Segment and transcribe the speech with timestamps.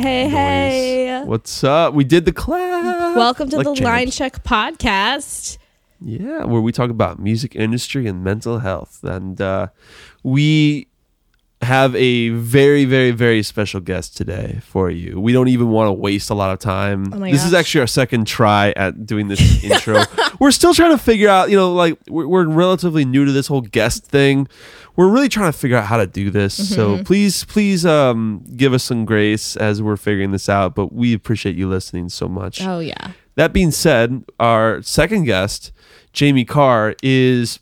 [0.00, 1.22] Hey, hey, hey.
[1.24, 1.92] What's up?
[1.92, 3.14] We did the clap.
[3.14, 3.84] Welcome to Like the.
[3.84, 5.58] Line Check podcast.
[6.00, 9.04] Yeah, where we talk about music industry and mental health.
[9.04, 9.66] And uh,
[10.22, 10.88] we
[11.62, 15.20] have a very, very, very special guest today for you.
[15.20, 17.12] We don't even want to waste a lot of time.
[17.12, 20.02] Oh this is actually our second try at doing this intro.
[20.38, 23.46] We're still trying to figure out, you know, like we're, we're relatively new to this
[23.46, 24.48] whole guest thing.
[24.96, 26.58] We're really trying to figure out how to do this.
[26.58, 26.74] Mm-hmm.
[26.74, 30.74] So please, please um, give us some grace as we're figuring this out.
[30.74, 32.62] But we appreciate you listening so much.
[32.62, 33.12] Oh, yeah.
[33.34, 35.72] That being said, our second guest,
[36.18, 37.60] Jaime Carr, is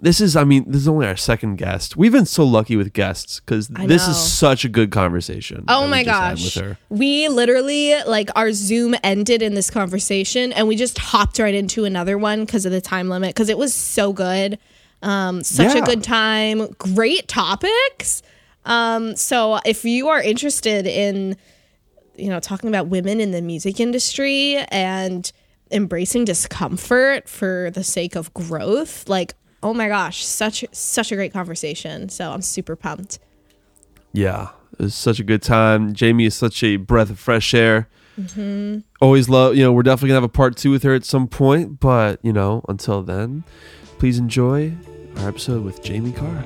[0.00, 1.96] this is I mean this is only our second guest.
[1.96, 4.10] We've been so lucky with guests because I this know.
[4.12, 5.64] is such a good conversation.
[5.66, 6.44] that Oh we my just had gosh.
[6.56, 6.78] with her.
[6.90, 11.84] We literally, like, our Zoom ended in this conversation and we just hopped right into
[11.84, 14.58] another one because of the time limit because it was so good.
[15.02, 15.82] Um, such Yeah.
[15.82, 16.68] a good time.
[16.78, 18.22] Great topics.
[18.64, 21.36] Um, so if you are interested in,
[22.16, 25.30] you know, talking about women in the music industry and
[25.70, 29.34] embracing discomfort for the sake of growth, like,
[29.66, 32.08] oh my gosh, such such a great conversation.
[32.08, 33.18] So I'm super pumped.
[34.12, 35.92] Yeah, it was such a good time.
[35.98, 37.88] Jaime is such a breath of fresh air.
[38.18, 38.78] Mm-hmm.
[39.00, 39.56] Always love.
[39.56, 41.80] You know, we're definitely gonna have a part two with her at some point.
[41.80, 43.42] But you know, until then,
[43.98, 44.72] please enjoy
[45.16, 46.44] our episode with Jaime Carr.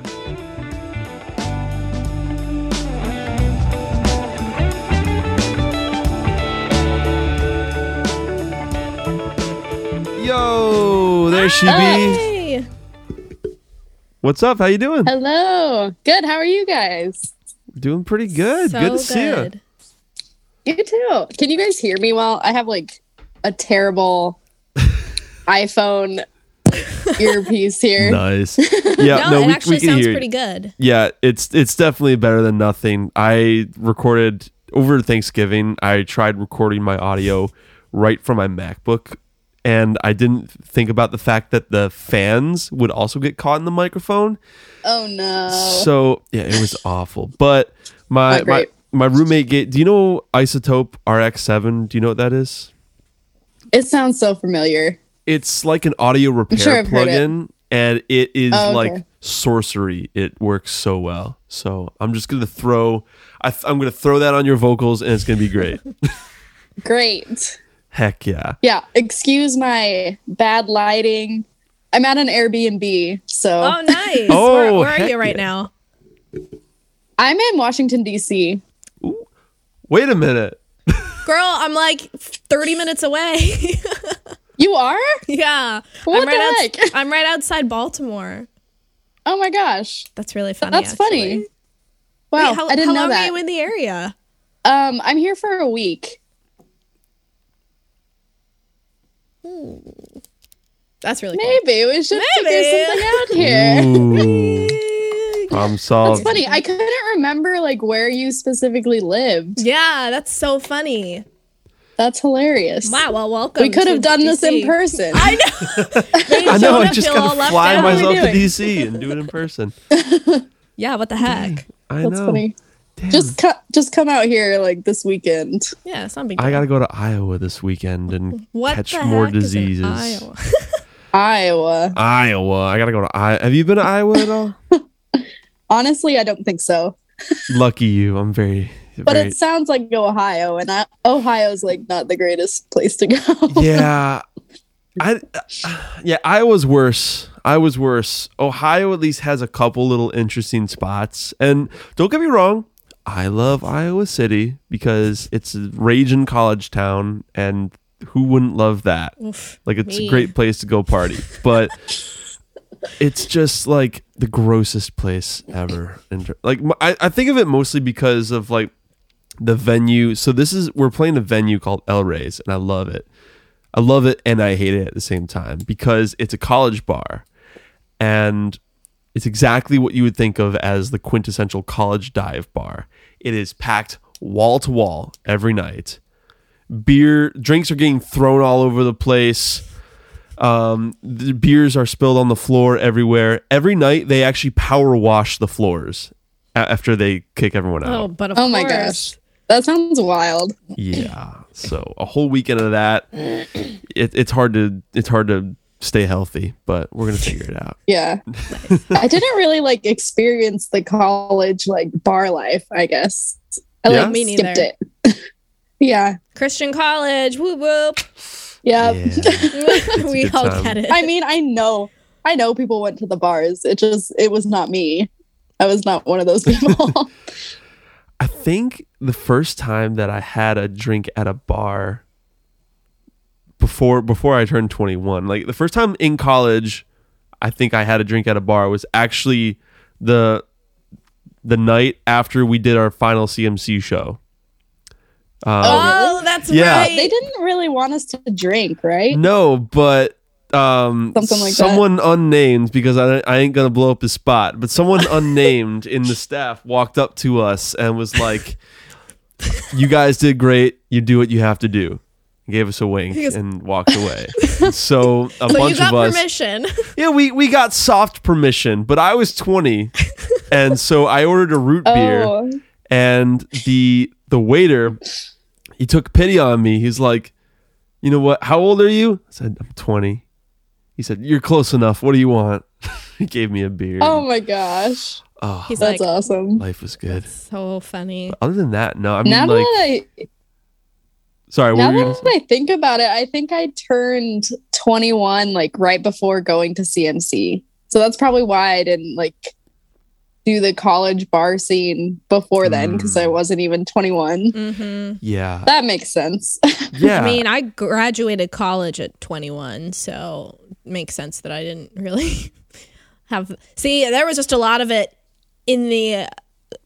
[10.25, 12.30] Yo, there she be.
[14.21, 14.27] Hey.
[14.27, 14.59] What's up?
[14.59, 15.05] How you doing?
[15.05, 15.95] Hello.
[16.03, 16.25] Good.
[16.25, 17.33] How are you guys?
[17.79, 18.71] Doing pretty good.
[18.71, 19.51] So good to see you.
[20.65, 21.25] You too.
[21.37, 22.39] Can you guys hear me well?
[22.43, 23.01] I have like
[23.43, 24.39] a terrible
[25.47, 26.23] iPhone
[27.19, 28.11] earpiece here.
[28.11, 28.57] Nice.
[29.01, 30.09] Yeah, No, no, it we, actually we can sounds hear.
[30.09, 30.13] you.
[30.15, 30.75] pretty good.
[30.77, 33.11] Yeah, it's it's definitely better than nothing.
[33.15, 35.75] I recorded over Thanksgiving.
[35.81, 37.49] I tried recording my audio
[37.91, 39.15] right from my MacBook,
[39.63, 43.65] and I didn't think about the fact that the fans would also get caught in
[43.65, 44.37] the microphone.
[44.83, 45.49] Oh no.
[45.83, 47.31] So yeah, it was awful.
[47.37, 47.73] But
[48.09, 49.69] my my my roommate get.
[49.71, 51.87] Do you know iZotope RX7?
[51.89, 52.73] Do you know what that is?
[53.71, 54.99] it sounds so familiar.
[55.27, 56.91] It's like an audio repair sure heard it.
[56.91, 58.91] plugin, and it is Oh, okay.
[58.93, 60.09] like sorcery.
[60.15, 61.37] It works so well.
[61.47, 63.05] So I'm just gonna throw.
[63.41, 65.79] I th- I'm gonna throw that on your vocals, and it's gonna be great.
[66.83, 67.61] Great.
[67.91, 68.53] Heck yeah!
[68.61, 68.83] Yeah.
[68.95, 71.45] Excuse my bad lighting.
[71.93, 74.27] I'm at an Airbnb, so Oh, nice.
[74.29, 75.43] Oh, where, where are you right yeah.
[75.43, 75.71] now?
[77.17, 78.61] I'm in Washington D.C.
[79.89, 80.59] Wait a minute.
[81.25, 83.37] Girl, I'm like 30 minutes away.
[84.57, 84.99] You are?
[85.27, 85.81] yeah.
[86.03, 86.91] What I'm right the heck?
[86.93, 88.47] I'm right outside Baltimore.
[89.25, 90.05] Oh my gosh.
[90.13, 90.71] That's really funny.
[90.71, 91.07] That's actually.
[91.07, 91.45] funny.
[92.31, 92.49] Wow.
[92.49, 93.23] Wait, how, I didn't how know long that.
[93.23, 94.15] are you in the area?
[94.63, 96.20] um, I'm here for a week.
[101.01, 101.47] That's really cool.
[101.65, 102.47] Maybe we should Maybe.
[102.47, 103.83] figure something out here.
[105.43, 106.23] Ooh, problem That's solved.
[106.23, 106.47] funny.
[106.47, 109.61] I couldn't remember like where you specifically lived.
[109.61, 111.23] Yeah, that's so funny.
[111.97, 112.89] That's hilarious.
[112.91, 113.61] Wow, well, welcome.
[113.61, 115.11] We could have done this in person.
[115.13, 116.01] I know.
[116.51, 116.79] I know.
[116.81, 117.83] I just feel all gotta fly out.
[117.83, 118.31] What are myself to?
[118.31, 119.73] DC and do it in person.
[120.77, 121.67] Yeah, what the heck?
[121.91, 122.25] I That's know.
[122.27, 122.55] funny.
[123.01, 123.09] Damn.
[123.09, 125.71] Just co- just come out here like this weekend.
[125.83, 126.47] Yeah, it's not big deal.
[126.47, 129.85] I gotta go to Iowa this weekend and what catch more heck is in diseases.
[129.85, 130.35] Iowa?
[131.13, 131.93] Iowa.
[131.97, 132.67] Iowa.
[132.67, 133.43] I gotta go to Iowa.
[133.43, 134.55] Have you been to Iowa at all?
[135.69, 136.95] Honestly, I don't think so.
[137.49, 138.17] Lucky you.
[138.17, 138.71] I'm very.
[138.97, 143.07] But very it sounds like Ohio, and I, Ohio's like not the greatest place to
[143.07, 143.17] go.
[143.61, 144.21] yeah.
[144.99, 145.21] I
[146.03, 147.29] yeah, Iowa's worse.
[147.43, 148.29] I was worse.
[148.39, 151.33] Ohio at least has a couple little interesting spots.
[151.39, 152.65] And don't get me wrong,
[153.05, 157.71] I love Iowa City because it's a raging college town and
[158.07, 159.13] who wouldn't love that?
[159.23, 160.07] Oof, Like it's me.
[160.07, 161.17] a great place to go party.
[161.43, 161.69] But
[162.99, 165.99] it's just like the grossest place ever.
[166.09, 168.69] And like I, I think of it mostly because of like
[169.39, 170.15] the venue.
[170.15, 173.07] So this is we're playing a venue called El Reyes, and I love it.
[173.73, 176.85] I love it and I hate it at the same time because it's a college
[176.85, 177.25] bar,
[177.99, 178.59] and
[179.13, 182.87] it's exactly what you would think of as the quintessential college dive bar.
[183.19, 185.99] It is packed wall to wall every night.
[186.85, 189.67] Beer drinks are getting thrown all over the place.
[190.37, 193.41] Um, the beers are spilled on the floor everywhere.
[193.51, 196.13] Every night they actually power wash the floors
[196.55, 197.93] a- after they kick everyone out.
[197.93, 199.17] Oh, but of oh my gosh,
[199.47, 200.53] that sounds wild.
[200.69, 201.33] Yeah.
[201.51, 206.53] So a whole weekend of that, it, it's hard to it's hard to stay healthy,
[206.65, 207.77] but we're gonna figure it out.
[207.87, 208.19] Yeah,
[208.91, 212.63] I didn't really like experience the college like bar life.
[212.71, 213.37] I guess
[213.83, 214.03] I Yeah?
[214.03, 214.53] like Me neither.
[214.55, 215.31] skipped it.
[215.79, 216.17] yeah.
[216.35, 217.99] Christian college, whoop whoop.
[218.63, 218.91] Yeah.
[218.93, 220.05] Yeah.
[220.05, 220.63] we good all time.
[220.63, 220.85] get it.
[220.91, 221.89] I mean, I know,
[222.23, 223.65] I know people went to the bars.
[223.65, 225.09] It just, it was not me.
[225.59, 227.09] I was not one of those people.
[228.19, 232.05] I think the first time that I had a drink at a bar
[233.61, 236.85] before before I turned 21, like the first time in college,
[237.41, 239.57] I think I had a drink at a bar was actually
[240.01, 240.43] the
[241.43, 244.19] the night after we did our final CMC show.
[245.43, 246.77] Um, oh, that's Yeah.
[246.81, 246.95] right.
[246.95, 249.17] they didn't really want us to drink, right?
[249.17, 250.17] No, but
[250.53, 251.55] um, Something like that.
[251.55, 256.03] someone unnamed because I, I ain't gonna blow up his spot, but someone unnamed in
[256.03, 258.57] the staff walked up to us and was like,
[259.73, 260.79] "You guys did great.
[260.89, 261.99] You do what you have to do."
[262.49, 264.27] Gave us a wink goes- and walked away.
[264.71, 266.65] so a so bunch you got of us, permission.
[266.97, 269.91] yeah, we we got soft permission, but I was twenty,
[270.51, 271.93] and so I ordered a root oh.
[271.93, 272.51] beer Oh,
[272.89, 274.97] and the the waiter
[275.75, 277.33] he took pity on me he's like
[278.01, 280.25] you know what how old are you i said i'm 20
[280.95, 282.63] he said you're close enough what do you want
[283.17, 285.21] he gave me a beer oh my gosh.
[285.41, 286.59] oh He's That's like, awesome.
[286.59, 288.31] life was good so funny.
[288.41, 290.27] other than that no i mean Now like that I
[291.51, 294.45] sorry what now were you that say I think about it, I think I turned
[294.73, 297.63] 21 like right before going to CMC.
[297.89, 299.35] So that's probably why I didn't like
[300.43, 303.31] do the college bar scene before then because I Mm.
[303.31, 304.49] wasn't even 21.
[304.51, 306.57] hmm yeah That makes sense.
[306.93, 311.91] yeah I mean, I graduated college at 21, so it makes sense that I didn't
[311.95, 312.51] really
[313.25, 313.55] have.
[313.75, 315.15] See, there was just a lot of it
[315.67, 316.27] in the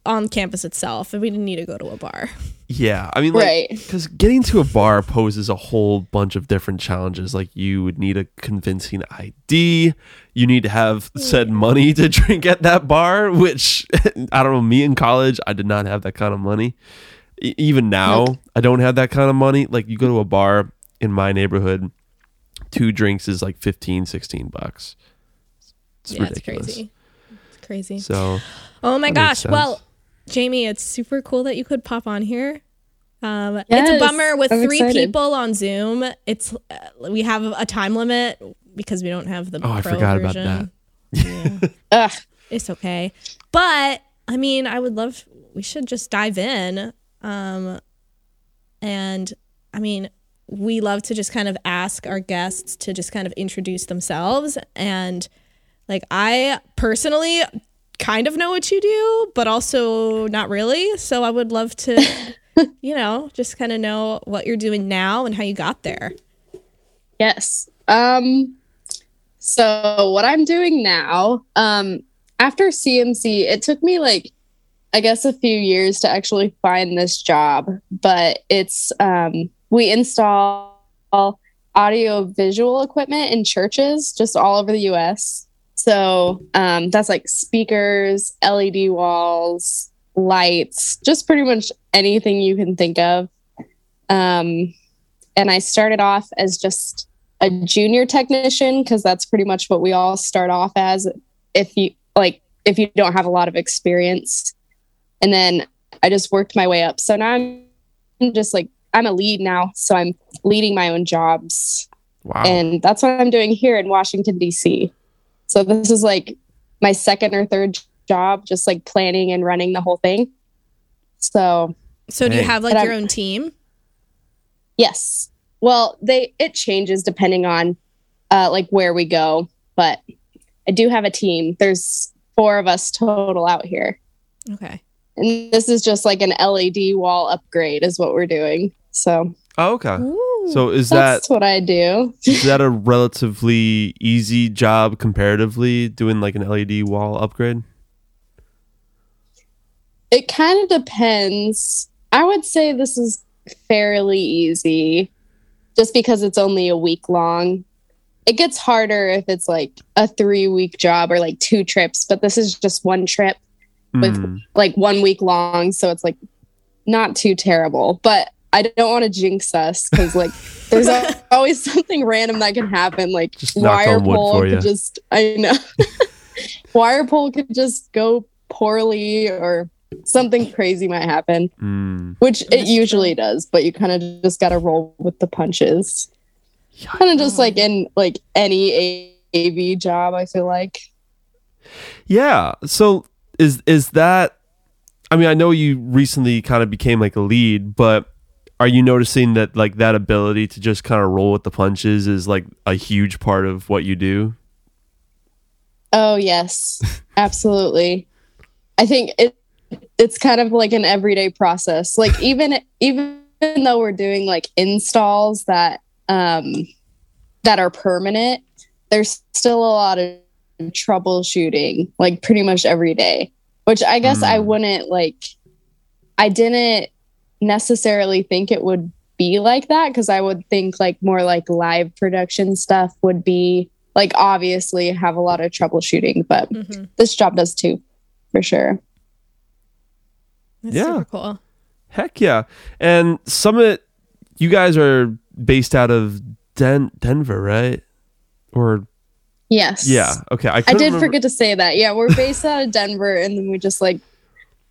[0.06, 2.30] on campus itself, and we didn't need to go to a bar.
[2.68, 3.70] Yeah i mean like right.
[3.70, 8.00] because getting to a bar poses a whole bunch of different challenges like you would
[8.00, 9.94] need a convincing id
[10.34, 11.54] you need to have said mm.
[11.54, 13.86] money to drink at that bar which
[14.32, 16.76] i don't know me in college i did not have that kind of money
[17.42, 20.26] E- even now i don't have that kind of money like you go to a
[20.26, 21.92] bar in my neighborhood
[22.72, 24.96] two drinks is like 15 16 bucks
[26.02, 26.92] it's yeah, ridiculous it's crazy.
[27.58, 28.00] It's crazy.
[28.00, 28.40] so
[28.86, 29.48] Oh my gosh.
[29.48, 29.82] Well,
[30.34, 32.62] Jaime, it's super cool that you could pop on here.
[33.22, 35.08] Um, it's a bummer with I'm three excited.
[35.08, 36.04] people on Zoom.
[36.26, 38.40] It's uh, we have a time limit
[38.76, 40.72] because we don't have the Oh, I pro forgot about version.
[41.12, 42.12] Yeah, Ugh.
[42.50, 43.14] it's okay.
[43.52, 45.26] But I mean, I would love.
[45.54, 46.94] We should just dive in.
[47.22, 47.80] Um,
[48.82, 49.34] and
[49.74, 50.10] I mean,
[50.48, 54.58] we love to just kind of ask our guests to just kind of introduce themselves
[54.76, 55.28] and
[55.88, 57.42] like I personally
[58.00, 60.98] kind of know what you do, but also not really.
[60.98, 62.34] So I would love to,
[62.82, 66.14] you know, just kind of know what you're doing now and how you got there.
[67.20, 67.70] Yes.
[67.88, 68.56] Um
[69.40, 72.02] so what I'm doing now, um
[72.40, 74.32] after CMC, it took me like
[74.94, 80.76] I guess a few years to actually find this job, but it's um we install
[81.76, 85.45] audio visual equipment in churches just all over the US.
[85.76, 92.98] So um that's like speakers, LED walls, lights, just pretty much anything you can think
[92.98, 93.30] of.
[94.10, 94.74] Um
[95.38, 97.08] and I started off as just
[97.42, 101.08] a junior technician because that's pretty much what we all start off as
[101.54, 104.54] if you like if you don't have a lot of experience.
[105.22, 105.68] And then
[106.04, 107.00] i just worked my way up.
[107.00, 107.66] So now i'm
[108.34, 109.72] just like i'm a lead now.
[109.76, 110.14] So i'm
[110.46, 111.90] leading my own jobs.
[112.24, 112.44] Wow.
[112.44, 114.92] And that's what i'm doing here in washington d.c
[115.48, 116.38] so this is like
[116.82, 120.32] my second or third job just like planning and running the whole thing
[121.20, 121.76] so
[122.10, 123.52] So do you have like your I'm- own team?
[124.78, 125.30] Yes.
[125.62, 127.78] Well, they it changes depending on
[128.32, 130.02] uh like where we go, but
[130.68, 131.56] I do have a team.
[131.60, 134.00] There's four of us total out here.
[134.52, 134.82] Okay.
[135.18, 138.74] And this is just like an LED wall upgrade is what we're doing.
[138.92, 140.22] So oh, okay Ooh.
[140.52, 142.14] So is that that's what I do.
[142.26, 147.64] is that a relatively easy job comparatively doing like an led wall upgrade
[150.12, 151.90] It kind of depends.
[152.12, 153.24] I would say this is
[153.68, 155.12] fairly easy
[155.76, 157.66] just because it's only a week long.
[158.26, 162.22] It gets harder if it's like a 3 week job or like two trips, but
[162.22, 163.38] this is just one trip.
[163.94, 164.42] with Mm.
[164.56, 166.18] like one week long so it's like
[166.86, 170.32] not too terrible but i don't want to jinx us because like
[170.70, 174.52] there's al- always something random that can happen like Just wire on wood pull could
[174.52, 174.60] ya.
[174.62, 175.54] just i know
[176.74, 179.70] wire pull could just go poorly or
[180.06, 182.16] something crazy might happen Mm.
[182.20, 185.28] which it That's usually does but you kind of just got to roll with the
[185.28, 186.10] punches
[186.86, 189.14] kind of just like in like any A-
[189.74, 190.80] av job i feel like
[192.08, 192.54] Yeah.
[192.66, 193.06] So
[193.40, 194.38] is is that
[195.12, 198.12] I mean, I know you recently kind of became like a lead, but
[198.60, 202.08] are you noticing that like that ability to just kind of roll with the punches
[202.08, 204.36] is like a huge part of what you do?
[205.94, 206.82] Oh yes,
[207.18, 208.08] absolutely.
[208.78, 209.36] I think it
[209.98, 211.98] it's kind of like an everyday process.
[211.98, 216.68] Like even even though we're doing like installs that um
[217.44, 218.44] that are permanent,
[218.90, 220.18] there's still a lot of
[220.62, 223.32] troubleshooting like pretty much every day,
[223.66, 224.46] which I guess I Mm.
[224.46, 225.26] wouldn't like
[226.18, 226.90] I didn't
[227.42, 231.96] necessarily think it would be like that because I would think like more like live
[231.96, 236.90] production stuff would be like obviously have a lot of troubleshooting, but Mhm.
[236.98, 237.82] this job does too,
[238.32, 238.80] for sure.
[240.64, 240.84] That's Yeah.
[240.86, 241.40] super cool.
[241.90, 242.44] Heck yeah.
[242.80, 243.84] And Summit,
[244.38, 246.22] you guys are based out of
[246.56, 247.82] Den- Denver, right?
[248.52, 248.86] Or
[249.50, 249.88] Yes.
[249.88, 250.50] yeah, okay.
[250.50, 251.78] I, I did remember- forget to say that.
[251.78, 254.00] Yeah, we're based out of Denver and then we just like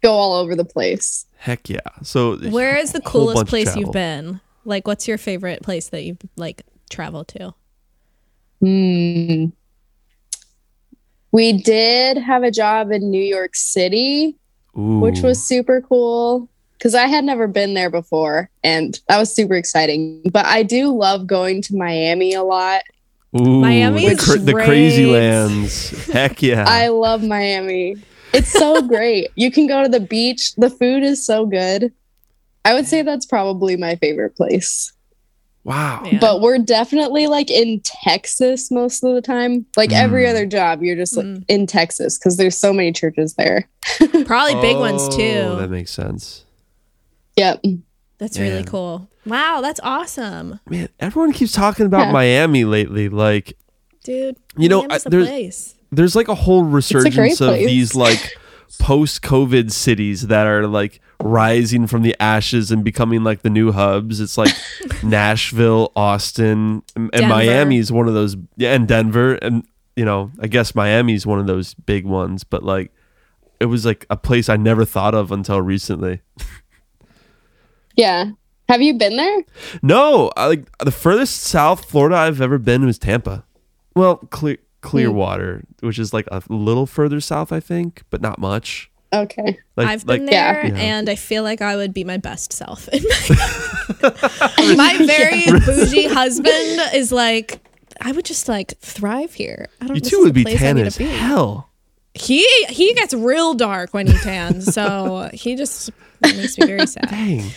[0.04, 1.26] go all over the place.
[1.38, 1.80] Heck yeah.
[2.02, 4.40] So Where is the coolest place you've been?
[4.64, 7.54] Like, what's your favorite place that you've like traveled to?
[8.61, 9.46] Hmm.
[11.32, 14.37] We did have a job in New York City,
[14.75, 19.54] which was super cool because I had never been there before and that was super
[19.54, 20.23] exciting.
[20.30, 22.82] But I do love going to Miami a lot.
[23.37, 26.06] Ooh, Miami the, cra- the crazy lands.
[26.06, 26.64] Heck yeah.
[26.68, 27.96] I love Miami.
[28.34, 29.28] It's so great.
[29.36, 30.54] You can go to the beach.
[30.56, 31.92] The food is so good.
[32.64, 34.92] I would say that's probably my favorite place.
[35.64, 36.02] wow.
[36.02, 36.18] Man.
[36.20, 39.64] But we're definitely like in Texas most of the time.
[39.76, 40.30] Like every Mm.
[40.30, 41.44] other job, you're just like Mm.
[41.48, 43.66] in Texas because there's so many churches there.
[44.26, 45.56] Probably big ones Oh, too.
[45.60, 46.44] That makes sense.
[47.36, 47.62] Yep.
[48.18, 49.08] That's really cool.
[49.26, 52.12] Wow, that's awesome, Man, everyone keeps talking about Yeah.
[52.12, 53.08] Miami lately.
[53.08, 53.56] Like,
[54.04, 54.36] dude.
[54.58, 55.73] You know, Miami's I- a there's- place.
[55.96, 58.36] There's like a whole resurgence great of these like
[58.78, 64.20] post-COVID cities that are like rising from the ashes and becoming like the new hubs.
[64.20, 64.54] It's like
[65.02, 67.28] Nashville, Austin, and, Denver.
[67.28, 68.36] Miami's one of those.
[68.56, 72.44] Yeah, and Denver, and you know, I guess Miami's one of those big ones.
[72.44, 72.92] But like,
[73.60, 76.20] it was like a place I never thought of until recently.
[77.96, 78.32] Yeah.
[78.68, 79.42] Have you been there?
[79.82, 83.44] No, I, like the furthest south Florida I've ever been was Tampa.
[83.94, 88.90] Well, clear Clearwater, which is like a little further south, I think, but not much.
[89.12, 89.58] Okay.
[89.76, 90.74] Like, I've been like there, Yeah.
[90.76, 92.88] and I feel like I would be my best self.
[92.88, 93.02] in
[94.02, 97.60] my my very bougie husband is like,
[98.00, 99.68] I would just like thrive here.
[99.80, 99.96] I don't.
[99.96, 101.04] you this two would be place tan as be.
[101.04, 101.70] hell.
[102.14, 105.90] He he gets real dark when he tans, so he just
[106.22, 107.08] makes me very sad.
[107.08, 107.50] Dang,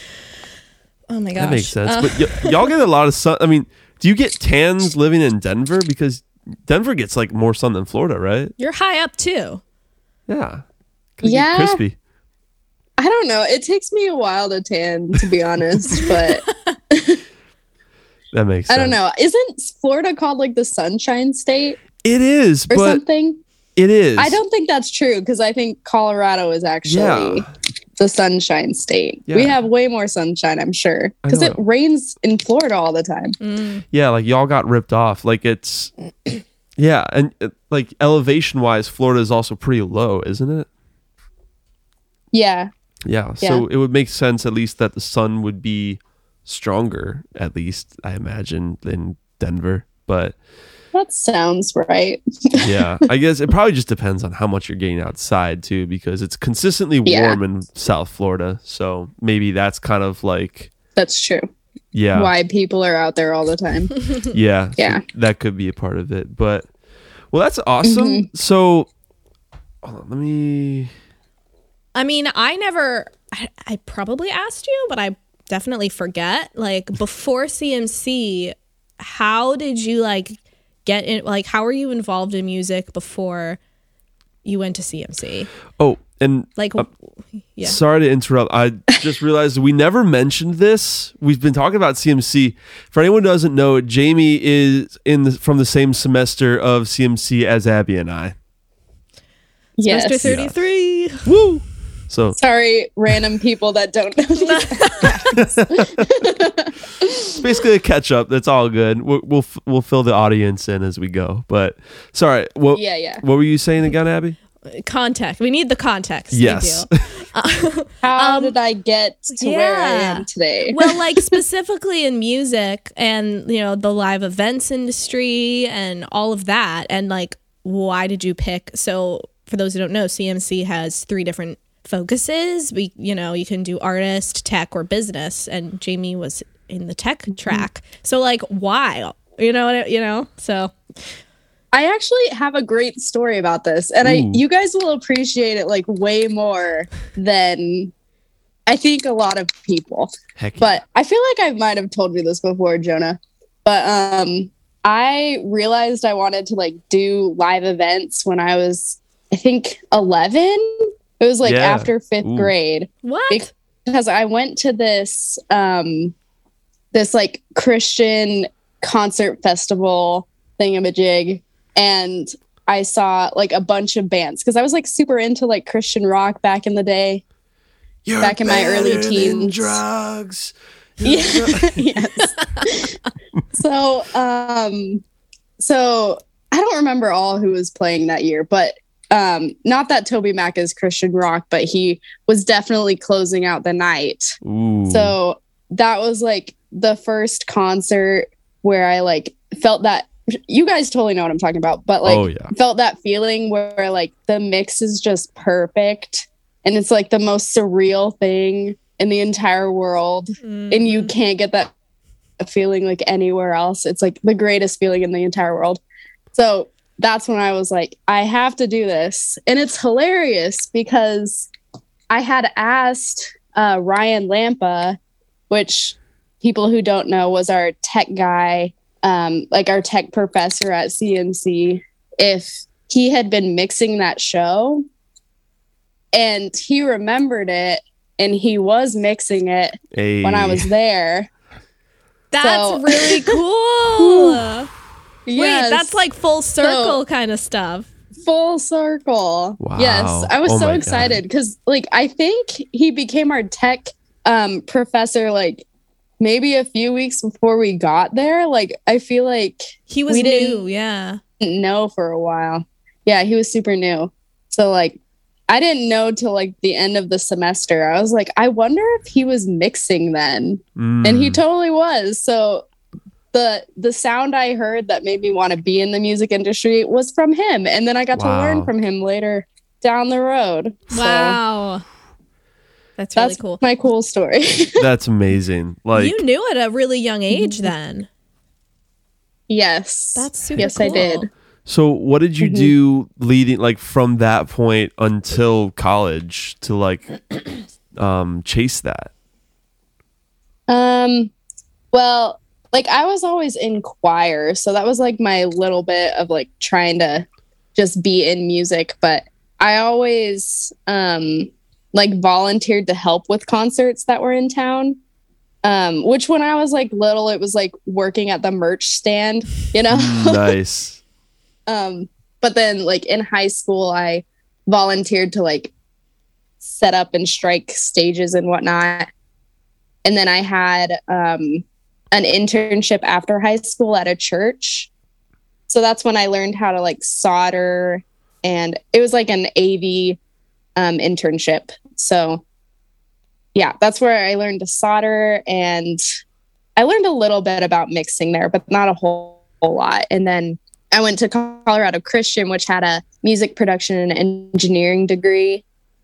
[1.10, 1.91] Oh my gosh, that makes sense.
[1.91, 3.38] Uh, but y- y'all get a lot of sun.
[3.39, 3.65] I mean,
[4.00, 5.79] do you get tans living in Denver?
[5.88, 6.24] Because
[6.66, 8.54] Denver gets like more sun than Florida, right?
[8.58, 9.62] you're high up too.
[10.27, 10.62] Yeah.
[11.18, 11.56] Gotta Yeah.
[11.58, 11.98] crispy.
[12.98, 13.44] I don't know.
[13.44, 16.44] It takes me a while to tan, to be honest, but
[18.34, 18.70] That makes.
[18.70, 19.12] I don't know.
[19.18, 23.38] Isn't Florida called like the Sunshine State It is, or but something?
[23.75, 24.18] it is.
[24.18, 27.01] I don't think that's true because I think Colorado is actually
[27.39, 27.54] Yeah.
[27.98, 29.24] The Sunshine State.
[29.25, 29.36] Yeah.
[29.36, 33.32] We have way more sunshine, I'm sure, because it rains in Florida all the time.
[33.34, 33.84] Mm.
[33.92, 35.25] Yeah, like y'all got ripped off.
[35.25, 35.92] Like it's,
[36.77, 40.68] yeah, and uh, like elevation wise, Florida is also pretty low, isn't it?
[42.32, 42.70] Yeah.
[43.06, 46.00] Yeah, so it would make sense at least that the sun would be
[46.44, 49.86] stronger, at least I imagine, than Denver.
[50.08, 50.36] But
[50.98, 52.22] That sounds right.
[52.66, 56.22] yeah, I guess it probably just depends on how much you're getting outside too, because
[56.22, 57.27] it's consistently Yeah.
[57.27, 58.60] warm in South Florida.
[58.63, 61.42] So maybe that's kind of like, That's true.
[61.92, 63.88] yeah, Why people are out there all the time.
[64.36, 65.01] yeah, so Yeah.
[65.16, 66.36] that could be a part of it.
[66.36, 66.66] But
[67.32, 68.08] well, that's awesome.
[68.08, 68.36] Mm-hmm.
[68.36, 68.89] So
[69.84, 70.89] hold on, let me.
[71.94, 73.06] I mean, I never.
[73.34, 75.16] I, I probably asked you, but I
[75.50, 76.51] definitely forget.
[76.56, 78.54] Like before CMC,
[79.00, 80.32] how did you like
[80.88, 81.24] get in?
[81.24, 83.60] Like, how were you involved in music before
[84.44, 85.46] you went to CMC?
[85.79, 86.86] Oh, and Like, uh,
[87.56, 87.67] yeah.
[87.67, 88.51] Sorry to interrupt.
[88.51, 88.70] I
[89.01, 91.13] just realized we never mentioned this.
[91.20, 92.56] We've been talking about CMC.
[92.89, 97.44] For anyone who doesn't know, Jaime is in the, from the same semester of CMC
[97.44, 98.36] as Abby and I.
[99.75, 100.03] yes.
[100.03, 101.10] Semester thirty three.
[101.27, 101.62] Woo!
[102.08, 104.24] So Sorry, random people that don't know.
[104.24, 104.42] these.
[107.02, 108.30] it's basically a catch up.
[108.30, 109.02] That's all good.
[109.02, 111.46] We'll, we'll we'll fill the audience in as we go.
[111.48, 111.78] But
[112.14, 113.20] sorry, what yeah, yeah.
[113.22, 114.38] what were you saying again, Abby?
[114.86, 115.40] Context.
[115.40, 116.34] We need the context.
[116.34, 116.86] We Yes.
[116.86, 116.98] do.
[118.02, 120.74] How Um, did I get to where I am today?
[120.76, 126.46] well, like specifically in music and you know the live events industry and all of
[126.46, 128.72] that, and like why did you pick?
[128.76, 132.72] So for those who don't know, CMC has three different focuses.
[132.74, 136.96] We, you know, you can do artist, tech, or business, and Jamie was in the
[136.96, 137.82] tech track.
[138.03, 139.12] So like, why?
[139.39, 140.27] You know, you know.
[140.38, 140.72] So
[141.74, 145.67] I actually have a great story about this, and I you guys will appreciate it
[145.67, 147.91] like way more than
[148.65, 150.12] I think a lot of people.
[150.36, 150.60] Heck yeah.
[150.60, 153.20] But I feel like I might have told you this before, Jonah.
[153.63, 154.51] But um
[154.84, 159.00] I realized I wanted to like do live events when I was
[159.32, 160.58] I think 11.
[161.19, 161.65] It was like Yeah.
[161.65, 162.38] after 5th Ooh.
[162.38, 163.53] grade what?
[163.86, 166.13] Because I went to this um
[166.91, 168.47] this like Christian
[168.81, 170.27] concert festival
[170.59, 171.41] thingamajig
[171.75, 172.27] and
[172.67, 176.05] I saw like a bunch of bands because I was like super into like Christian
[176.05, 177.24] rock back in the day.
[178.03, 179.55] You're back in my early better than teens.
[179.55, 180.53] Drugs.
[180.97, 181.21] Yeah.
[181.75, 182.36] yes.
[183.53, 185.03] so um
[185.59, 186.17] so
[186.51, 188.77] I don't remember all who was playing that year, but
[189.12, 194.24] um not that TobyMac is Christian rock, but he was definitely closing out the night.
[194.46, 194.90] Ooh.
[194.92, 198.28] So that was like the first concert
[198.62, 200.08] where I like felt that
[200.48, 202.50] you guys totally know what I'm talking about, but like oh yeah.
[202.58, 206.28] felt that feeling where like the mix is just perfect
[206.66, 211.10] and it's like the most surreal thing in the entire world and you Mhm.
[211.10, 211.72] can't get that
[212.48, 213.86] feeling like anywhere else.
[213.86, 215.80] It's like the greatest feeling in the entire world.
[216.34, 216.68] So
[217.00, 219.38] that's when I was like, I have to do this.
[219.46, 221.50] And it's hilarious because
[222.10, 224.98] I had asked uh, Ryan Lampa,
[225.50, 225.96] which
[226.42, 228.74] people who don't know was our tech guy,
[229.04, 231.84] um, like our tech professor at CMC,
[232.18, 234.84] if he had been mixing that show.
[236.13, 237.82] And he remembered it
[238.17, 240.24] and he was mixing it Hey.
[240.24, 241.30] when I was there.
[242.32, 243.21] That's So- really
[244.67, 244.67] cool.
[245.28, 245.63] Yes.
[245.66, 247.86] Wait, that's like full circle kind of stuff.
[248.26, 249.56] full circle.
[249.60, 249.80] Wow.
[249.80, 253.88] Yes, I was Oh so excited because, like, I think he became our tech
[254.26, 255.66] um, professor like
[256.20, 258.48] maybe a few weeks before we got there.
[258.48, 261.18] Like, I feel like He was We new, didn't- yeah.
[261.40, 262.66] didn't for a while.
[263.06, 264.12] Yeah, he was super new.
[264.50, 265.00] So like
[265.50, 267.90] I didn't know till like the end of the semester.
[267.90, 270.60] I was like, I wonder if he was mixing then.
[270.76, 271.34] And he Mm.
[271.34, 272.20] totally was.
[272.22, 272.66] So
[273.38, 276.84] the the sound I heard that made me want to be in the music industry
[276.84, 277.67] was from him.
[277.67, 279.45] And then I got to learn from him later
[279.82, 280.76] down the road.
[280.89, 281.82] So Wow.
[282.95, 283.60] That's really that's cool.
[283.62, 284.43] my cool story.
[284.82, 285.78] That's amazing.
[285.84, 288.08] Like you knew at a really young age then.
[289.47, 290.13] yes.
[290.15, 291.30] That's super Yes, I did.
[291.63, 292.56] So what did you Mhm.
[292.56, 297.08] do leading like from that point until college to like
[297.97, 299.12] um chase that?
[300.67, 301.30] Um,
[301.93, 302.41] well,
[302.73, 306.49] like I was always in choir, so that was like my little bit of like
[306.60, 307.27] trying to
[307.75, 309.23] just be in music, but
[309.60, 311.49] I always um
[311.93, 314.97] like volunteered to help with concerts that were in town.
[315.63, 319.43] Um, which when I was like little, it was like working at the merch stand,
[319.73, 319.95] you know.
[320.25, 321.03] nice.
[321.65, 322.08] um
[322.41, 324.23] but then like in high school i
[324.67, 325.73] volunteered to like
[326.60, 329.08] set up and strike stages and whatnot
[330.06, 331.63] and then i had um
[332.12, 334.91] an internship after high school at a church
[335.67, 338.04] so that's when i learned how to like solder
[338.43, 340.17] and it was like an av
[340.76, 342.46] um, internship so
[343.54, 346.00] yeah that's where i learned to solder and
[346.76, 350.28] i learned a little bit about mixing there but not a whole, whole lot and
[350.28, 350.58] then
[350.91, 355.63] I went to Colorado Christian, which had a music production and engineering degree.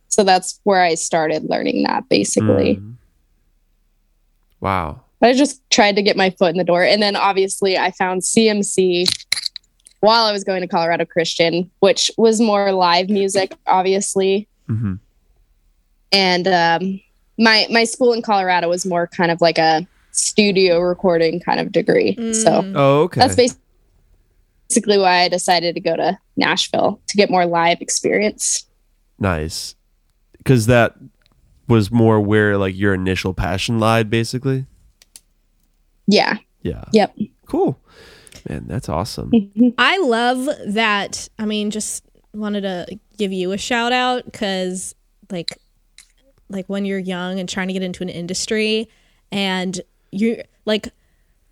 [0.10, 2.76] So that's where I started learning that basically.
[2.76, 2.96] Mm.
[4.60, 5.03] Wow.
[5.24, 6.84] But I just tried to get my foot in the door.
[6.84, 9.08] And then obviously I found CMC
[10.02, 14.50] while I was going to Colorado Christian, which was more live music, obviously.
[14.68, 14.96] hmm
[16.12, 17.00] And um,
[17.40, 21.72] my my school in Colorado was more kind of like a studio recording kind of
[21.72, 22.16] degree.
[22.34, 22.74] So Mm.
[22.76, 23.22] Oh, okay.
[23.22, 23.38] that's
[24.68, 28.66] basically why I decided to go to Nashville to get more live experience.
[29.18, 29.76] nice.
[30.44, 30.96] Cuz that
[31.70, 34.66] was more where like your initial passion lied basically.
[36.08, 36.38] Yeah.
[36.62, 36.84] Yeah.
[36.92, 37.18] Yep.
[37.46, 37.80] Cool.
[38.50, 39.32] Man, that's awesome.
[39.78, 41.30] I love that.
[41.40, 44.96] I mean, just wanted to give you a shout out because,
[45.32, 45.58] like,
[46.50, 48.90] like when you're young and trying to get into an industry,
[49.32, 49.80] and
[50.12, 50.88] you like,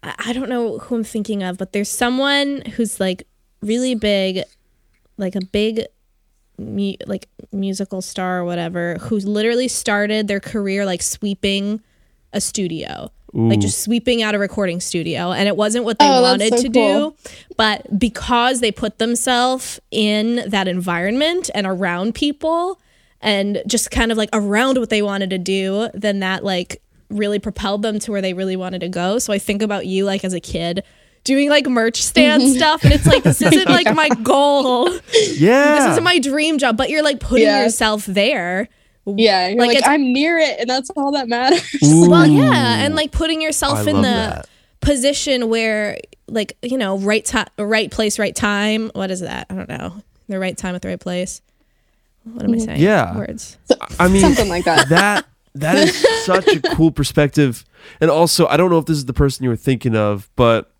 [0.04, 3.28] I I don't know who I'm thinking of, but there's someone who's like
[3.62, 4.44] really big,
[5.18, 5.86] like a big,
[6.58, 11.82] mu- like musical star or whatever, who literally started their career like sweeping
[12.34, 16.22] a studio like just sweeping out a recording studio and it wasn't what they Oh,
[16.22, 17.10] that's wanted so to cool.
[17.12, 17.16] do
[17.58, 22.80] but because they put themselves in that environment and around people
[23.22, 27.38] and just kind of like around what they wanted to do, then that like really
[27.40, 29.20] propelled them to where they really wanted to go.
[29.20, 30.84] So I think about you like as a kid
[31.24, 34.90] doing like merch stand stuff and it's like this isn't like my goal.
[35.36, 35.76] Yeah.
[35.76, 37.64] This isn't my dream job, but you're like putting Yeah.
[37.64, 38.68] yourself there.
[39.06, 41.62] Yeah, you're Like, like, I'm near it, and that's all that matters.
[41.82, 44.50] Well, yeah, and like putting yourself I in the that.
[44.82, 48.92] position where like, you know, right time right place, right time.
[48.94, 49.48] What is that?
[49.50, 50.02] I don't know.
[50.28, 51.42] The right time at the right place.
[52.24, 52.66] What am I mm-hmm.
[52.66, 52.82] saying?
[52.82, 53.16] Yeah.
[53.16, 53.58] Words.
[54.00, 54.90] I mean, Something like that.
[54.90, 57.66] that that is such a cool perspective.
[58.00, 60.72] And also, I don't know if this is the person you were thinking of, but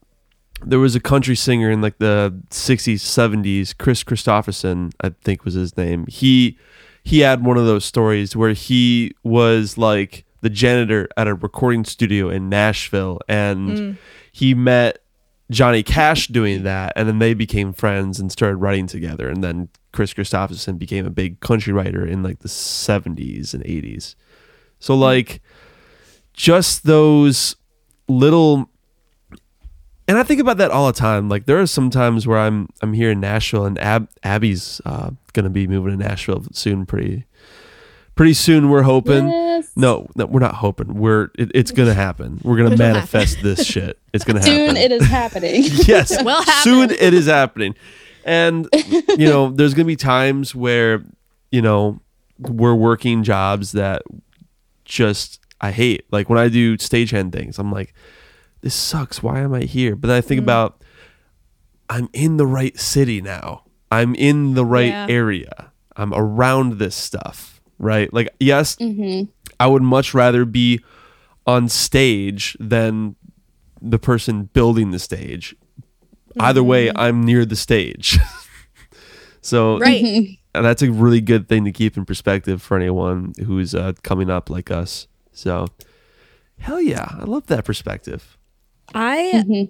[0.64, 5.56] there was a country singer in like the 60s, 70s, Kris Kristofferson, I think was
[5.56, 6.06] his name.
[6.08, 6.58] He
[7.04, 11.86] he had one of those stories where he was like the janitor at a recording
[11.86, 13.98] studio in Nashville and mm.
[14.32, 15.02] he met
[15.52, 19.30] Johnny Cash doing that, and then they became friends and started writing together.
[19.30, 24.16] And then Kris Kristofferson became a big country writer in like the 70s and 80s.
[24.80, 25.42] So, like,
[26.34, 27.56] just those
[28.08, 28.70] little.
[30.08, 31.30] And I think about that all the time.
[31.30, 35.12] Like, there are some times where I'm I'm here in Nashville, and Ab- Abby's uh,
[35.34, 36.86] gonna be moving to Nashville soon.
[36.86, 37.26] Pretty,
[38.16, 38.70] pretty soon.
[38.70, 39.30] We're hoping.
[39.30, 39.72] Yes.
[39.76, 40.96] No, no, we're not hoping.
[40.96, 42.42] We're it, it's gonna happen.
[42.44, 44.00] We're gonna It'll manifest this shit.
[44.12, 44.54] It's gonna happen.
[44.54, 45.64] Soon it is happening.
[45.66, 46.64] yes, will happen.
[46.64, 47.76] soon it is happening.
[48.26, 48.68] And
[49.18, 51.04] you know, there's gonna be times where
[51.52, 52.02] you know
[52.40, 54.02] we're working jobs that
[54.84, 56.06] just I hate.
[56.12, 57.94] Like when I do stagehand things, I'm like,
[58.62, 59.22] this sucks.
[59.24, 59.96] Why am I here?
[59.96, 60.82] But then I think about
[61.90, 63.64] I'm in the right city now.
[63.92, 65.08] I'm in the right Yeah.
[65.10, 65.72] area.
[65.98, 68.12] I'm around this stuff, right?
[68.14, 69.24] Like yes, hmm
[69.60, 70.80] I would much rather be
[71.46, 73.16] on stage than
[73.82, 75.56] the person building the stage.
[76.40, 78.18] Either way, I'm near the stage.
[79.42, 80.38] so Right.
[80.54, 84.50] that's a really good thing to keep in perspective for anyone who's uh, coming up
[84.50, 85.08] like us.
[85.34, 85.68] So
[86.60, 88.38] hell yeah, I love that perspective.
[88.94, 89.64] I hmm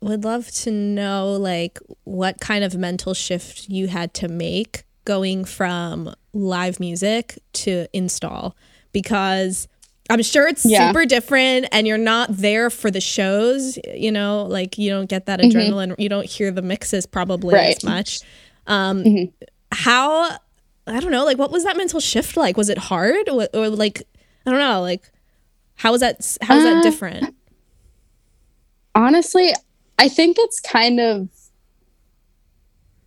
[0.00, 5.46] would love to know like what kind of mental shift you had to make going
[5.46, 8.54] from live music to install
[8.92, 9.66] because
[10.10, 10.88] I'm sure it's Yeah.
[10.88, 15.24] super different and you're not there for the shows, you know, like you don't get
[15.24, 15.50] that Mhm.
[15.50, 17.74] adrenaline, you don't hear the mixes probably Right.
[17.76, 18.20] as much.
[18.66, 19.32] Um Mhm.
[19.72, 20.36] how
[20.86, 22.58] I don't know, like what was that mental shift like?
[22.58, 24.02] Was it hard or, or like
[24.44, 25.10] I don't know, like
[25.76, 27.34] how was that how was that Uh, different?
[28.94, 29.52] Honestly,
[29.98, 31.28] I think it's kind of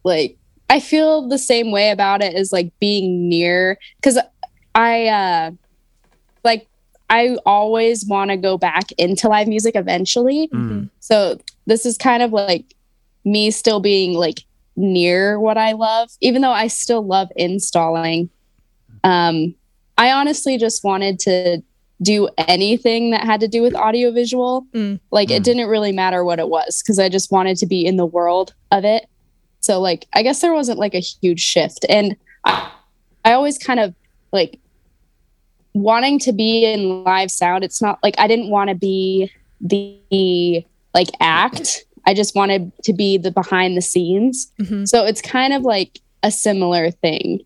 [0.04, 0.38] like
[0.70, 4.20] I feel the same way about it as like being near because
[4.76, 5.52] I uh
[6.44, 6.68] like
[7.10, 10.50] I always want to go back into live music eventually.
[10.50, 10.90] Mm.
[11.00, 12.74] So this is kind of like
[13.24, 14.42] me still being like
[14.76, 18.30] near what I love, even though I still love installing.
[19.04, 19.56] Um,
[19.98, 21.64] I honestly just wanted to
[22.02, 24.66] do anything that had to do with audiovisual.
[24.74, 25.00] Mm.
[25.12, 25.38] Like Mm.
[25.38, 28.06] it didn't really matter what it was because I just wanted to be in the
[28.06, 29.08] world of it.
[29.62, 31.86] So like I guess there wasn't like a huge shift.
[31.90, 32.72] And I,
[33.26, 33.96] I always kind of
[34.32, 34.60] like
[35.74, 37.64] wanting to be in live sound.
[37.64, 39.32] It's not like I didn't want to be
[39.62, 41.84] the like act.
[42.06, 44.52] I just wanted to be the behind the scenes.
[44.62, 44.88] Mhm.
[44.88, 47.42] So it's kind of like a similar thing,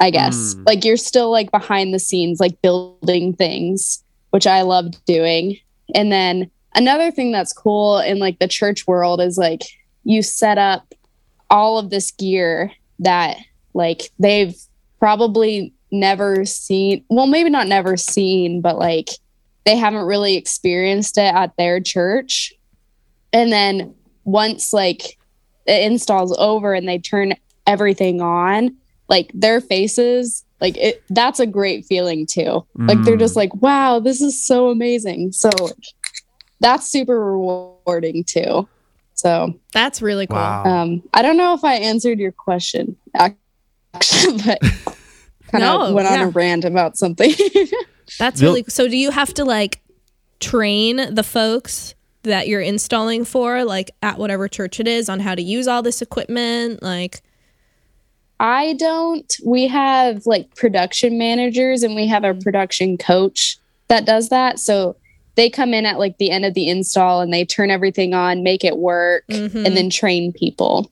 [0.00, 0.54] I guess.
[0.54, 0.66] Mm.
[0.66, 5.58] Like you're still like behind the scenes, like building things, which I loved doing.
[5.94, 9.62] And then another thing that's cool in like the church world is like
[10.04, 10.94] you set up
[11.50, 13.36] all of this gear that
[13.74, 14.54] like they've
[14.98, 17.04] probably never seen.
[17.08, 19.10] Well, maybe not never seen, but like
[19.64, 22.52] they haven't really experienced it at their church.
[23.32, 25.18] And then once like
[25.66, 27.34] the install's over and they turn
[27.66, 28.76] everything on,
[29.08, 32.66] like their faces, like it that's a great feeling too.
[32.76, 33.20] Like they're Mm.
[33.20, 35.32] just like, wow, this is so amazing.
[35.32, 35.50] So
[36.60, 38.68] that's super rewarding too.
[39.14, 40.36] So That's really cool.
[40.36, 40.64] Wow.
[40.64, 43.38] um I don't know if I answered your question actually,
[44.44, 47.32] but kind of No, went on a rant about something.
[48.18, 48.88] That's They'll- really so.
[48.88, 49.80] Do you have to like
[50.40, 55.34] train the folks that you're installing for, like at whatever church it is, on how
[55.34, 56.82] to use all this equipment?
[56.82, 57.22] Like,
[58.38, 59.32] I don't.
[59.44, 64.58] We have like production managers and we have a production coach that does that.
[64.58, 64.96] So
[65.36, 68.42] they come in at like the end of the install and they turn everything on,
[68.42, 69.64] make it work, mhm.
[69.66, 70.90] and then train people.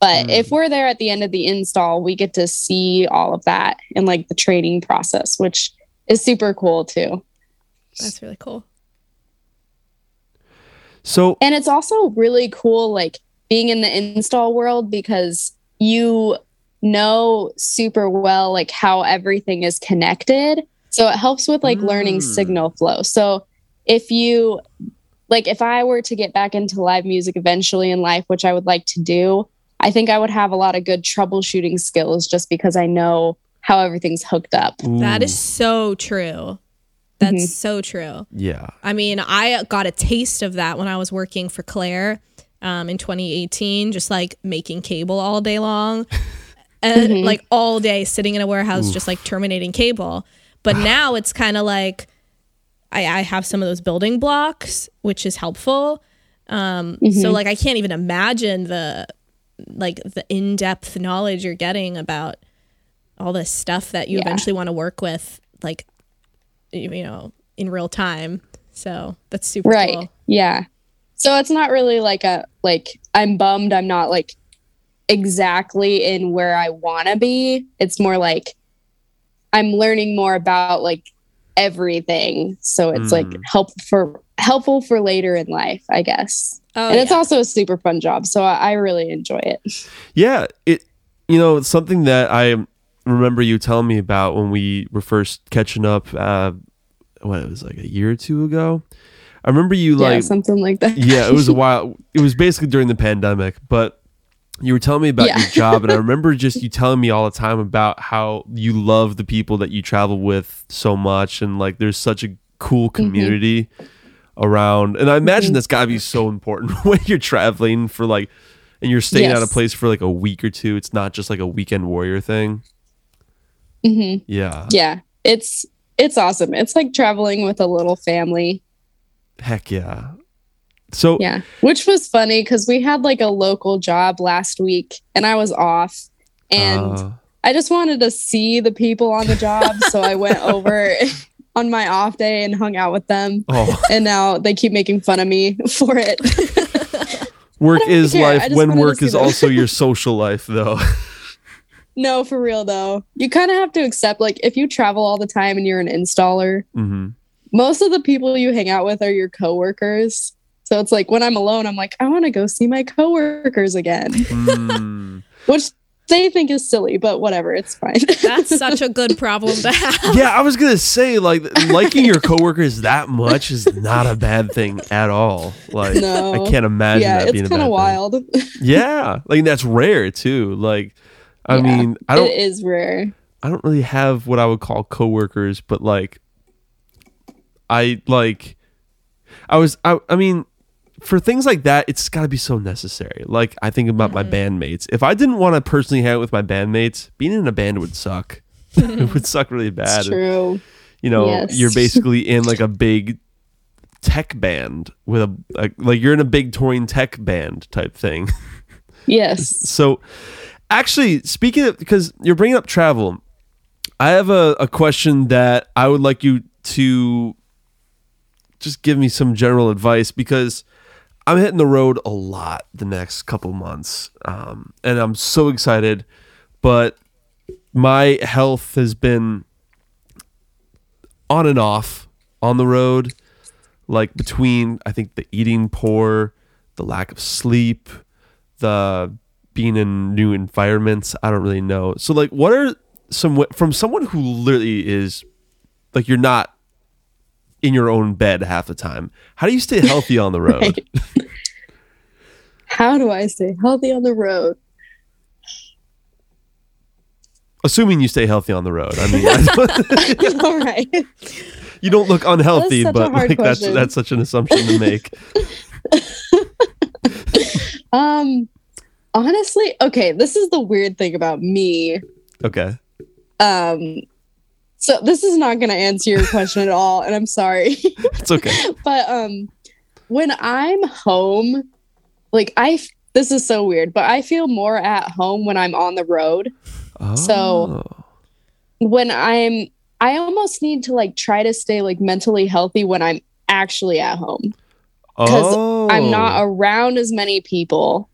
[0.00, 0.30] But Mm.
[0.30, 3.44] if we're there at the end of the install, we get to see all of
[3.46, 5.72] that and like the training process, which
[6.06, 7.22] is super cool too.
[7.98, 8.62] that's really cool.
[11.02, 16.36] So And it's also really cool, like being in the install world because you
[16.82, 20.62] know super well like how everything is connected.
[20.90, 22.22] So it helps with like learning Mm.
[22.22, 23.02] signal flow.
[23.02, 23.46] So
[23.84, 24.60] if you
[25.28, 28.52] like if I were to get back into live music eventually in life, which I
[28.52, 29.48] would like to do,
[29.80, 33.36] I think I would have a lot of good troubleshooting skills just because I know
[33.60, 34.76] how everything's hooked up.
[34.78, 36.58] That Ooh, is so true.
[37.18, 37.48] That's Mhm.
[37.48, 38.26] so true.
[38.30, 38.68] yeah.
[38.82, 42.20] I mean, I got a taste of that when I was working for Clair
[42.62, 46.06] um, in 2018, just like making cable all day long,
[46.94, 47.24] and Mhm.
[47.24, 50.26] like all day sitting in a warehouse, just like terminating cable.
[50.62, 52.06] But now it's kind of like
[52.92, 56.02] I, I have some of those building blocks, which is helpful.
[56.48, 57.32] Um, So Mhm.
[57.32, 59.06] like I can't even imagine the
[59.68, 62.36] like the in depth knowledge you're getting about
[63.18, 64.22] all this stuff that you Yeah.
[64.26, 65.86] eventually want to work with, like
[66.72, 68.42] you you know, in real time.
[68.72, 70.12] So that's super right cool.
[70.26, 70.64] yeah
[71.14, 74.34] so it's not really like a like i'm bummed i'm not like
[75.08, 78.54] exactly in where i want to be it's more like
[79.52, 81.04] i'm learning more about like
[81.56, 83.40] everything so it's like Mm.
[83.44, 87.16] help for helpful for later in life i guess Oh, and it's yeah.
[87.16, 89.60] also a super fun job so I, I really enjoy it
[90.14, 90.84] Yeah, it
[91.28, 92.54] you know, it's something that I
[93.06, 96.52] remember you telling me about when we were first catching up uh
[97.22, 98.82] what it was like a year or two ago.
[99.42, 101.96] I remember you yeah like something like that yeah, it was a while.
[102.12, 104.02] It was basically during the pandemic, but
[104.62, 105.38] you were telling me about Yeah.
[105.38, 108.72] your job, and I remember just you telling me all the time about how you
[108.72, 112.88] love the people that you travel with so much, and like there's such a cool
[112.90, 112.96] Mm-hmm.
[113.04, 113.68] community
[114.38, 114.96] around.
[114.96, 115.54] And I imagine Mhm.
[115.54, 118.28] that's got to be so important when you're traveling for like,
[118.82, 119.52] and you're staying at a Yes.
[119.52, 120.76] place for like a week or two.
[120.76, 122.62] It's not just like a weekend warrior thing.
[123.84, 125.64] hmm Yeah, yeah it's
[125.98, 128.62] it's awesome it's like traveling with a little family
[129.38, 130.12] heck yeah.
[130.96, 135.26] So Yeah, which was funny because we had like a local job last week and
[135.26, 136.08] I was off
[136.50, 137.10] and uh,
[137.44, 139.76] I just wanted to see the people on the job.
[139.90, 140.94] so I went over
[141.56, 143.44] on my off day and hung out with them.
[143.48, 146.18] oh, And now they keep making fun of me for it.
[147.58, 148.38] work is care.
[148.38, 149.22] Life when work is them.
[149.22, 150.78] also your social life, though.
[151.94, 153.04] no, for real though.
[153.16, 155.80] You kind of have to accept like if you travel all the time and you're
[155.80, 157.08] an installer, hmm
[157.52, 160.32] most of the people you hang out with are your coworkers.
[160.66, 163.74] So it's like when I'm alone, I'm like, I want to go see my coworkers
[163.74, 165.22] again, Mm.
[165.46, 165.70] which
[166.08, 167.94] they think is silly, but whatever, it's fine.
[168.22, 170.14] That's such a good problem to have.
[170.16, 174.52] yeah, I was gonna say like liking your coworkers that much is not a bad
[174.52, 175.52] thing at all.
[175.72, 176.34] Like No.
[176.46, 178.12] I can't imagine yeah, that being it's kind of wild.
[178.12, 178.42] thing.
[178.60, 180.54] Yeah, like that's rare too.
[180.56, 180.94] Like
[181.44, 183.12] I Yeah, mean, I don't is rare.
[183.42, 186.18] I don't really have what I would call coworkers, but like
[187.68, 188.56] I like
[189.48, 190.44] I was I I mean
[191.00, 193.24] for things like that, it's got to be so necessary.
[193.26, 194.60] Like I think about my mm-hmm.
[194.60, 194.86] bandmates.
[194.92, 197.78] If I didn't want to personally hang out with my bandmates, being in a band
[197.78, 198.42] would suck.
[198.76, 200.00] it would suck really bad.
[200.00, 200.60] It's true.
[201.02, 201.58] you know Yes.
[201.58, 203.18] you're basically in like a big
[204.02, 208.28] tech band with a, a like you're in a big touring tech band type thing
[209.06, 209.68] Yes.
[209.68, 210.00] so
[210.70, 213.22] actually speaking of because you're bringing up travel
[213.98, 217.34] i have a, a question that i would like you to
[218.60, 220.64] just give me some general advice because
[221.26, 226.04] i'm hitting the road a lot the next couple months um, and i'm so excited
[226.62, 226.96] but
[227.72, 229.44] my health has been
[231.28, 232.08] on and off
[232.42, 233.12] on the road
[233.88, 236.32] like between i think the eating poor
[236.76, 237.88] the lack of sleep
[238.58, 239.12] the
[239.54, 241.94] being in new environments i don't really know.
[241.96, 242.76] So like what are
[243.10, 245.24] some from someone who literally is
[245.94, 246.55] like you're not
[247.66, 250.62] in your own bed half the time how do you stay healthy on the road
[250.62, 250.78] Right.
[252.68, 254.56] How do I stay healthy on the road?
[257.64, 261.06] assuming you stay healthy on the road i mean I All right.
[261.80, 265.10] you don't look unhealthy but like that's that's such an assumption to make
[267.92, 268.48] Um
[269.14, 272.00] honestly, okay, this is the weird thing about me.
[272.44, 272.76] okay
[273.40, 274.00] Um
[274.86, 277.76] so this is not going to answer your question at all and I'm sorry.
[278.20, 278.52] it's okay
[278.84, 279.48] but um
[280.08, 281.64] when i'm home
[282.32, 282.78] like i
[283.14, 286.52] this is so weird but i feel more at home when i'm on the road
[287.16, 288.04] So- Oh.
[288.78, 289.66] when i'm
[290.00, 293.18] i almost need to like try to stay like mentally healthy when i'm
[293.48, 294.54] actually at home
[295.16, 295.88] 'cause oh.
[295.90, 298.08] i'm not around as many people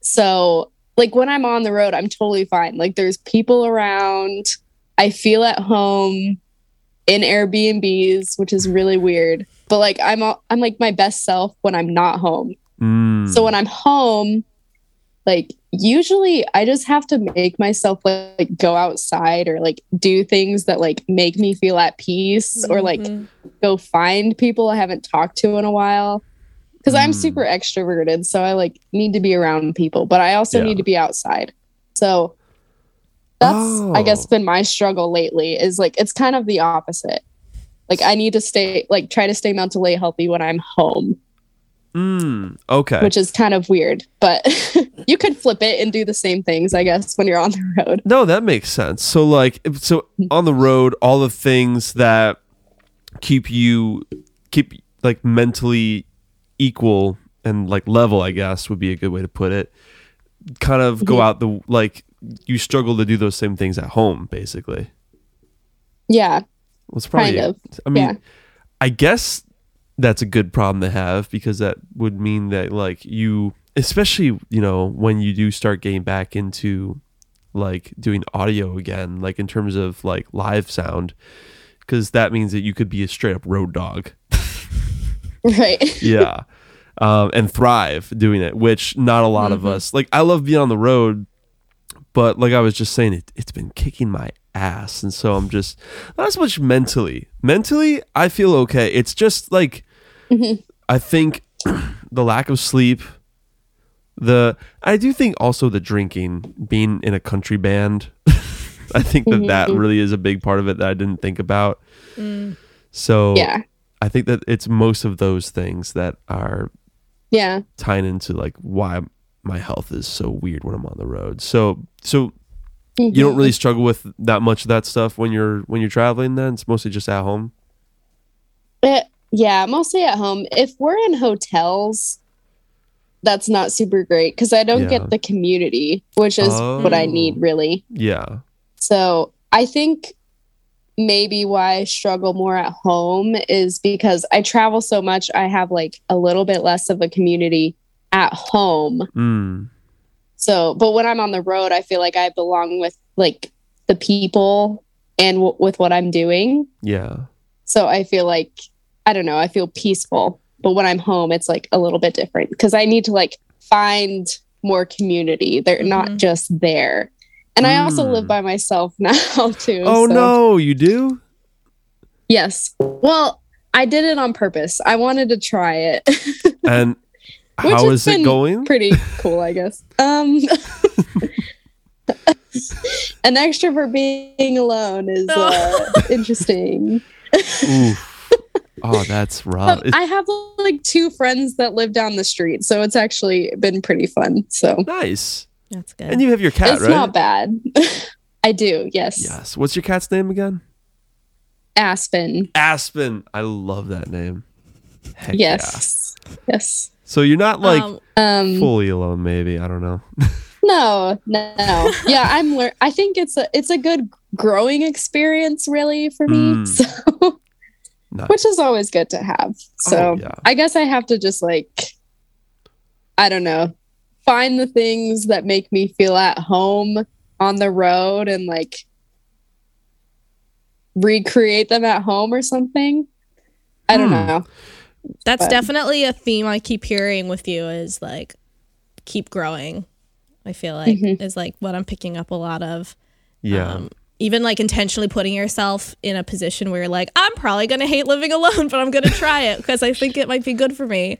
[0.00, 4.46] so like when i'm on the road i'm totally fine like there's people around
[4.98, 6.40] i feel at home
[7.06, 11.54] in airbnbs which is really weird but like i'm all, i'm like my best self
[11.62, 13.28] when i'm not home Mm.
[13.32, 14.42] So when I'm home,
[15.24, 20.64] like usually I just have to make myself like go outside or like do things
[20.64, 23.28] that like make me feel at peace or like Mhm.
[23.62, 26.24] go find people I haven't talked to in a while.
[26.84, 27.14] Cause I'm Mm.
[27.14, 28.26] super extroverted.
[28.26, 30.64] So I like need to be around people, but I also Yeah.
[30.64, 31.52] need to be outside.
[31.94, 32.34] So
[33.42, 34.28] that's I guess Oh.
[34.30, 37.22] been my struggle lately is like it's kind of the opposite.
[37.88, 41.18] Like I need to stay like try to stay mentally healthy when I'm home,
[41.94, 43.00] Mm, okay.
[43.02, 44.40] which is kind of weird, but
[45.06, 47.84] you could flip it and do the same things, I guess, when you're on the
[47.86, 48.02] road.
[48.06, 49.02] No, that makes sense.
[49.04, 52.38] So like if- so on the road, all the things that
[53.20, 54.02] keep you
[54.52, 56.06] keep like mentally
[56.58, 59.70] equal and like level, I guess would be a good way to put it.
[60.60, 61.20] Kind of go Mhm.
[61.22, 62.04] out the like
[62.46, 64.90] you struggle to do those same things at home, basically.
[66.08, 66.40] Yeah,
[66.88, 67.80] Well, it's probably kind of.
[67.86, 68.14] I mean, yeah.
[68.80, 69.44] I guess
[69.98, 74.60] that's a good problem to have because that would mean that like you especially, you
[74.60, 77.00] know, when you do start getting back into
[77.54, 81.14] like doing audio again, like in terms of like live sound
[81.80, 84.12] because that means that you could be a straight up road dog.
[85.44, 85.82] Right.
[86.02, 86.44] Yeah.
[86.98, 90.08] um, and thrive doing it, which not a lot of us like.
[90.12, 91.26] I love being on the road,
[92.12, 95.02] but like I was just saying, it, it's been kicking my ass.
[95.02, 95.78] And so I'm just
[96.18, 97.28] not as much mentally.
[97.42, 98.92] Mentally, I feel okay.
[98.92, 99.84] It's just like,
[100.30, 100.60] mm-hmm.
[100.88, 101.42] I think
[102.12, 103.00] the lack of sleep,
[104.16, 108.10] the, I do think also the drinking, being in a country band.
[108.94, 109.78] I think that that mm-hmm.
[109.78, 111.80] really is a big part of it that I didn't think about.
[112.16, 112.56] Mm.
[112.90, 113.62] So yeah.
[114.02, 116.70] I think that it's most of those things that are
[117.30, 117.62] Yeah.
[117.78, 119.00] tying into like why
[119.42, 121.40] my health is so weird when I'm on the road.
[121.40, 122.32] So so
[122.98, 123.20] you Mm-hmm.
[123.20, 126.52] don't really struggle with that much of that stuff when you're when you're traveling then
[126.54, 127.50] it's mostly just at home.
[128.82, 130.46] Eh, yeah, mostly at home.
[130.52, 132.18] If we're in hotels,
[133.22, 134.88] that's not super great because I don't Yeah.
[134.98, 137.10] get the community, which is what I Oh.
[137.10, 137.82] need really.
[137.88, 138.40] Yeah.
[138.76, 140.12] So I think
[140.98, 145.30] maybe why I struggle more at home is because I travel so much.
[145.34, 147.74] I have like a little bit less of a community
[148.12, 149.00] at home.
[149.16, 149.68] Mm.
[150.36, 153.50] So, but when I'm on the road, I feel like I belong with like
[153.86, 154.84] the people
[155.18, 156.66] and w- with what I'm doing.
[156.82, 157.16] Yeah.
[157.64, 158.50] So I feel like,
[159.06, 160.40] I don't know, I feel peaceful.
[160.60, 163.36] But when I'm home, it's like a little bit different because I need to like
[163.60, 164.26] find
[164.62, 165.60] more community.
[165.60, 166.16] They're not Mhm.
[166.18, 167.10] just there.
[167.56, 168.12] And I also Mm.
[168.12, 169.12] live by myself now
[169.58, 169.82] too.
[169.84, 171.20] Oh so- no, you do?
[172.28, 172.74] Yes.
[172.78, 173.40] Well,
[173.74, 174.80] I did it on purpose.
[174.84, 176.08] I wanted to try it.
[176.64, 176.94] And
[177.62, 178.64] Which how has is it going?
[178.64, 179.82] Pretty cool, I guess.
[179.98, 180.40] Um
[183.24, 187.02] an extrovert being alone is uh, interesting.
[188.84, 189.80] Oh, that's rough.
[189.84, 190.26] But I have
[190.58, 194.44] like two friends that live down the street, so it's actually been pretty fun.
[194.48, 195.46] So nice.
[195.70, 196.08] That's good.
[196.08, 196.90] And you have your cat, it's right?
[196.90, 197.60] not bad.
[198.42, 199.22] I do, yes.
[199.22, 199.56] Yes.
[199.56, 200.62] What's your cat's name again?
[201.76, 202.48] Aspen.
[202.56, 203.22] Aspen.
[203.32, 204.42] I love that name.
[205.14, 205.58] Heck yeah.
[206.48, 206.90] Yes.
[207.12, 209.58] So you're not like Um, Um fully alone, maybe.
[209.58, 210.00] I don't know.
[210.62, 211.92] no, no, no.
[212.06, 216.54] Yeah, I'm I think it's a it's a good growing experience really for me.
[216.54, 216.66] Mm.
[217.20, 217.38] So
[218.14, 218.28] Nice.
[218.28, 219.54] which is always good to have.
[219.80, 220.32] So Oh, yeah.
[220.46, 221.82] I guess I have to just like
[223.18, 223.74] I don't know,
[224.24, 227.06] find the things that make me feel at home
[227.40, 228.74] on the road and like
[230.94, 233.06] recreate them at home or something.
[233.88, 234.26] I don't Hmm.
[234.26, 234.44] know.
[235.24, 238.34] That's but- definitely a theme I keep hearing with you is like
[239.04, 239.84] keep growing.
[240.44, 241.20] I feel like Mhm.
[241.22, 242.96] is like what I'm picking up a lot of.
[243.42, 243.72] Yeah.
[243.74, 247.86] Um, even like intentionally putting yourself in a position where you're like, I'm probably gonna
[247.86, 250.76] hate living alone, but I'm gonna try it because I think it might be good
[250.76, 251.18] for me.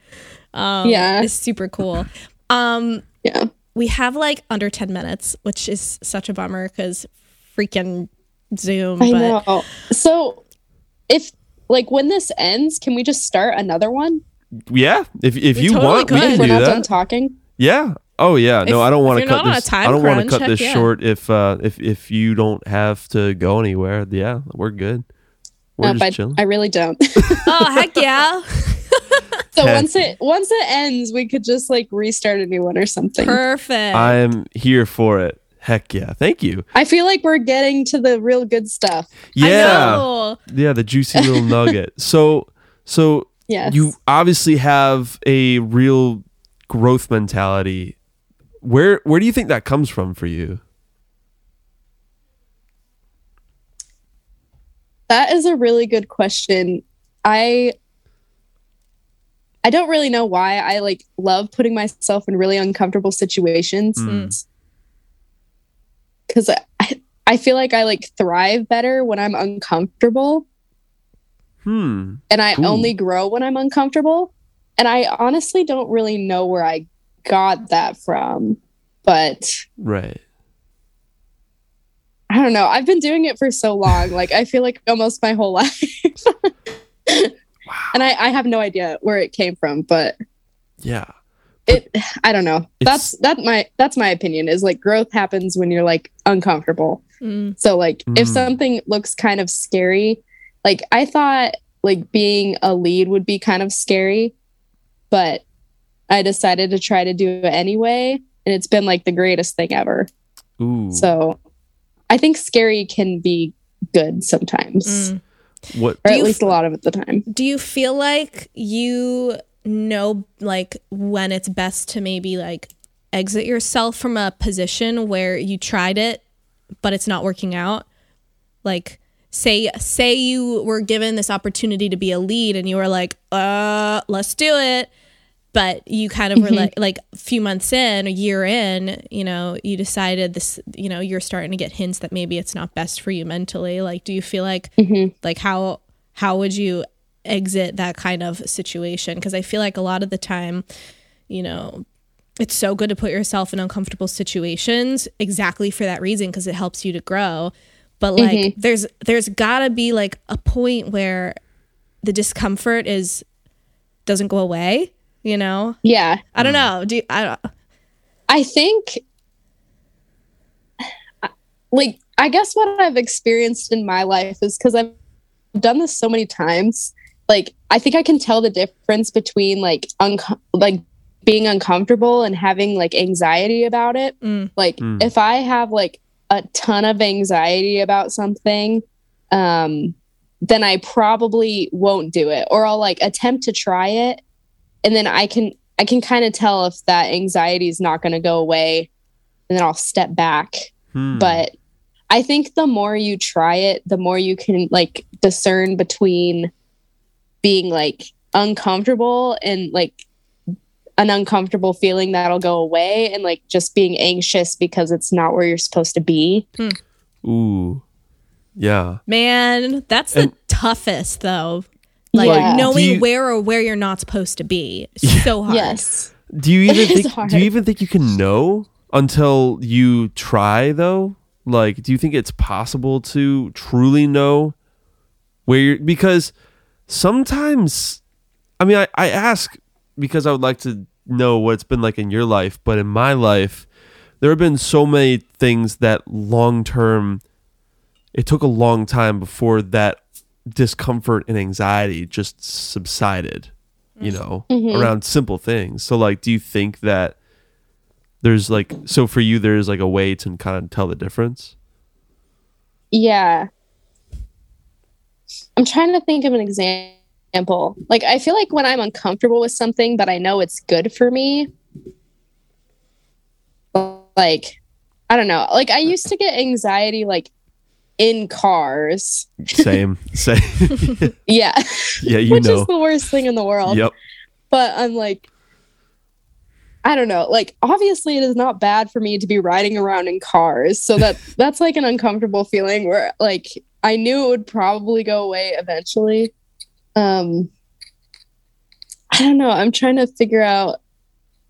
[0.53, 1.21] Um, Yeah.
[1.21, 2.05] it's super cool.
[2.49, 3.45] Um, Yeah.
[3.75, 7.05] we have like under 10 minutes, which is such a bummer because
[7.57, 8.07] freaking
[8.57, 9.01] Zoom.
[9.01, 9.63] I but know.
[9.91, 10.43] So
[11.09, 11.31] if
[11.69, 14.21] like when this ends, can we just start another one?
[14.69, 15.03] yeah.
[15.23, 16.29] If if We you totally want, we could.
[16.29, 16.65] can We're do not that.
[16.73, 17.35] done talking.
[17.57, 17.95] Yeah.
[18.19, 18.63] Oh yeah.
[18.63, 19.65] No, If- I don't want if to you're cut not on a this.
[19.65, 20.73] time I don't want to crunch, cut heck this yeah.
[20.73, 21.03] short.
[21.03, 25.03] If uh if if you don't have to go anywhere, yeah, we're good.
[25.77, 26.35] We're No, just chilling.
[26.37, 26.97] I really don't.
[27.47, 28.41] oh heck yeah,
[29.51, 29.73] so Okay.
[29.73, 33.25] once it once it ends, we could just like restart a new one or something.
[33.25, 33.95] perfect.
[33.95, 35.41] I am here for it.
[35.63, 36.11] Heck yeah.
[36.11, 36.65] Thank you.
[36.75, 39.07] I feel like we're getting to the real good stuff.
[39.41, 39.63] I Yeah.
[39.95, 40.37] know.
[40.53, 41.93] Yeah, the juicy little nugget.
[41.97, 42.49] So
[42.83, 43.73] so Yes.
[43.73, 46.21] you obviously have a real
[46.67, 47.95] growth mentality.
[48.59, 50.59] Where where do you think that comes from for you?
[55.09, 56.83] That is a really good question.
[57.23, 57.73] I
[59.63, 64.45] I don't really know why I like love putting myself in really uncomfortable situations Mm.
[66.33, 70.47] Because I, I feel like I like thrive better when I'm uncomfortable
[71.63, 72.15] Hmm.
[72.29, 72.65] and I Cool.
[72.65, 74.33] only grow when I'm uncomfortable.
[74.77, 76.87] And I honestly don't really know where I
[77.23, 78.57] got that from,
[79.03, 79.45] but
[79.77, 80.19] Right.
[82.29, 82.65] I don't know.
[82.65, 84.09] I've been doing it for so long.
[84.09, 85.83] Like I feel like almost my whole life.
[87.07, 90.17] And I, I have no idea where it came from, but
[90.79, 91.05] Yeah.
[91.67, 91.89] It
[92.23, 92.67] I don't know.
[92.81, 97.03] That's that my that's my opinion is like growth happens when you're like uncomfortable.
[97.21, 97.57] Mm.
[97.59, 98.33] So like if Mm.
[98.33, 100.21] something looks kind of scary,
[100.65, 104.33] like I thought like being a lead would be kind of scary,
[105.09, 105.43] but
[106.09, 109.73] I decided to try to do it anyway, and it's been like the greatest thing
[109.73, 110.07] ever.
[110.61, 110.91] Ooh.
[110.91, 111.39] So
[112.09, 113.53] I think scary can be
[113.93, 115.13] good sometimes.
[115.13, 115.21] Mm.
[115.75, 115.97] what?
[116.05, 117.23] Or at least a lot of it the time.
[117.31, 122.69] Do you feel like you know like when it's best to maybe like
[123.11, 126.23] exit yourself from a position where you tried it
[126.81, 127.85] but it's not working out?
[128.63, 128.99] Like
[129.31, 133.15] say say you were given this opportunity to be a lead and you were like,
[133.31, 134.89] "Uh, let's do it."
[135.53, 139.23] But you kind of were like like a few months in, a year in, you
[139.23, 142.73] know, you decided this, you know, you're starting to get hints that maybe it's not
[142.73, 143.81] best for you mentally.
[143.81, 144.71] Like do you feel like
[145.23, 145.81] like how
[146.13, 146.83] how would you
[147.25, 150.63] exit that kind of situation because i feel like a lot of the time
[151.27, 151.85] you know
[152.39, 156.55] it's so good to put yourself in uncomfortable situations exactly for that reason because it
[156.55, 157.51] helps you to grow
[157.99, 158.59] but like mm-hmm.
[158.59, 161.33] there's there's gotta be like a point where
[162.01, 163.23] the discomfort is
[164.05, 166.17] doesn't go away you know Yeah.
[166.35, 167.39] i don't know do you, i don't
[168.33, 168.97] I think
[171.71, 174.91] like I guess what I've experienced in my life is because I've
[175.59, 176.95] done this so many times.
[177.29, 180.79] Like I think I can tell the difference between like unco- like
[181.23, 184.19] being uncomfortable and having like anxiety about it.
[184.19, 184.51] Mm.
[184.57, 185.01] Like Mm.
[185.01, 185.99] if I have like
[186.29, 188.81] a ton of anxiety about something,
[189.31, 189.93] um,
[190.41, 194.21] then I probably won't do it, or I'll like attempt to try it,
[194.83, 198.11] and then I can I can kind of tell if that anxiety is not going
[198.13, 198.89] to go away,
[199.49, 200.55] and then I'll step back.
[200.91, 201.17] Hmm.
[201.19, 201.55] But
[202.09, 206.51] I think the more you try it, the more you can like discern between
[207.43, 210.05] being like uncomfortable and like
[210.97, 215.45] an uncomfortable feeling that'll go away and like just being anxious because it's not where
[215.45, 216.47] you're supposed to be.
[216.57, 216.69] Hmm.
[217.29, 217.83] Ooh.
[218.55, 218.99] Yeah.
[219.07, 221.63] man that's the toughest though
[222.13, 222.55] like Yeah.
[222.55, 226.13] knowing you- where or where you're not supposed to be It's so hard Yes.
[226.35, 227.29] Do you even think hard.
[227.31, 231.15] do you even think you can know until you try though?
[231.45, 234.53] Like do you think it's possible to truly know
[235.45, 236.31] where you're because
[236.93, 238.01] sometimes
[238.59, 239.57] I mean I, I ask
[239.97, 242.87] because I would like to know what it's been like in your life, but in
[242.87, 243.67] my life
[244.19, 247.21] there have been so many things that long term
[248.13, 249.99] it took a long time before that
[250.47, 253.51] discomfort and anxiety just subsided
[253.99, 254.21] you mm-hmm.
[254.21, 254.81] know mm-hmm.
[254.81, 255.83] around simple things.
[255.83, 257.17] So like do you think that
[258.21, 261.55] there's like so for you there's like a way to kind of tell the difference?
[262.91, 263.47] Yeah.
[265.57, 267.75] I'm trying to think of an example.
[267.89, 271.11] Like I feel like when I'm uncomfortable with something but I know it's good for
[271.11, 271.47] me,
[274.15, 274.61] like
[275.09, 275.47] I don't know.
[275.51, 277.29] Like I used to get anxiety like
[277.97, 279.27] in cars.
[279.45, 280.39] same same
[281.27, 281.53] Yeah.
[282.01, 283.77] yeah you Which know is the worst thing in the world.
[283.77, 283.91] yep
[284.49, 285.29] But I'm like
[286.85, 287.27] I don't know.
[287.29, 290.79] Like obviously it is not bad for me to be riding around in cars.
[290.79, 293.47] So that that's like an uncomfortable feeling where like
[293.83, 296.33] I knew it would probably go away eventually.
[296.95, 297.49] Um
[299.11, 299.51] I don't know.
[299.51, 300.79] I'm trying to figure out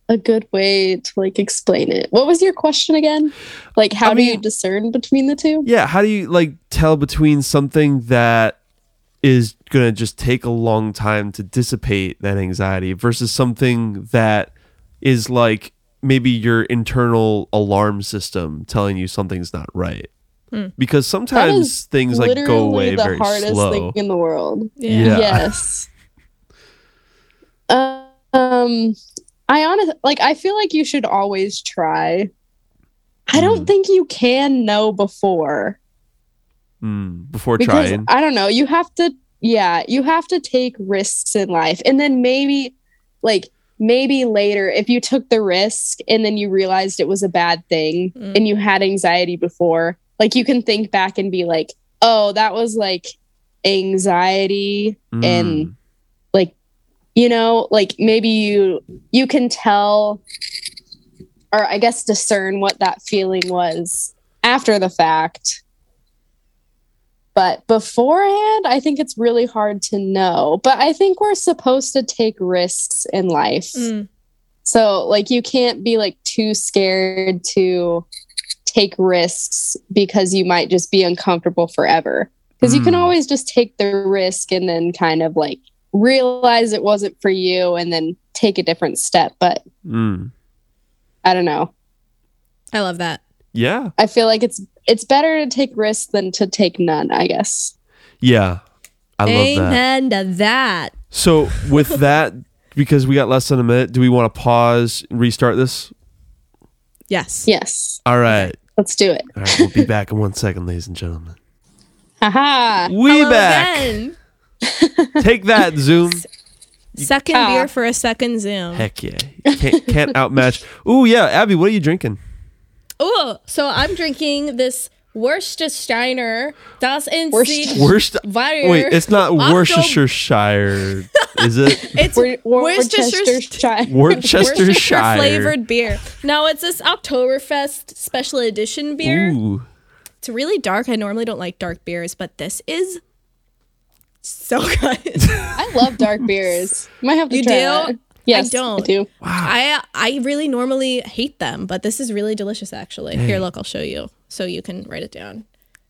[0.10, 2.08] a good way to like explain it.
[2.12, 3.32] What was your question again?
[3.78, 5.64] Like how I do you discern between the two?
[5.66, 8.60] yeah how do you like tell between something that
[9.22, 14.52] is gonna just take a long time to dissipate that anxiety versus something that
[15.00, 15.72] is like
[16.02, 20.12] maybe your internal alarm system telling you something's not right
[20.78, 24.70] because sometimes things like go away the very hardest slow thing in the world.
[24.76, 25.18] Yeah.
[25.20, 25.90] Yes.
[27.70, 28.94] um,
[29.50, 30.20] I honestly like.
[30.22, 32.30] I feel like you should always try.
[33.32, 33.68] I don't Mm.
[33.68, 35.80] think you can know before
[36.84, 38.48] Mm, before because trying I don't know.
[38.48, 39.12] You have to.
[39.40, 42.76] Yeah, you have to take risks in life, and then maybe,
[43.22, 43.50] like
[43.80, 47.68] maybe later, if you took the risk and then you realized it was a bad
[47.68, 48.36] thing, Mm.
[48.38, 52.54] and you had anxiety before, like you can think back and be like, oh, that
[52.54, 53.08] was like
[53.66, 55.76] anxiety and Mm.
[56.34, 56.56] like
[57.16, 60.22] you know, like maybe you you can tell
[61.52, 65.62] or I guess discern what that feeling was after the fact.
[67.36, 70.60] But beforehand, I think it's really hard to know.
[70.64, 73.72] But I think we're supposed to take risks in life.
[73.74, 74.08] Mm.
[74.64, 78.06] So, like, you can't be like too scared to
[78.74, 82.30] take risks because you might just be uncomfortable forever.
[82.60, 82.98] Because you can Mm.
[83.00, 85.60] always just take the risk and then kind of like
[85.92, 89.34] realize it wasn't for you and then take a different step.
[89.38, 90.32] But Mm.
[91.26, 91.74] I don't know.
[92.72, 93.22] I love that.
[93.54, 93.92] Yeah.
[93.98, 97.78] I feel like it's it's better to take risks than to take none, I guess.
[98.20, 98.60] Yeah.
[99.20, 99.68] I love that.
[99.68, 100.90] Amen to that.
[101.10, 102.34] So with that,
[102.76, 105.94] because we got less than a minute, do we want to pause, restart this?
[107.08, 107.46] Yes.
[107.48, 108.02] Yes.
[108.06, 108.56] All right.
[108.78, 109.22] Let's do it.
[109.36, 109.56] All right.
[109.60, 111.36] We'll be back in one second, ladies and gentlemen.
[112.22, 112.88] Haha.
[112.92, 113.78] We Hello back.
[113.80, 114.18] again.
[115.22, 116.12] Take that, Zoom.
[116.96, 117.48] Second Ah.
[117.48, 118.76] beer for a second Zoom.
[118.76, 119.18] Heck yeah.
[119.46, 120.64] Can't, can't outmatch.
[120.88, 121.26] Ooh, yeah.
[121.26, 122.18] Abby, what are you drinking?
[123.00, 126.54] Oh, so I'm drinking this Worcestershire.
[126.80, 128.18] Das in Worcester- Worst.
[128.26, 128.70] Weyer.
[128.70, 131.04] Wait, it's not Worcestershire,
[131.40, 131.92] is it?
[131.96, 133.20] It's Wor- Wor- Worcestershire.
[133.26, 133.86] Worcestershire.
[133.92, 135.16] Worcestershire.
[135.18, 136.00] flavored beer.
[136.24, 139.30] No, it's this Oktoberfest special edition beer.
[139.32, 139.62] Ooh.
[140.20, 140.88] It's really dark.
[140.90, 143.00] I normally don't like dark beers, but this is
[144.22, 145.00] so good.
[145.30, 146.88] I love dark beers.
[147.02, 147.60] Might have to You try do?
[147.94, 148.00] that.
[148.26, 148.82] Yes, don't.
[148.82, 149.02] I do.
[149.20, 149.28] Wow.
[149.28, 153.18] I I really normally hate them, but this is really delicious actually.
[153.18, 155.46] Here, look, I'll show you so you can write it down.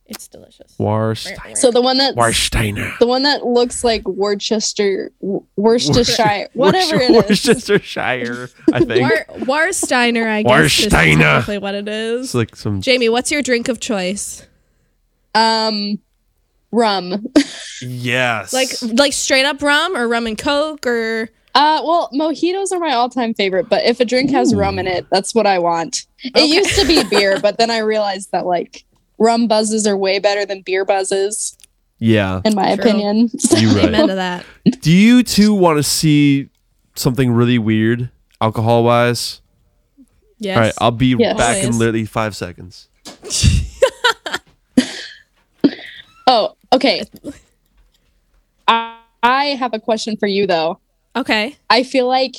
[0.05, 0.75] It's delicious.
[0.77, 2.99] Warst- So the one that Warsteiner.
[2.99, 5.11] the one that looks like Worcester,
[5.55, 7.45] Worcestershire, whatever it is.
[7.45, 9.09] Worcestershire, I think.
[9.09, 10.51] War, Warsteiner, I guess.
[10.51, 11.19] Warsteiner.
[11.19, 12.25] technically what it is.
[12.27, 12.81] it's like some.
[12.85, 14.45] Jaime, what's your drink of choice?
[15.33, 15.99] Um,
[16.71, 17.27] rum.
[17.85, 18.53] Yes.
[18.53, 22.93] Like like straight up rum or rum and coke or Uh, well, mojitos are my
[22.93, 26.07] all-time favorite, but if a drink has rum in it, that's what I want.
[26.23, 28.83] It used to be beer, but then I realized that like
[29.19, 31.55] rum buzzes are way better than beer buzzes,
[31.99, 32.41] Yeah.
[32.43, 32.83] in my True.
[32.83, 33.29] opinion.
[33.57, 34.45] You're amen to that.
[34.81, 36.49] Do you two want to see
[36.95, 38.09] something really weird,
[38.41, 39.41] alcohol wise?
[40.39, 40.57] Yes.
[40.57, 41.37] All right, I'll be Yes.
[41.37, 42.89] back in literally five seconds.
[46.27, 47.03] oh, okay.
[48.67, 50.79] I, I have a question for you though.
[51.15, 51.55] Okay.
[51.69, 52.35] I feel like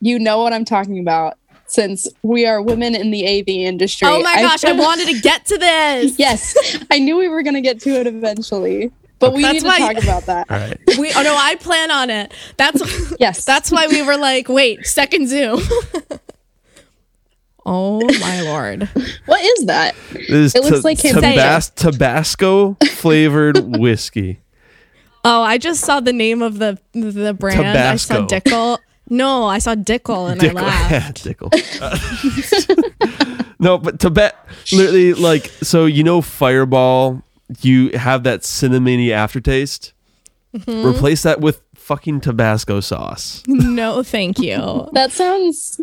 [0.00, 4.06] you know what I'm talking about since we are women in the AV industry.
[4.08, 6.18] Oh my gosh, I feel- wanted to get to this.
[6.18, 6.54] Yes,
[6.90, 9.66] I knew we were going to get to it eventually, but we That's need to
[9.66, 10.46] why- talk about that.
[10.50, 10.78] All right.
[10.98, 12.32] We oh no, I plan on it.
[12.56, 12.82] That's
[13.20, 13.44] Yes.
[13.52, 15.60] that's why we were like, wait, second Zoom.
[17.64, 18.88] oh my lord.
[19.26, 19.94] What is that?
[20.28, 21.16] This It looks ta- like him.
[21.16, 24.40] Tabas- Tabasco flavored whiskey.
[25.24, 27.66] Oh, I just saw the name of the the brand.
[27.66, 28.78] I saw Dickel.
[29.08, 30.62] No, I saw Dickel and I Dickle.
[30.66, 31.24] laughed.
[31.24, 31.50] Dickle.
[31.80, 31.98] Uh,
[33.58, 34.34] no, but Tibet,
[34.72, 37.22] literally, like, so you know, Fireball,
[37.60, 39.92] you have that cinnamony aftertaste.
[40.56, 40.86] Mm-hmm.
[40.86, 43.42] Replace that with fucking Tabasco sauce.
[43.46, 44.88] No, thank you.
[44.92, 45.80] That sounds.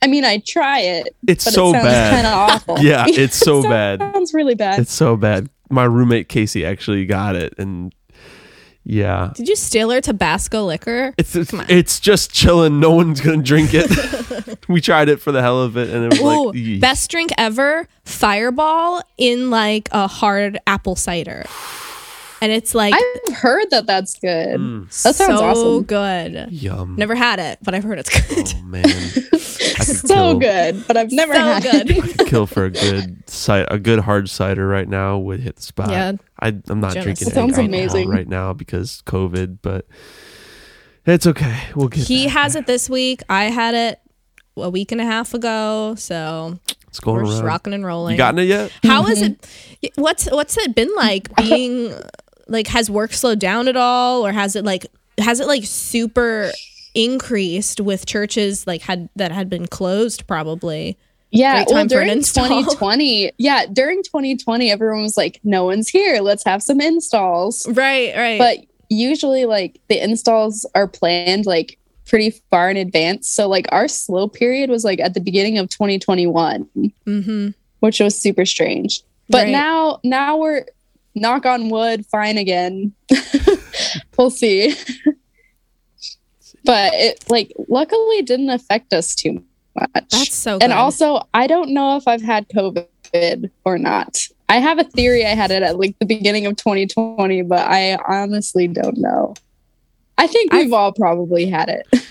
[0.00, 1.14] I mean, I try it.
[1.28, 2.14] It's but so it sounds bad.
[2.14, 2.84] Kind of awful.
[2.84, 3.94] Yeah, it's so bad.
[3.94, 4.14] It bad.
[4.14, 4.80] Sounds really bad.
[4.80, 5.48] It's so bad.
[5.70, 7.94] My roommate Casey actually got it, and
[8.84, 11.14] yeah, Did you steal her Tabasco liquor?
[11.16, 12.80] it's it's, it's just chilling.
[12.80, 14.58] No one's gonna drink it.
[14.68, 17.10] we tried it for the hell of it, and it was Ooh, like "Eesh." best
[17.10, 21.44] drink ever, Fireball in like a hard apple cider.
[22.42, 24.58] And it's like I've heard that that's good.
[24.58, 25.02] Mm.
[25.04, 25.82] That sounds so awesome.
[25.84, 26.48] good.
[26.52, 26.96] Yum.
[26.96, 28.52] Never had it, but I've heard it's good.
[28.56, 28.84] Oh man,
[29.82, 31.90] So kill, good, but I've never so had good.
[31.90, 32.18] it.
[32.18, 35.62] could kill for a good cider, a good hard cider right now would hit the
[35.62, 35.90] spot.
[35.90, 36.12] Yeah.
[36.40, 37.04] I, I'm not Jonah's.
[37.04, 38.08] drinking That any sounds amazing.
[38.08, 39.86] right now because COVID, but
[41.06, 41.60] it's okay.
[41.76, 42.06] We'll get.
[42.08, 42.34] he back.
[42.36, 43.22] has it this week.
[43.28, 44.00] I had it
[44.56, 45.94] a week and a half ago.
[45.96, 48.12] So It's going we're just rocking and rolling.
[48.14, 48.72] You gotten it yet?
[48.82, 49.46] How is it?
[49.96, 51.92] What's what's it been like being
[52.52, 52.68] like?
[52.68, 54.86] Has work slowed down at all, or has it like
[55.18, 56.52] has it like super
[56.94, 60.26] increased with churches like had that had been closed?
[60.26, 60.96] Probably.
[61.30, 62.44] Yeah, well, during install.
[62.48, 66.20] 2020, yeah, during 2020, everyone was like, "No one's here.
[66.20, 68.14] Let's have some installs." Right.
[68.14, 68.38] Right.
[68.38, 68.58] But
[68.90, 73.28] usually, like the installs are planned like pretty far in advance.
[73.28, 76.68] So, like our slow period was like at the beginning of 2021,
[77.06, 77.48] mm-hmm.
[77.80, 79.02] which was super strange.
[79.30, 79.52] But Right.
[79.52, 80.66] now, now we're
[81.14, 82.92] knock on wood, fine again.
[84.18, 84.74] we'll see.
[86.64, 89.42] but it like luckily didn't affect us too
[89.74, 89.90] much.
[90.10, 90.58] That's so.
[90.58, 90.64] Good.
[90.64, 94.18] And also, I don't know if I've had COVID or not.
[94.48, 97.96] I have a theory I had it at like the beginning of 2020, but I
[98.06, 99.34] honestly don't know.
[100.18, 101.86] I think we've all probably had it.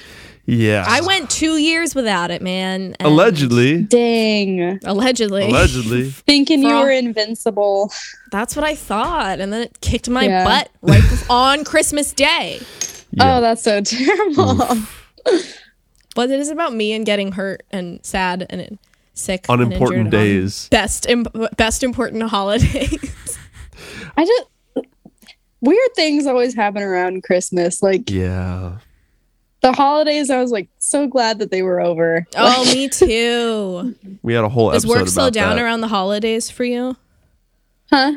[0.46, 0.86] Yeah.
[0.88, 2.96] I went two years without it, man.
[3.00, 3.84] and- allegedly.
[3.84, 4.80] Dang.
[4.84, 5.44] Allegedly.
[5.50, 6.10] Allegedly.
[6.12, 7.92] Thinking you For were invincible.
[8.32, 9.40] That's what I thought.
[9.40, 10.44] And then it kicked my Yeah.
[10.44, 12.60] butt right bef- on Christmas Day.
[13.12, 13.38] Yeah.
[13.38, 14.58] Oh, that's so terrible.
[16.16, 18.78] But it is about me and getting hurt and sad and
[19.14, 19.46] sick.
[19.48, 20.68] On and important injured on days.
[20.70, 23.38] Best, Im- best important holidays.
[24.18, 24.88] I just
[25.62, 27.82] weird things always happen around Christmas.
[27.84, 28.78] Like Yeah.
[29.62, 32.26] The holidays, I was like so glad that they were over.
[32.36, 33.96] oh, me too.
[34.22, 34.88] We had a whole episode.
[34.88, 35.64] Does work slow down that.
[35.64, 36.98] around the holidays for you?
[37.92, 38.14] Huh?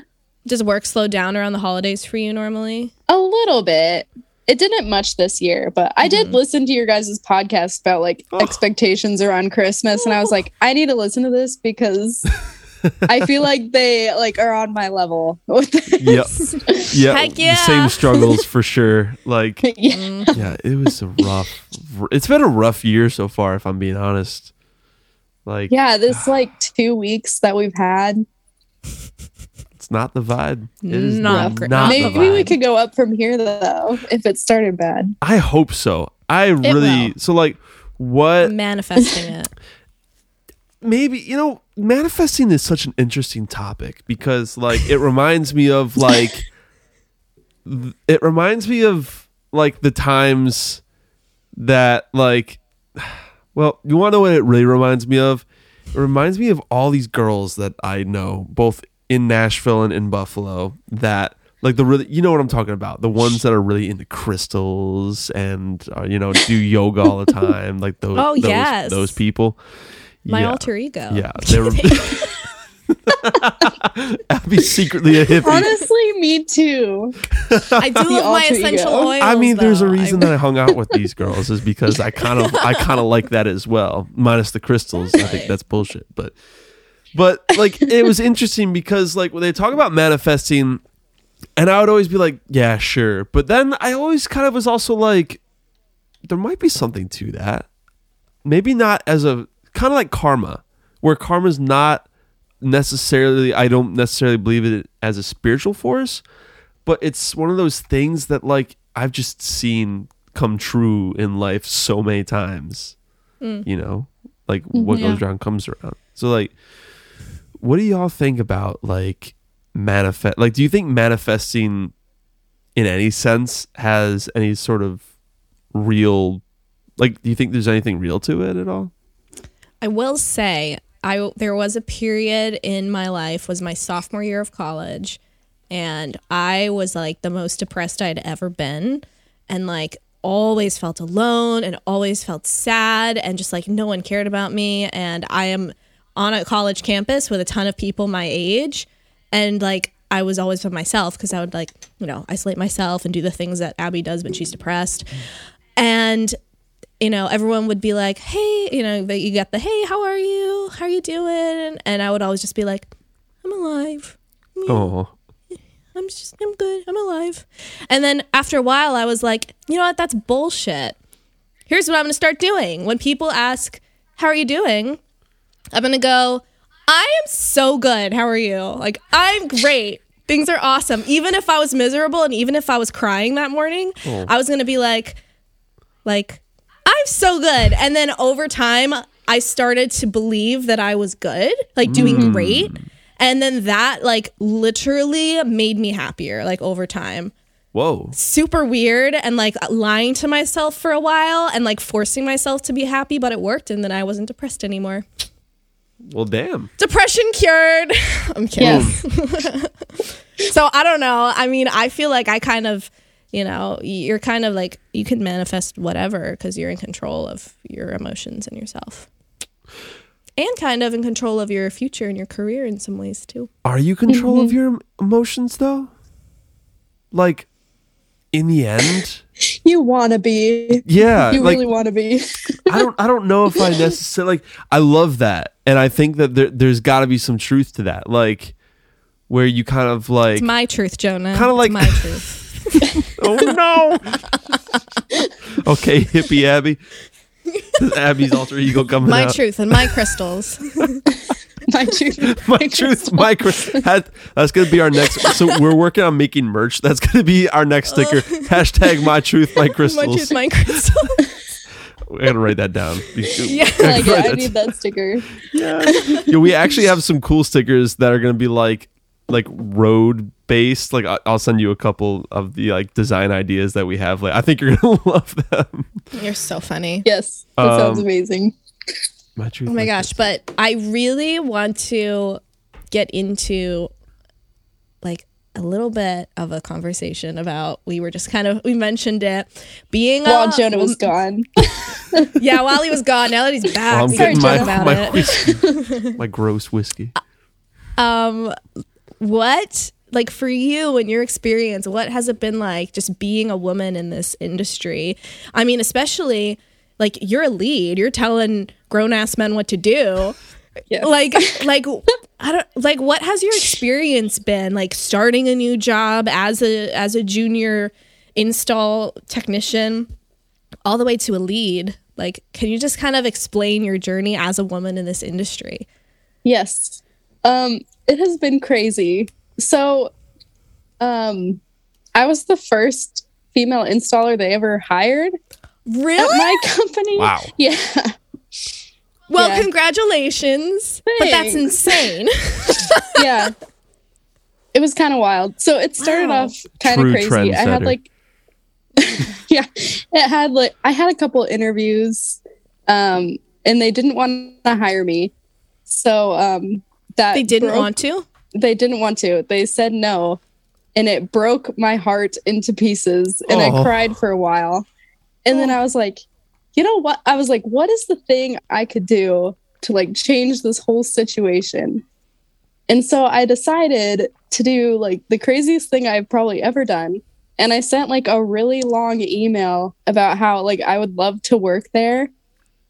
[0.47, 2.93] Does work slow down around the holidays for you normally?
[3.09, 4.09] A little bit.
[4.47, 6.35] It didn't much this year, but I did mm-hmm.
[6.35, 8.41] listen to your guys' podcast about like Oh.
[8.41, 12.25] expectations around Christmas, and I was like, I need to listen to this because
[13.03, 16.55] I feel like they like are on my level with this.
[16.95, 17.15] Yeah.
[17.17, 17.55] Heck yeah.
[17.57, 19.17] Same struggles for sure.
[19.25, 19.95] Like yeah.
[19.97, 20.37] Mm.
[20.37, 21.69] yeah, it was a rough
[22.13, 24.53] it's been a rough year so far if I'm being honest.
[25.45, 28.25] Like Yeah, this like two weeks that we've had.
[28.83, 30.69] it's not the vibe.
[30.83, 32.33] It is Not not, gr- not the Maybe vibe.
[32.33, 35.15] we could go up from here though, if it started bad.
[35.23, 36.11] I hope so.
[36.29, 37.13] I really will.
[37.19, 37.57] so like
[37.97, 39.49] what Manifesting it.
[40.81, 45.97] maybe you know manifesting is such an interesting topic because like it reminds me of
[45.97, 46.45] like
[48.09, 50.83] it reminds me of like the times
[51.57, 52.59] that like
[53.55, 55.45] well you want to know what it really reminds me of
[55.87, 60.11] it reminds me of all these girls that i know both in nashville and in
[60.11, 63.63] buffalo that like the really you know what i'm talking about the ones that are
[63.63, 68.35] really into crystals and uh, you know do yoga all the time like those Oh,
[68.35, 68.91] those, yes.
[68.91, 69.59] those people
[70.25, 70.51] My Yeah.
[70.51, 71.11] alter ego.
[71.13, 71.71] yeah they were
[74.31, 77.13] Abby's secretly a hippie Honestly, me too.
[77.73, 79.07] I do love my essential ego.
[79.09, 79.23] oils.
[79.23, 82.11] I mean, there's a reason that I hung out with these girls is because I
[82.11, 85.15] kind of, I kind of like that as well, minus the crystals.
[85.15, 86.35] I think that's bullshit, but,
[87.15, 90.81] but like it was interesting because like when they talk about manifesting,
[91.57, 94.67] and I would always be like, yeah, sure, but then I always kind of was
[94.67, 95.41] also like,
[96.29, 97.67] there might be something to that.
[98.45, 100.65] Maybe not as a kind of like karma,
[101.01, 102.09] where karma's not
[102.61, 103.53] necessarily.
[103.55, 106.23] I don't necessarily believe it as a spiritual force,
[106.85, 111.65] but it's one of those things that like I've just seen come true in life
[111.65, 112.97] so many times.
[113.41, 113.67] Mm.
[113.67, 114.07] You know,
[114.49, 115.09] like what Yeah.
[115.11, 115.95] goes around comes around.
[116.15, 116.53] So like,
[117.61, 119.35] what do y'all think about like
[119.75, 120.39] manifest?
[120.39, 121.93] Like, do you think manifesting
[122.77, 125.03] in any sense has any sort of
[125.73, 126.43] real?
[126.97, 128.93] Like, do you think there's anything real to it at all?
[129.85, 134.41] I will say I there was a period in my life was my sophomore year
[134.41, 135.21] of college
[135.71, 139.05] and I was like the most depressed I'd ever been
[139.47, 144.27] and like always felt alone and always felt sad and just like no one cared
[144.27, 145.75] about me and I am
[146.17, 148.89] on a college campus with a ton of people my age
[149.33, 153.05] and like I was always by myself because I would like, you know, isolate myself
[153.05, 155.05] and do the things that Abby does when she's depressed.
[155.77, 156.35] And
[157.05, 160.03] you know, everyone would be like, "Hey," you know, but you get the, "Hey, how
[160.05, 160.71] are you?
[160.73, 162.87] How are you doing?" And I would always just be like,
[163.45, 164.17] "I'm alive.
[164.57, 165.09] Oh,
[165.95, 166.83] I'm just, I'm good.
[166.89, 167.45] I'm alive."
[167.91, 169.99] And then after a while, I was like, "You know what?
[169.99, 170.97] That's bullshit."
[171.67, 172.87] Here's what I'm going to start doing.
[172.87, 173.81] When people ask,
[174.17, 174.99] "How are you doing?"
[175.75, 176.43] I'm going to go,
[176.89, 178.15] "I am so good.
[178.15, 181.05] How are you?" Like, "I'm great." Things are awesome.
[181.07, 184.47] Even if I was miserable and even if I was crying that morning, I was
[184.47, 185.17] going to be like
[186.07, 186.41] like
[186.87, 187.73] I'm so good.
[187.73, 188.95] And then over time,
[189.27, 192.33] I started to believe that I was good, like doing mm.
[192.33, 192.71] great.
[193.19, 197.33] And then that like literally made me happier like over time.
[197.73, 198.11] whoa!
[198.13, 202.73] Super weird and like lying to myself for a while and like forcing myself to
[202.73, 205.07] be happy, but it worked and then I wasn't depressed anymore.
[206.13, 206.71] Well, damn.
[206.77, 207.93] Depression cured.
[208.37, 208.63] I'm kidding.
[208.69, 209.71] Yes.
[210.51, 211.33] So I don't know.
[211.35, 212.91] I mean, I feel like I kind of,
[213.35, 217.57] you know, you're kind of like you can manifest whatever because you're in control of
[217.69, 219.11] your emotions and yourself,
[220.39, 223.49] and kind of in control of your future and your career in some ways too.
[223.65, 224.57] Are you control of mm-hmm.
[224.57, 225.89] your emotions though?
[227.11, 227.49] Like,
[228.31, 229.23] in the end,
[229.65, 230.85] You wanna be.
[230.87, 231.31] yeah.
[231.33, 232.21] You like, really wanna be.
[232.71, 235.55] I don't I don't know if I necessarily like I love that.
[235.67, 238.09] And I think that there there's gotta be some truth to that.
[238.09, 238.55] Like
[239.27, 241.33] where you kind of like It's my truth, Jonah.
[241.37, 242.43] Kinda It's like- my truth.
[243.27, 243.97] Oh no
[245.73, 246.79] Okay, hippie Abby.
[247.97, 249.35] Abby's alter ego coming My out.
[249.35, 250.59] truth and my crystals.
[251.73, 252.47] my truth.
[252.49, 253.51] my truth micro
[253.85, 257.49] had, that's gonna be our next so we're working on making merch that's gonna be
[257.49, 261.03] our next sticker hashtag my truth my My crystals truth, my crystal.
[262.09, 263.65] we're gonna write that down Yeah.
[263.81, 265.23] Like, Write I need that sticker.
[265.55, 268.89] yeah, we actually have some cool stickers that are gonna be like
[269.29, 273.73] like road based like I- i'll send you a couple of the like design ideas
[273.73, 275.87] that we have like i think you're gonna love them
[276.23, 277.03] You're so funny.
[277.07, 278.53] Yes, that sounds Um, amazing.
[279.37, 282.41] my truth Oh my gosh, but I really want to
[282.91, 283.89] get into
[285.03, 289.23] like a little bit of a conversation about we were just kind of we mentioned
[289.23, 289.47] it
[289.91, 291.45] being While a, Jonah was gone.
[292.41, 294.55] yeah while he was gone now that he's back Well, i'm we getting can my,
[294.57, 297.13] about my it whiskey my gross whiskey
[297.99, 298.53] um
[299.29, 303.57] what like for you and your experience what has it been like just being a
[303.57, 305.17] woman in this industry?
[305.55, 306.59] I mean especially
[306.99, 307.99] like you're a lead.
[307.99, 310.35] You're telling grown-ass men what to do.
[310.91, 311.05] Yes.
[311.05, 311.87] like like
[312.41, 316.91] i don't like what has your experience been like starting a new job as a
[316.91, 317.93] as a junior
[318.35, 320.09] install technician
[320.85, 321.97] all the way to a lead?
[322.17, 325.87] Like can you just kind of explain your journey as a woman in this industry?
[326.43, 327.03] Yes.
[327.45, 329.29] Um, it has been crazy.
[329.59, 330.13] So,
[331.01, 331.61] um,
[332.15, 335.41] I was the first female installer they ever hired at
[335.87, 337.19] really my company.
[337.19, 337.77] wow Yeah.
[339.29, 339.63] Well, Yeah.
[339.63, 341.03] congratulations.
[341.19, 342.29] But that's insane.
[343.21, 343.51] yeah.
[344.75, 345.61] It was kind of wild.
[345.61, 346.45] So it started Wow.
[346.45, 347.55] off kind of crazy.
[347.55, 348.11] I had like
[349.49, 352.41] Yeah, it had like I had a couple interviews
[352.89, 355.33] um and they didn't want to hire me.
[355.85, 356.83] So um
[357.17, 358.27] that they didn't broke- want to.
[358.55, 359.45] they didn't want to.
[359.49, 360.41] They said no.
[360.97, 363.79] And it broke my heart into pieces and Oh.
[363.79, 364.87] I cried for a while.
[365.45, 366.21] And then I was like,
[366.75, 367.21] you know what?
[367.27, 371.03] I was like, what is the thing I could do to like change this whole
[371.03, 372.05] situation?
[372.89, 377.21] And so I decided to do like the craziest thing I've probably ever done.
[377.59, 381.57] And I sent like a really long email about how like I would love to
[381.57, 382.29] work there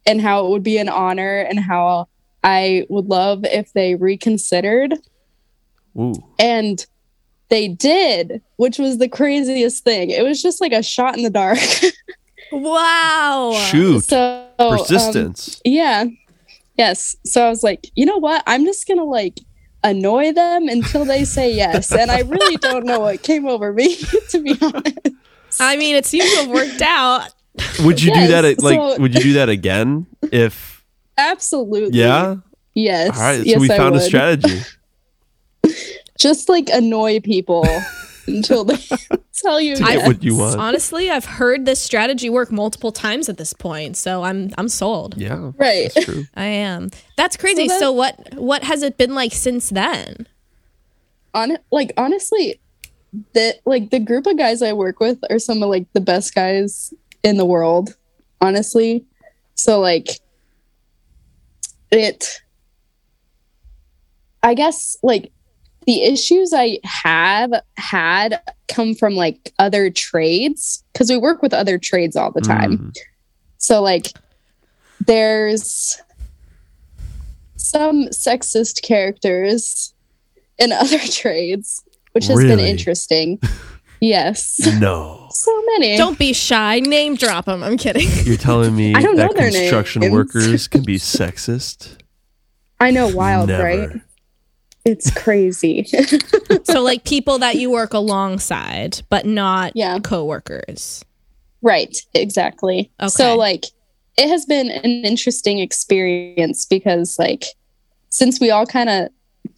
[0.06, 2.08] and how it would be an honor and how
[2.44, 4.94] I would love if they reconsidered
[5.98, 6.14] Ooh.
[6.38, 6.84] and
[7.48, 10.10] they did, which was the craziest thing.
[10.10, 11.58] It was just like a shot in the dark.
[12.52, 13.52] Wow.
[13.70, 14.04] Shoot.
[14.04, 15.60] so um, Persistence.
[15.64, 16.04] yeah.
[16.76, 17.16] Yes.
[17.24, 18.42] So I was like, you know what?
[18.46, 19.40] I'm just gonna like
[19.82, 21.90] annoy them until they say yes.
[21.92, 23.96] And I really don't know what came over me,
[24.30, 24.98] to be honest.
[25.58, 27.30] I mean, it seems to have worked out.
[27.84, 30.73] would you do yes, that like so- would you do that again if
[31.18, 31.98] Absolutely.
[31.98, 32.36] yeah
[32.74, 33.16] Yes.
[33.16, 34.60] all right so yes, we I found a strategy
[36.18, 37.66] Just like annoy people
[38.26, 38.76] until they
[39.34, 40.58] tell you To get what you want.
[40.60, 45.16] Honestly, I've heard this strategy work multiple times at this point, so I'm I'm sold.
[45.18, 45.90] yeah Right.
[45.92, 46.90] that's true I am.
[47.16, 47.66] That's crazy.
[47.68, 50.26] that- so what what has it been like since then?
[51.34, 52.60] on like honestly
[53.34, 56.32] that like the group of guys i work with are some of like the best
[56.32, 56.94] guys
[57.24, 57.96] in the world
[58.40, 59.04] honestly
[59.56, 60.20] so like
[61.94, 62.40] it
[64.42, 65.30] i guess like
[65.86, 71.78] the issues i have had come from like other trades because we work with other
[71.78, 72.96] trades all the time Mm.
[73.58, 74.12] so like
[75.06, 76.00] there's
[77.56, 79.92] some sexist characters
[80.58, 81.82] in other trades,
[82.12, 83.40] which has been interesting.
[84.00, 84.58] yes.
[84.80, 85.96] no So many.
[85.96, 86.78] Don't be shy.
[86.78, 87.64] Name drop them.
[87.64, 88.08] I'm kidding.
[88.24, 90.12] you're telling me I don't that know their construction names.
[90.12, 91.96] workers can be sexist
[92.80, 93.62] I know wild, Never.
[93.64, 93.90] right?
[94.84, 95.84] It's crazy.
[96.64, 99.98] so like people that you work alongside, but not Yeah.
[100.00, 101.04] coworkers.
[101.62, 102.90] right, exactly.
[103.00, 103.08] Okay.
[103.08, 103.64] So like
[104.16, 107.44] it has been an interesting experience because like
[108.10, 109.08] since we all kind of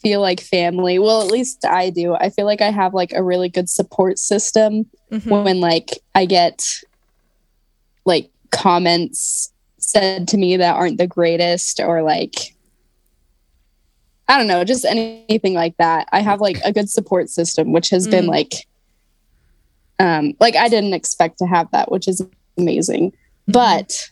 [0.03, 2.15] feel like family, well at least I do.
[2.15, 5.45] I feel like I have like a really good support system Mhm.
[5.45, 6.65] when like I get
[8.05, 12.55] like comments said to me that aren't the greatest or like
[14.29, 16.09] I don't know, just anything like that.
[16.11, 18.29] I have like a good support system which has been Mm.
[18.31, 18.67] like
[19.99, 22.25] um like I didn't expect to have that, which is
[22.59, 23.13] amazing.
[23.49, 24.11] But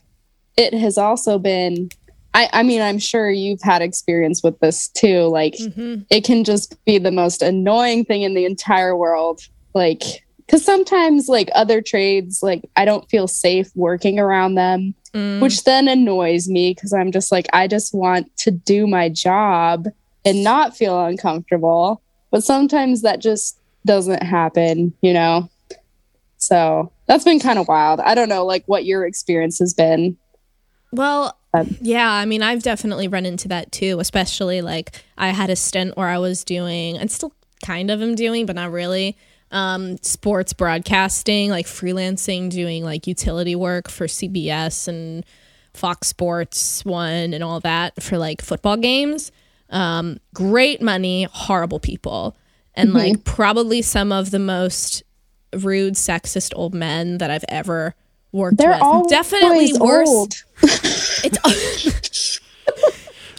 [0.56, 1.88] it has also been
[2.34, 6.04] I I mean, I'm sure you've had experience with this too like Mhm.
[6.10, 9.40] it can just be the most annoying thing in the entire world.
[9.74, 10.02] Like,
[10.38, 15.40] because sometimes, like other trades, like I don't feel safe working around them, Mm.
[15.40, 19.86] which then annoys me because I'm just like, I just want to do my job
[20.24, 22.00] and not feel uncomfortable.
[22.30, 23.56] But sometimes that just
[23.86, 25.48] doesn't happen, you know?
[26.38, 28.00] So that's been kind of wild.
[28.00, 30.16] I don't know, like, what your experience has been.
[30.94, 31.66] Well, that.
[31.80, 35.96] Yeah, I mean, I've definitely run into that too, especially like I had a stint
[35.96, 37.32] where I was doing, and still
[37.64, 39.16] kind of am doing, but not really,
[39.50, 45.24] um, sports broadcasting, like freelancing, doing like utility work for CBS and
[45.72, 49.32] Fox Sports One and all that for like football games.
[49.70, 52.36] Um, great money, horrible people,
[52.74, 55.02] and like probably some of the most
[55.52, 57.94] rude, sexist old men that I've ever
[58.34, 58.82] worked They're with.
[58.82, 60.08] all definitely worse.
[60.08, 60.34] Old.
[60.62, 62.40] It's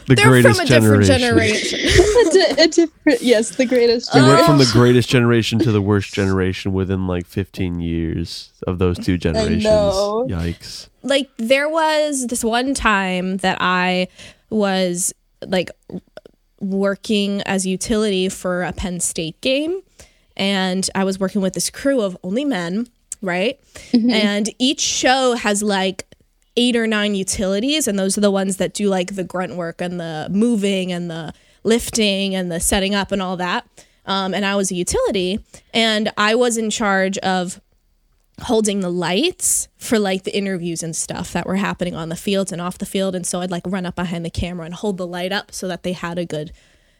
[0.06, 1.78] The they're greatest from a different generation.
[1.80, 1.80] generation.
[2.26, 4.14] a, di- a different, yes, the greatest.
[4.14, 8.78] We went from the greatest generation to the worst generation within like 15 years of
[8.78, 9.64] those two generations.
[9.64, 10.88] Yikes.
[11.02, 14.06] like there was this one time that I
[14.48, 15.12] was
[15.44, 15.72] like
[16.60, 19.80] working as utility for a Penn State game
[20.36, 22.86] and I was working with this crew of only men,
[23.22, 23.60] right?
[23.92, 26.06] And each show has like
[26.56, 29.80] eight or nine utilities and those are the ones that do like the grunt work
[29.80, 31.32] and the moving and the
[31.64, 33.66] lifting and the setting up and all that.
[34.06, 35.40] Um, and I was a utility
[35.74, 37.60] and I was in charge of
[38.42, 42.52] holding the lights for like the interviews and stuff that were happening on the fields
[42.52, 43.14] and off the field.
[43.14, 45.66] And so I'd like run up behind the camera and hold the light up so
[45.68, 46.52] that they had a good,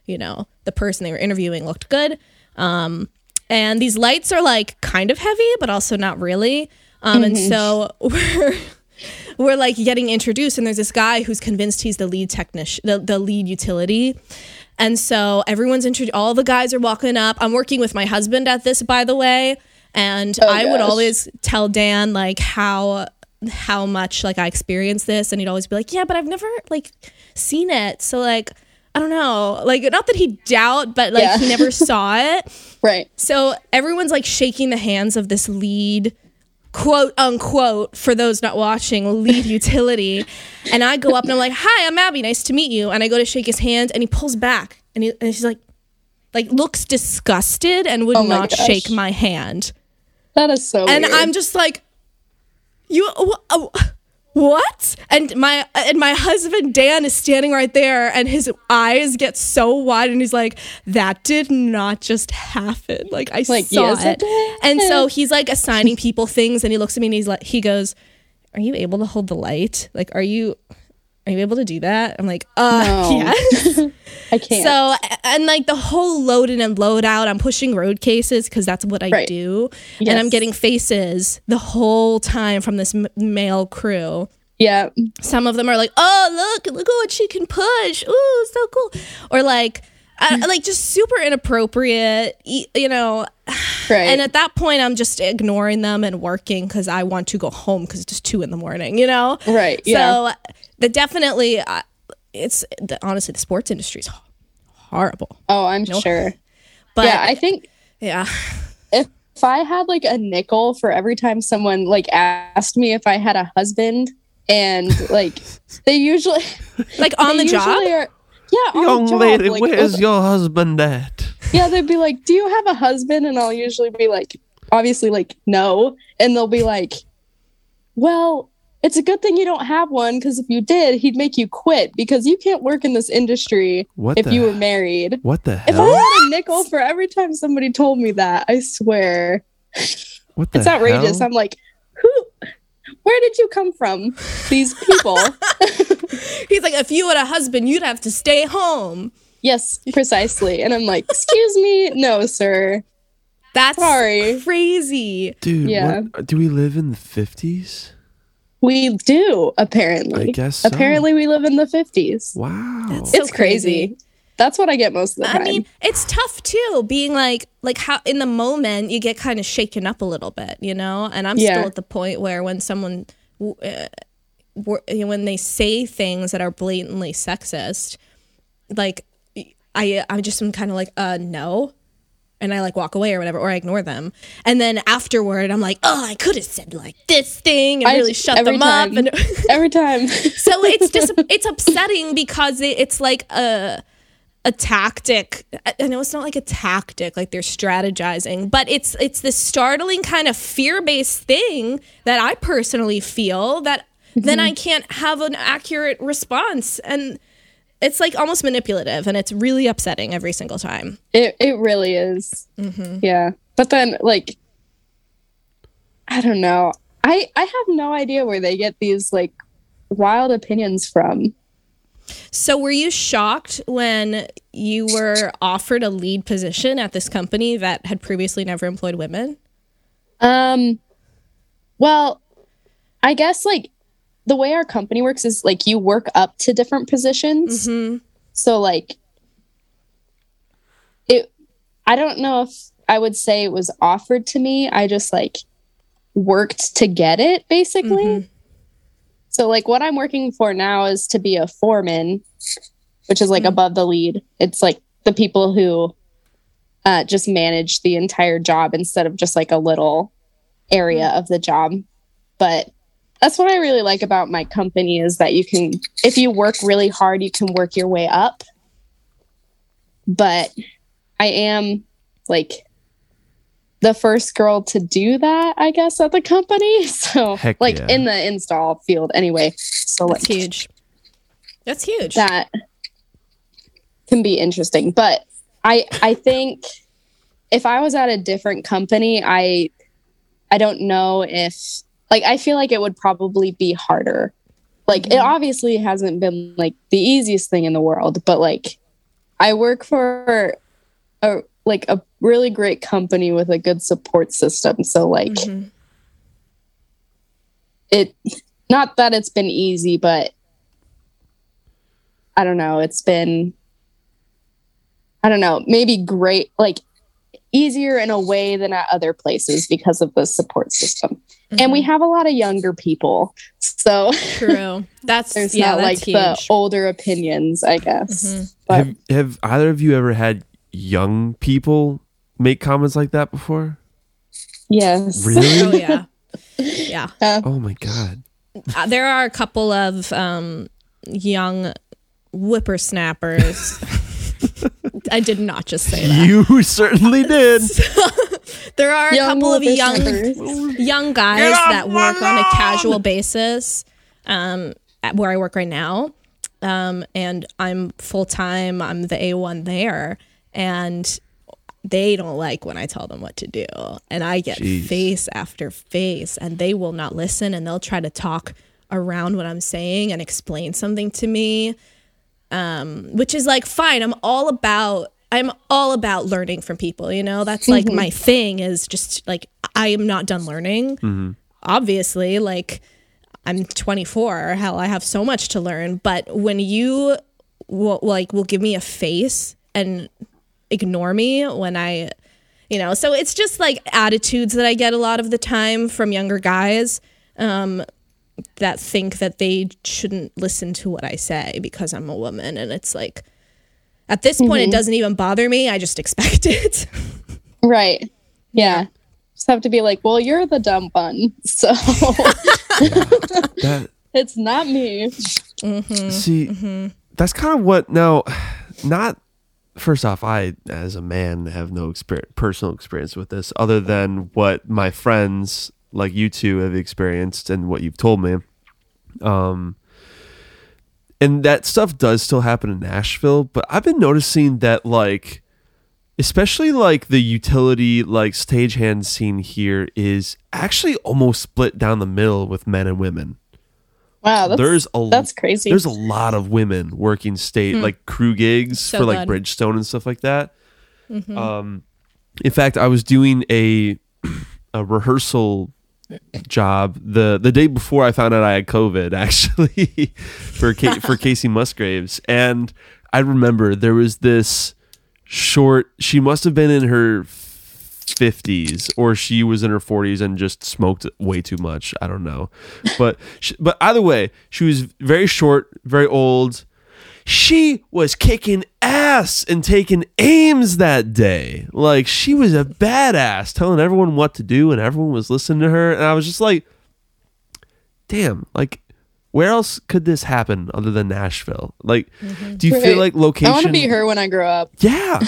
[0.06, 2.18] you know, the person they were interviewing looked good.
[2.56, 3.08] Um,
[3.48, 6.70] and these lights are like kind of heavy, but also not really.
[7.02, 8.54] Um, And so we're
[9.38, 12.98] we're like getting introduced, and there's this guy who's convinced he's the lead technician, the,
[12.98, 14.18] the lead utility.
[14.78, 17.36] And so everyone's introduced, all the guys are walking up.
[17.40, 19.56] I'm working with my husband at this, by the way.
[19.94, 23.06] And I would always tell Dan like how
[23.50, 26.46] how much like I experienced this, and he'd always be like, "Yeah, but I've never
[26.70, 26.90] like
[27.34, 28.50] seen it." So like,
[28.96, 31.38] I don't know, like not that he doubt, but like Yeah.
[31.38, 32.78] he never saw it.
[32.82, 33.10] Right.
[33.16, 36.16] So everyone's like shaking the hands of this lead,
[36.72, 40.24] quote unquote, for those not watching, lead utility.
[40.72, 42.22] And I go up and I'm like, "Hi, I'm Abby.
[42.22, 44.82] Nice to meet you." And I go to shake his hand, and he pulls back,
[44.94, 45.58] and he and she's like,
[46.34, 48.66] like looks disgusted and would Oh not gosh.
[48.66, 49.72] shake my hand.
[50.34, 50.86] That is so.
[50.86, 51.14] And weird.
[51.14, 51.82] I'm just like,
[52.88, 53.06] you.
[53.16, 53.70] wh- oh,
[54.36, 54.96] what?
[55.08, 59.74] And my and my husband Dan is standing right there, and his eyes get so
[59.74, 63.08] wide, and he's like, "That did not just happen.
[63.10, 66.70] Like I Like, saw yes, it it." And so he's like assigning people things, and
[66.70, 67.94] he looks at me and he's like, he goes,
[68.52, 69.88] "Are you able to hold the light?
[69.94, 70.56] Like, are you?"
[71.26, 72.16] Are you able to do that?
[72.18, 73.18] I'm like, uh, No.
[73.18, 73.78] yes.
[74.32, 74.62] I can't.
[74.62, 78.64] So and like the whole load in and load out, I'm pushing road cases because
[78.66, 79.26] that's what I Right.
[79.28, 79.70] do,
[80.00, 84.28] and I'm getting faces the whole time from this m- male crew.
[84.58, 84.88] yeah.
[85.20, 86.28] Some of them are like, "Oh,
[86.64, 88.04] look, look at what she can push!
[88.08, 88.92] Ooh, so cool!"
[89.30, 89.82] Or like,
[90.18, 93.26] uh, like just super inappropriate, you know.
[93.90, 94.08] Right.
[94.08, 97.50] And at that point, I'm just ignoring them and working because I want to go
[97.50, 99.38] home because it's just two in the morning, you know.
[99.46, 99.80] right.
[99.84, 100.32] Yeah.
[100.76, 101.82] So the definitely, uh,
[102.32, 104.10] it's the, honestly the sports industry is
[104.72, 105.38] horrible.
[105.48, 106.32] oh, I'm sure.
[106.94, 107.22] But yeah.
[107.22, 107.68] I think
[108.00, 108.26] yeah,
[108.92, 113.06] if if I had like a nickel for every time someone like asked me if
[113.06, 114.10] I had a husband,
[114.48, 115.40] and like
[115.84, 116.42] they usually
[116.98, 117.68] like on the job.
[117.68, 118.08] Are,
[118.52, 119.20] yeah, on Young the job.
[119.20, 121.26] lady, like, where's your husband at?
[121.52, 124.36] Yeah, they'd be like, "Do you have a husband?" And I'll usually be like,
[124.70, 125.96] obviously, like, no.
[126.20, 126.92] And they'll be like,
[127.96, 128.48] "Well,
[128.82, 131.48] it's a good thing you don't have one because if you did, he'd make you
[131.48, 135.44] quit because you can't work in this industry What if the you were married." What
[135.44, 135.74] the hell?
[135.74, 139.42] If I had a nickel for every time somebody told me that, I swear
[140.34, 141.18] What the it's outrageous.
[141.18, 141.26] hell?
[141.26, 141.56] I'm like,
[142.00, 142.12] who?
[143.02, 144.14] Where did you come from?
[144.50, 145.16] These people.
[146.48, 149.10] He's like, if you had a husband, you'd have to stay home.
[149.42, 150.62] yes, precisely.
[150.62, 152.82] And I'm like, excuse me, no, sir.
[153.54, 154.40] That's Sorry.
[154.42, 155.34] crazy.
[155.40, 156.00] Dude, Yeah.
[156.02, 157.92] what, do we live in the 50s?
[158.60, 160.28] We do apparently.
[160.28, 160.68] I guess so.
[160.68, 162.36] Apparently, we live in the 50s.
[162.36, 162.86] Wow.
[162.88, 163.96] That's so it's crazy.
[164.38, 165.42] That's what I get most of the I time.
[165.42, 169.38] I mean, it's tough too, being like, like how in the moment you get kind
[169.38, 171.08] of shaken up a little bit, you know.
[171.12, 171.54] And I'm Yeah.
[171.54, 173.06] still at the point where when someone,
[173.40, 173.86] uh,
[174.54, 177.96] wor- you know, when they say things that are blatantly sexist,
[178.76, 179.06] like
[179.74, 181.72] I, I'm just am kind of like, uh, no.
[182.40, 184.12] And I like walk away or whatever, or I ignore them.
[184.44, 187.96] And then afterward, I'm like, oh, I could have said like this thing and I-
[187.96, 188.90] really shut them up.
[188.90, 188.96] time.
[188.98, 189.10] And
[189.48, 190.08] Every time.
[190.08, 193.82] so it's just it's upsetting because it, it's like a
[194.44, 198.94] a tactic I I know it's not like a tactic like they're strategizing but it's
[199.00, 204.46] it's this startling kind of fear-based thing that I personally feel that then mm-hmm.
[204.46, 207.18] I can't have an accurate response and
[207.80, 212.46] it's like almost manipulative and it's really upsetting every single time It it really is.
[212.58, 212.98] Mm-hmm.
[213.02, 213.32] Yeah.
[213.56, 214.36] But then like
[216.08, 216.72] I don't know.
[217.04, 219.32] I I have no idea where they get these like
[219.88, 221.34] wild opinions from.
[222.30, 227.84] So, were you shocked when you were offered a lead position at this company that
[227.84, 229.36] had previously never employed women?
[230.20, 230.78] Um,
[231.78, 232.20] well,
[233.02, 233.70] I guess like
[234.26, 237.66] the way our company works is like you work up to different positions.
[237.66, 237.98] Mm-hmm.
[238.32, 238.96] So like
[241.08, 241.32] it
[241.86, 242.50] I don't know if
[242.88, 244.68] I would say it was offered to me.
[244.68, 245.38] I just like
[246.14, 248.04] worked to get it basically.
[248.04, 248.28] Mhm.
[249.28, 252.22] So like what I'm working for now is to be a foreman,
[253.06, 253.48] which is like Mhm.
[253.48, 254.22] above the lead.
[254.40, 255.94] It's like the people who
[256.84, 260.12] uh, just manage the entire job instead of just like a little
[260.70, 261.72] area of the job.
[262.38, 262.70] But
[263.20, 265.72] that's what I really like about my company is that you can,
[266.04, 268.42] if you work really hard, you can work your way up.
[270.06, 270.54] But
[271.18, 271.84] I am
[272.28, 272.66] like
[273.80, 276.86] the first girl to do that, I guess, at the company.
[276.96, 277.88] So, Heck like yeah.
[277.88, 279.54] in the install field, anyway.
[279.56, 280.68] So, like That's huge.
[281.64, 282.14] That's huge.
[282.14, 282.50] that
[284.08, 284.92] can be interesting.
[284.92, 285.24] But
[285.64, 286.64] I I think
[287.50, 289.70] if I was at a different company, I
[290.50, 294.32] I don't know if like I feel like it would probably be harder.
[294.86, 295.24] Like it Mhm.
[295.24, 298.78] obviously hasn't been like the easiest thing in the world, but like
[299.40, 300.56] I work for
[301.22, 304.84] a like a really great company with a good support system.
[304.84, 305.70] So like Mhm.
[307.90, 308.14] it
[308.70, 310.32] not that it's been easy but
[312.36, 313.52] i don't know it's been
[315.22, 316.80] i don't know maybe great like
[317.52, 321.20] easier in a way than at other places because of the support system
[321.58, 324.84] and we have a lot of younger people so True.
[325.04, 325.72] That's there's yeah.
[325.72, 328.54] not like that's the older opinions i guess Mhm.
[328.66, 332.00] but have, have either of you ever had young people
[332.38, 333.78] make comments like that before?
[334.68, 335.42] yes Really?
[335.62, 336.04] Oh yeah.
[336.58, 337.08] Yeah.
[337.20, 338.22] Oh my god.
[338.74, 340.68] Uh, there are a couple of um,
[341.06, 341.72] young
[342.32, 343.78] whippersnappers.
[345.10, 346.26] I did not just say that.
[346.26, 347.62] You certainly did.
[348.76, 353.84] There are a young couple of young young guys that work on a casual basis
[354.26, 356.12] um, at where I work right now.
[356.62, 358.80] Um, and I'm full time.
[358.82, 360.18] I'm the A1 there.
[360.52, 361.18] And
[361.84, 363.66] they don't like when I tell them what to do.
[364.10, 364.86] And I get Jeez.
[364.86, 368.54] face after face, and they will not listen and they'll try to talk
[368.90, 371.74] around what I'm saying and explain something to me.
[372.52, 374.02] Um, which is like fine.
[374.02, 377.44] I'm all about I'm all about learning from people, you know?
[377.44, 380.98] That's like my thing is just like I am not done learning.
[381.62, 382.80] Obviously, like
[383.44, 384.54] I'm 24.
[384.54, 387.16] Hell, I have so much to learn, but when you
[387.68, 390.08] will like will give me a face and
[390.70, 392.10] ignore me when I
[392.68, 395.88] you know, so it's just like attitudes that I get a lot of the time
[395.88, 397.00] from younger guys
[397.38, 397.82] um
[398.56, 402.70] that think that they shouldn't listen to what I say because I'm a woman and
[402.72, 403.22] it's like
[404.08, 404.70] at this point it mm-hmm.
[404.72, 405.68] doesn't even bother me.
[405.68, 406.86] I just expect it.
[407.62, 408.10] right
[408.52, 408.86] yeah
[409.34, 411.68] just have to be like well you're the dumb one so
[413.62, 415.10] That it's not me
[415.62, 416.10] mm-hmm.
[416.10, 416.88] see, mm-hmm.
[417.16, 417.88] that's kind of what.
[417.88, 418.24] Now,
[418.84, 419.20] not
[419.76, 424.30] first off, I as a man have no experience, personal experience with this, other than
[424.34, 428.36] what my friends like you two have experienced and what you've told me.
[429.22, 429.76] Um,
[431.20, 435.42] and that stuff does still happen in Nashville, but I've been noticing that like
[436.18, 442.48] especially like the utility like stagehand scene here is actually almost split down the middle
[442.48, 443.36] with men and women.
[444.22, 448.34] wow that's, there's a that's crazy there's a lot of women working state like crew
[448.34, 449.28] gigs So for like.
[449.28, 450.54] Bridgestone and stuff like that.
[451.36, 451.82] Um,
[452.44, 453.98] in fact, I was doing a
[454.74, 455.72] a rehearsal
[456.48, 461.50] job the the day before I found out I had COVID actually for for Kacey
[461.50, 462.72] Musgraves, and
[463.12, 464.74] I remember there was this
[465.24, 465.92] short.
[465.98, 467.26] She must have been in her.
[468.06, 472.22] 50s or she was in her 40s and just smoked way too much i don't
[472.22, 472.48] know
[472.98, 476.64] but she, but either way she was very short very old
[477.26, 483.80] she was kicking ass and taking aims that day like she was a badass telling
[483.80, 486.64] everyone what to do and everyone was listening to her and i was just like
[488.06, 488.80] damn like
[489.32, 492.08] where else could this happen other than nashville like
[492.56, 493.52] do you feel like location?
[493.52, 495.20] i want to be her when i grow up yeah.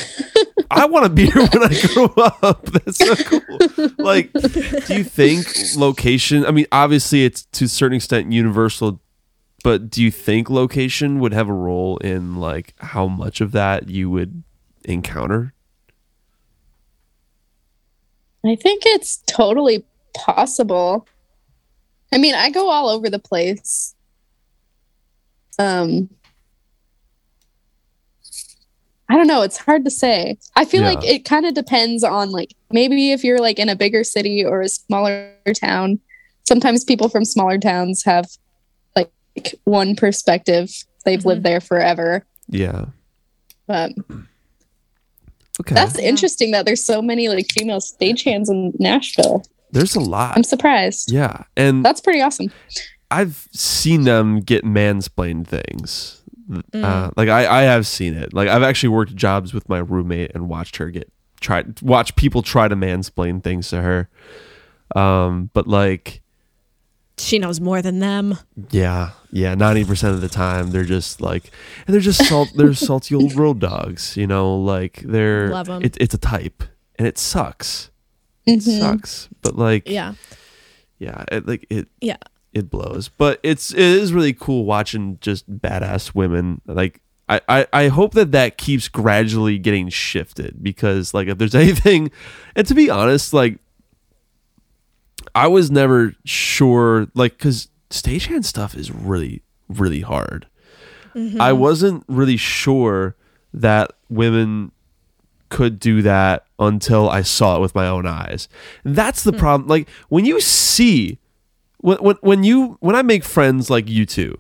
[0.70, 2.66] I want to be here when I grow up.
[2.66, 3.88] That's so cool.
[3.96, 5.46] Like, do you think
[5.76, 6.44] location?
[6.44, 9.01] I mean, obviously, it's to a certain extent universal,
[9.65, 13.89] but do you think location would have a role in like how much of that
[13.89, 14.43] you would
[14.85, 15.53] encounter?
[18.47, 19.85] I think it's totally
[20.15, 21.07] possible.
[22.13, 23.95] I mean, I go all over the place.
[25.59, 26.09] Um,
[29.11, 29.43] I don't know.
[29.43, 30.39] It's hard to say.
[30.55, 30.91] I feel Yeah.
[30.91, 34.45] like it kind of depends on like maybe if you're like in a bigger city
[34.45, 35.99] or a smaller town.
[36.47, 38.27] Sometimes people from smaller towns have
[39.39, 40.70] like one perspective.
[41.05, 42.24] They've lived there forever.
[42.49, 42.86] Yeah.
[43.66, 43.93] But
[45.61, 45.74] Okay.
[45.74, 49.43] that's interesting that there's so many like female stagehands in Nashville.
[49.72, 50.36] There's a lot.
[50.36, 51.11] I'm surprised.
[51.11, 51.43] yeah.
[51.57, 52.51] And That's pretty awesome.
[53.11, 56.22] I've seen them get mansplained things.
[56.49, 56.84] Mm.
[56.84, 58.32] Uh, like I, I have seen it.
[58.32, 61.11] Like I've actually worked jobs with my roommate and watched her get
[61.41, 64.09] try watch people try to mansplain things to her.
[64.97, 66.22] Um, but like
[67.19, 68.39] She knows more than them.
[68.71, 71.51] yeah, yeah, ninety percent of the time they're just like,
[71.87, 72.51] and they're just salt.
[72.55, 74.16] they're salty old road dogs.
[74.16, 75.83] You know, like they're Love 'em.
[75.83, 76.62] It, it's a type,
[76.99, 77.91] and it sucks.
[78.47, 78.81] It mm-hmm.
[78.81, 79.29] sucks.
[79.43, 80.14] But like, Yeah.
[80.99, 82.16] yeah, it, like it Yeah.
[82.55, 87.66] it blows but it's it is really cool watching just badass women like I, I
[87.75, 92.11] i hope that that keeps gradually getting shifted because like if there's anything
[92.57, 93.59] and to be honest like
[95.39, 100.47] i was never sure like because stagehand stuff is really really hard.
[101.14, 101.41] Mm-hmm.
[101.41, 103.16] I wasn't really sure
[103.53, 104.72] that women
[105.49, 108.49] could do that until i saw it with my own eyes.
[108.84, 109.39] And that's the hmm.
[109.39, 111.18] problem like when you see
[111.78, 114.39] when, when when you when I make friends like you two,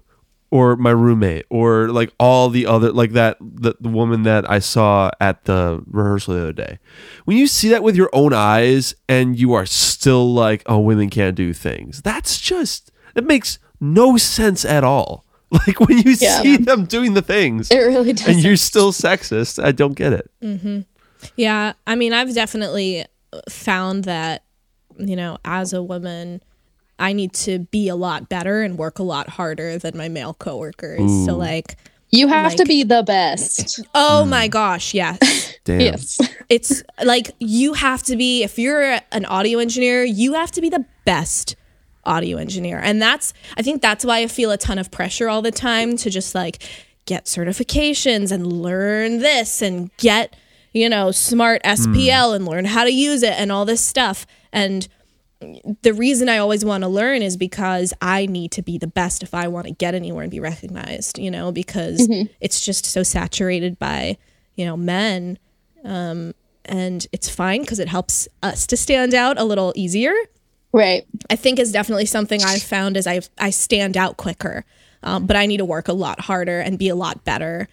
[0.50, 4.58] or my roommate, or like all the other like that the, the woman that I
[4.60, 6.78] saw at the rehearsal the other day,
[7.24, 11.10] when you see that with your own eyes and you are still like, oh, women
[11.10, 12.00] can't do things.
[12.02, 15.24] That's just it makes no sense at all.
[15.50, 16.42] Like when you Yeah.
[16.42, 18.28] see them doing the things It really does.
[18.28, 20.30] and you're still sexist, I don't get it.
[20.42, 20.80] Mm-hmm.
[21.36, 23.06] Yeah, I mean, I've definitely
[23.48, 24.44] found that,
[24.98, 26.42] you know, as a woman,
[26.98, 30.34] I need to be a lot better and work a lot harder than my male
[30.34, 31.24] coworkers.
[31.24, 31.76] So, like,
[32.10, 33.80] You have to be the best.
[33.94, 34.28] oh mm.
[34.28, 35.18] my gosh, yes.
[35.64, 35.80] Damn.
[35.80, 36.18] Yes.
[36.48, 40.70] it's like you have to be, if you're an audio engineer, you have to be
[40.70, 41.56] the best
[42.04, 42.78] audio engineer.
[42.78, 45.96] And that's, I think that's why I feel a ton of pressure all the time
[45.98, 46.62] to just like
[47.04, 50.34] get certifications and learn this and get,
[50.72, 52.36] you know, Smaart SPL hmm.
[52.36, 54.26] and learn how to use it and all this stuff.
[54.52, 54.88] And
[55.82, 59.22] the reason I always want to learn is because I need to be the best
[59.22, 62.08] if I want to get anywhere and be recognized, you know, because
[62.40, 64.18] it's just so saturated by,
[64.56, 65.38] you know, men.
[65.84, 66.34] Um,
[66.64, 70.14] and it's fine because it helps us to stand out a little easier.
[70.72, 71.06] Right.
[71.30, 74.64] I think is definitely something I've found is I I stand out quicker,
[75.02, 77.68] um, but I need to work a lot harder and be a lot better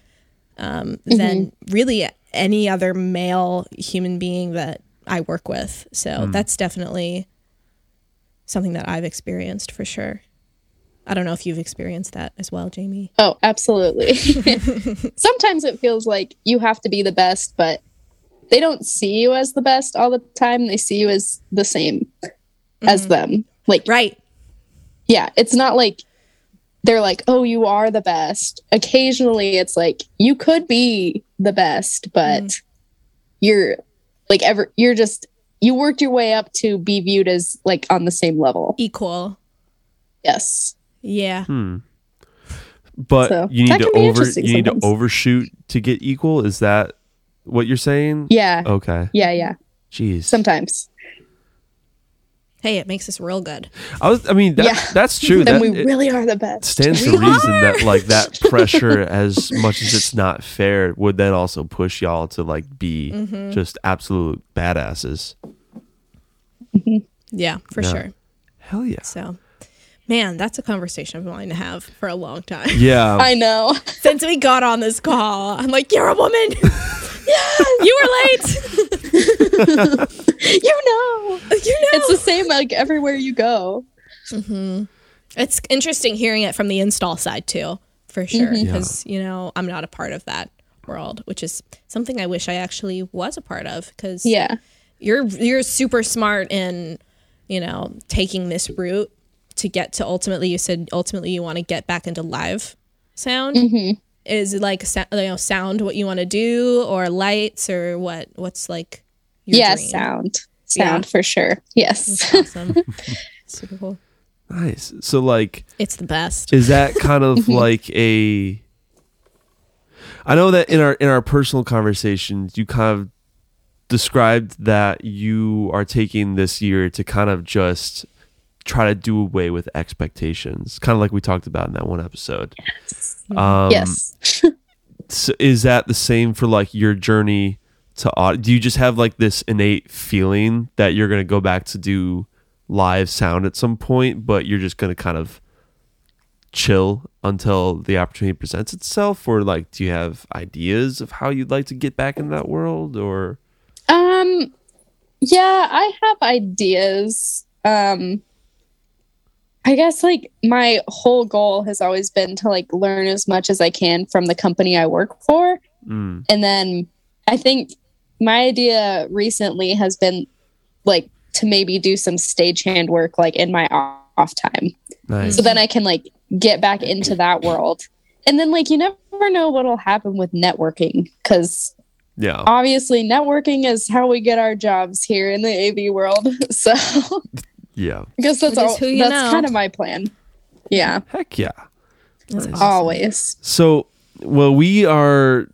[0.57, 5.87] um, than really any other male human being that I work with.
[5.91, 7.27] So that's definitely
[8.45, 10.21] something that I've experienced for sure.
[11.07, 13.11] I don't know if you've experienced that as well, Jaime.
[13.19, 14.15] Oh, absolutely.
[15.15, 17.81] Sometimes it feels like you have to be the best, but
[18.49, 20.67] they don't see you as the best all the time.
[20.67, 22.11] They see you as the same
[22.81, 23.09] as mm-hmm.
[23.09, 23.45] them.
[23.67, 24.17] Like, Right.
[25.07, 26.01] yeah, it's not like
[26.83, 28.61] they're like, oh, you are the best.
[28.71, 32.65] Occasionally it's like, you could be the best, but mm-hmm.
[33.41, 33.77] you're
[34.29, 35.27] like, ever, you're just,
[35.61, 38.75] you worked your way up to be viewed as like on the same level.
[38.77, 39.37] Equal.
[40.23, 40.75] Yes.
[41.01, 41.45] Yeah.
[41.45, 41.77] Hmm.
[42.97, 46.45] But So, you need to over interesting you need to overshoot to get equal.
[46.45, 46.93] Is that
[47.43, 48.27] what you're saying?
[48.29, 48.63] Yeah.
[48.65, 49.09] Okay.
[49.13, 49.31] Yeah.
[49.31, 49.55] Yeah.
[49.91, 50.23] Jeez.
[50.23, 50.89] Sometimes.
[52.65, 53.69] Hey, it makes us real good.
[54.01, 54.27] I was.
[54.27, 54.79] I mean, that, Yeah.
[54.91, 55.43] that's true.
[55.43, 56.65] Then that we really are the best.
[56.65, 61.31] stands to reason that like that pressure, as much as it's not fair, would then
[61.33, 63.51] also push y'all to like be Mm-hmm.
[63.51, 65.35] just absolute badasses.
[67.31, 67.89] Yeah, for Yeah.
[67.91, 68.13] sure.
[68.57, 69.01] Hell yeah.
[69.03, 69.37] So,
[70.07, 72.69] man, that's a conversation I've been wanting to have for a long time.
[72.75, 73.17] Yeah.
[73.21, 73.75] I know.
[73.85, 76.39] Since we got on this call, I'm like, you're a woman.
[77.27, 78.55] yeah, you were late.
[80.63, 81.39] you know.
[81.51, 81.89] you know.
[81.93, 83.85] It's the same like everywhere you go.
[85.37, 88.47] It's interesting hearing it from the install side too, for sure.
[88.47, 88.65] Mm-hmm.
[88.65, 90.49] Because you know I'm not a part of that
[90.87, 93.87] world, which is something I wish I actually was a part of.
[93.89, 94.55] Because Yeah.
[94.99, 96.97] you're you're super smart in
[97.47, 99.11] you know taking this route
[99.57, 100.49] to get to ultimately.
[100.49, 102.75] You said ultimately you want to get back into live
[103.15, 103.55] sound.
[103.55, 103.99] Mm-hmm.
[104.25, 108.27] Is it like you know sound what you want to do or lights or what?
[108.35, 109.03] What's like
[109.45, 109.87] your yeah, dream?
[109.89, 110.39] sound.
[110.65, 111.09] Sound Yeah.
[111.09, 111.61] for sure.
[111.75, 112.33] Yes.
[112.35, 112.75] Awesome.
[113.45, 113.97] super cool.
[114.49, 114.93] Nice.
[115.01, 116.53] So like, It's the best.
[116.53, 118.61] is that kind of like a?
[120.25, 123.09] I know that in our in our personal conversations, you kind of
[123.87, 128.05] described that you are taking this year to kind of just
[128.65, 132.03] try to do away with expectations, kind of like we talked about in that one
[132.03, 132.55] episode.
[133.35, 134.17] Um, yes.
[135.09, 137.59] so is that the same for like your journey
[137.97, 138.41] to audio?
[138.41, 141.77] Do you just have like this innate feeling that you're going to go back to
[141.77, 142.27] do
[142.67, 145.39] live sound at some point, but you're just going to kind of
[146.51, 149.27] chill until the opportunity presents itself?
[149.27, 152.49] Or like, do you have ideas of how you'd like to get back in that
[152.49, 152.97] world?
[152.97, 153.37] Or
[153.89, 154.53] Um
[155.21, 157.45] yeah, I have ideas.
[157.63, 158.23] Um
[159.65, 163.59] I guess like my whole goal has always been to like learn as much as
[163.59, 165.59] I can from the company I work for.
[165.87, 166.87] mm, And then
[167.27, 167.71] I think
[168.21, 170.27] my idea recently has been
[170.85, 174.69] like to maybe do some stagehand work like in my off time.
[175.09, 175.35] nice.
[175.35, 177.81] So then I can like get back into that world.
[178.27, 178.95] And then like you never
[179.31, 181.73] know what'll happen with networking cuz
[182.17, 182.43] Yeah.
[182.45, 185.49] obviously networking is how we get our jobs here in the
[185.89, 186.27] AV world.
[186.51, 186.73] So
[187.75, 188.05] Yeah.
[188.17, 189.31] I guess that's all who you that's know.
[189.31, 190.07] kind of my plan.
[190.71, 191.51] Yeah, Heck yeah.
[192.31, 192.47] Nice.
[192.59, 193.37] always.
[193.41, 193.87] So,
[194.21, 195.47] well, we are,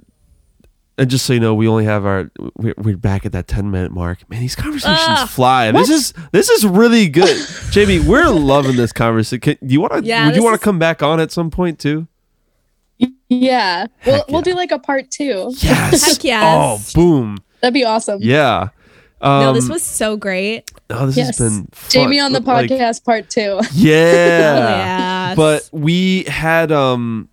[0.98, 2.32] and just so you know, we only have our.
[2.56, 4.30] We're, we're back at that ten minute mark.
[4.30, 5.72] Man, these conversations Ah, fly.
[5.72, 7.36] This is this is really good,
[7.74, 8.00] Jaime.
[8.00, 9.58] We're loving this conversation.
[9.66, 10.04] Do you want to?
[10.04, 12.08] Yeah, would you this want is- to come back on at some point too?
[13.30, 13.88] Yeah.
[14.06, 15.54] We'll Heck we'll do like a part 2.
[15.58, 16.06] Yes.
[16.06, 16.44] Heck yes.
[16.46, 17.38] Oh, boom.
[17.62, 18.20] That'd be awesome.
[18.22, 18.70] Yeah.
[19.22, 20.72] Um, no, this was so great.
[20.90, 21.38] Oh, this Yes.
[21.38, 22.02] has been fun.
[22.02, 23.60] Jaime on the Like, podcast part 2.
[23.74, 25.30] yeah.
[25.30, 25.36] Yes.
[25.38, 27.30] But we had um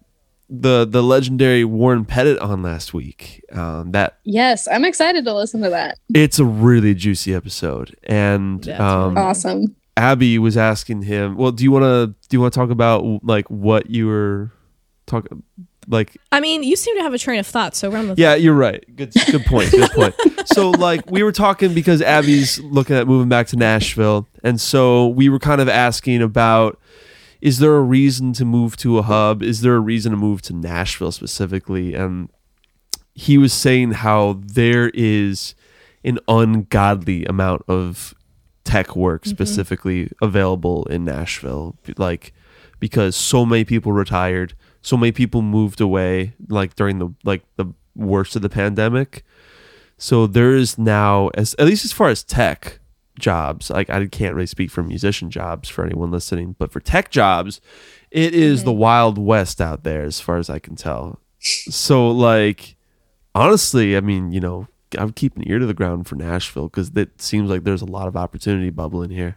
[0.51, 3.43] the the legendary Warren Pettit on last week.
[3.53, 5.99] Um, that Yes, I'm excited to listen to that.
[6.15, 9.75] it's a really juicy episode, and That's um, Awesome.
[9.97, 11.37] Abby was asking him.
[11.37, 14.51] Well, do you want to do you want to talk about like what you were
[15.07, 15.43] talking
[15.89, 16.17] like?
[16.33, 18.55] I mean, you seem to have a train of thought, so run with Yeah, you're
[18.55, 18.85] right.
[18.95, 19.71] Good good point.
[19.71, 20.15] Good point.
[20.47, 25.09] so like we were talking because Abby's looking at moving back to Nashville, and so
[25.09, 26.79] we were kind of asking about
[27.41, 29.43] is there a reason to move to a hub?
[29.43, 31.95] Is there a reason to move to Nashville specifically?
[31.95, 32.31] And
[33.15, 35.55] he was saying how there is
[36.05, 38.15] an ungodly amount of
[38.65, 39.31] tech work mm-hmm.
[39.31, 42.33] specifically available in Nashville like
[42.81, 47.67] because so many people retired so many people moved away like during the like the
[47.97, 49.25] worst of the pandemic
[49.97, 52.79] so there is now as at least as far as tech
[53.19, 57.11] jobs like I can't really speak for musician jobs for anyone listening but for tech
[57.11, 57.61] jobs
[58.11, 62.77] it is the wild west out there as far as I can tell so like
[63.35, 64.69] honestly I mean you know
[64.99, 67.83] I would keep an ear to the ground for Nashville because it seems like there's
[67.83, 69.37] a lot of opportunity bubbling here.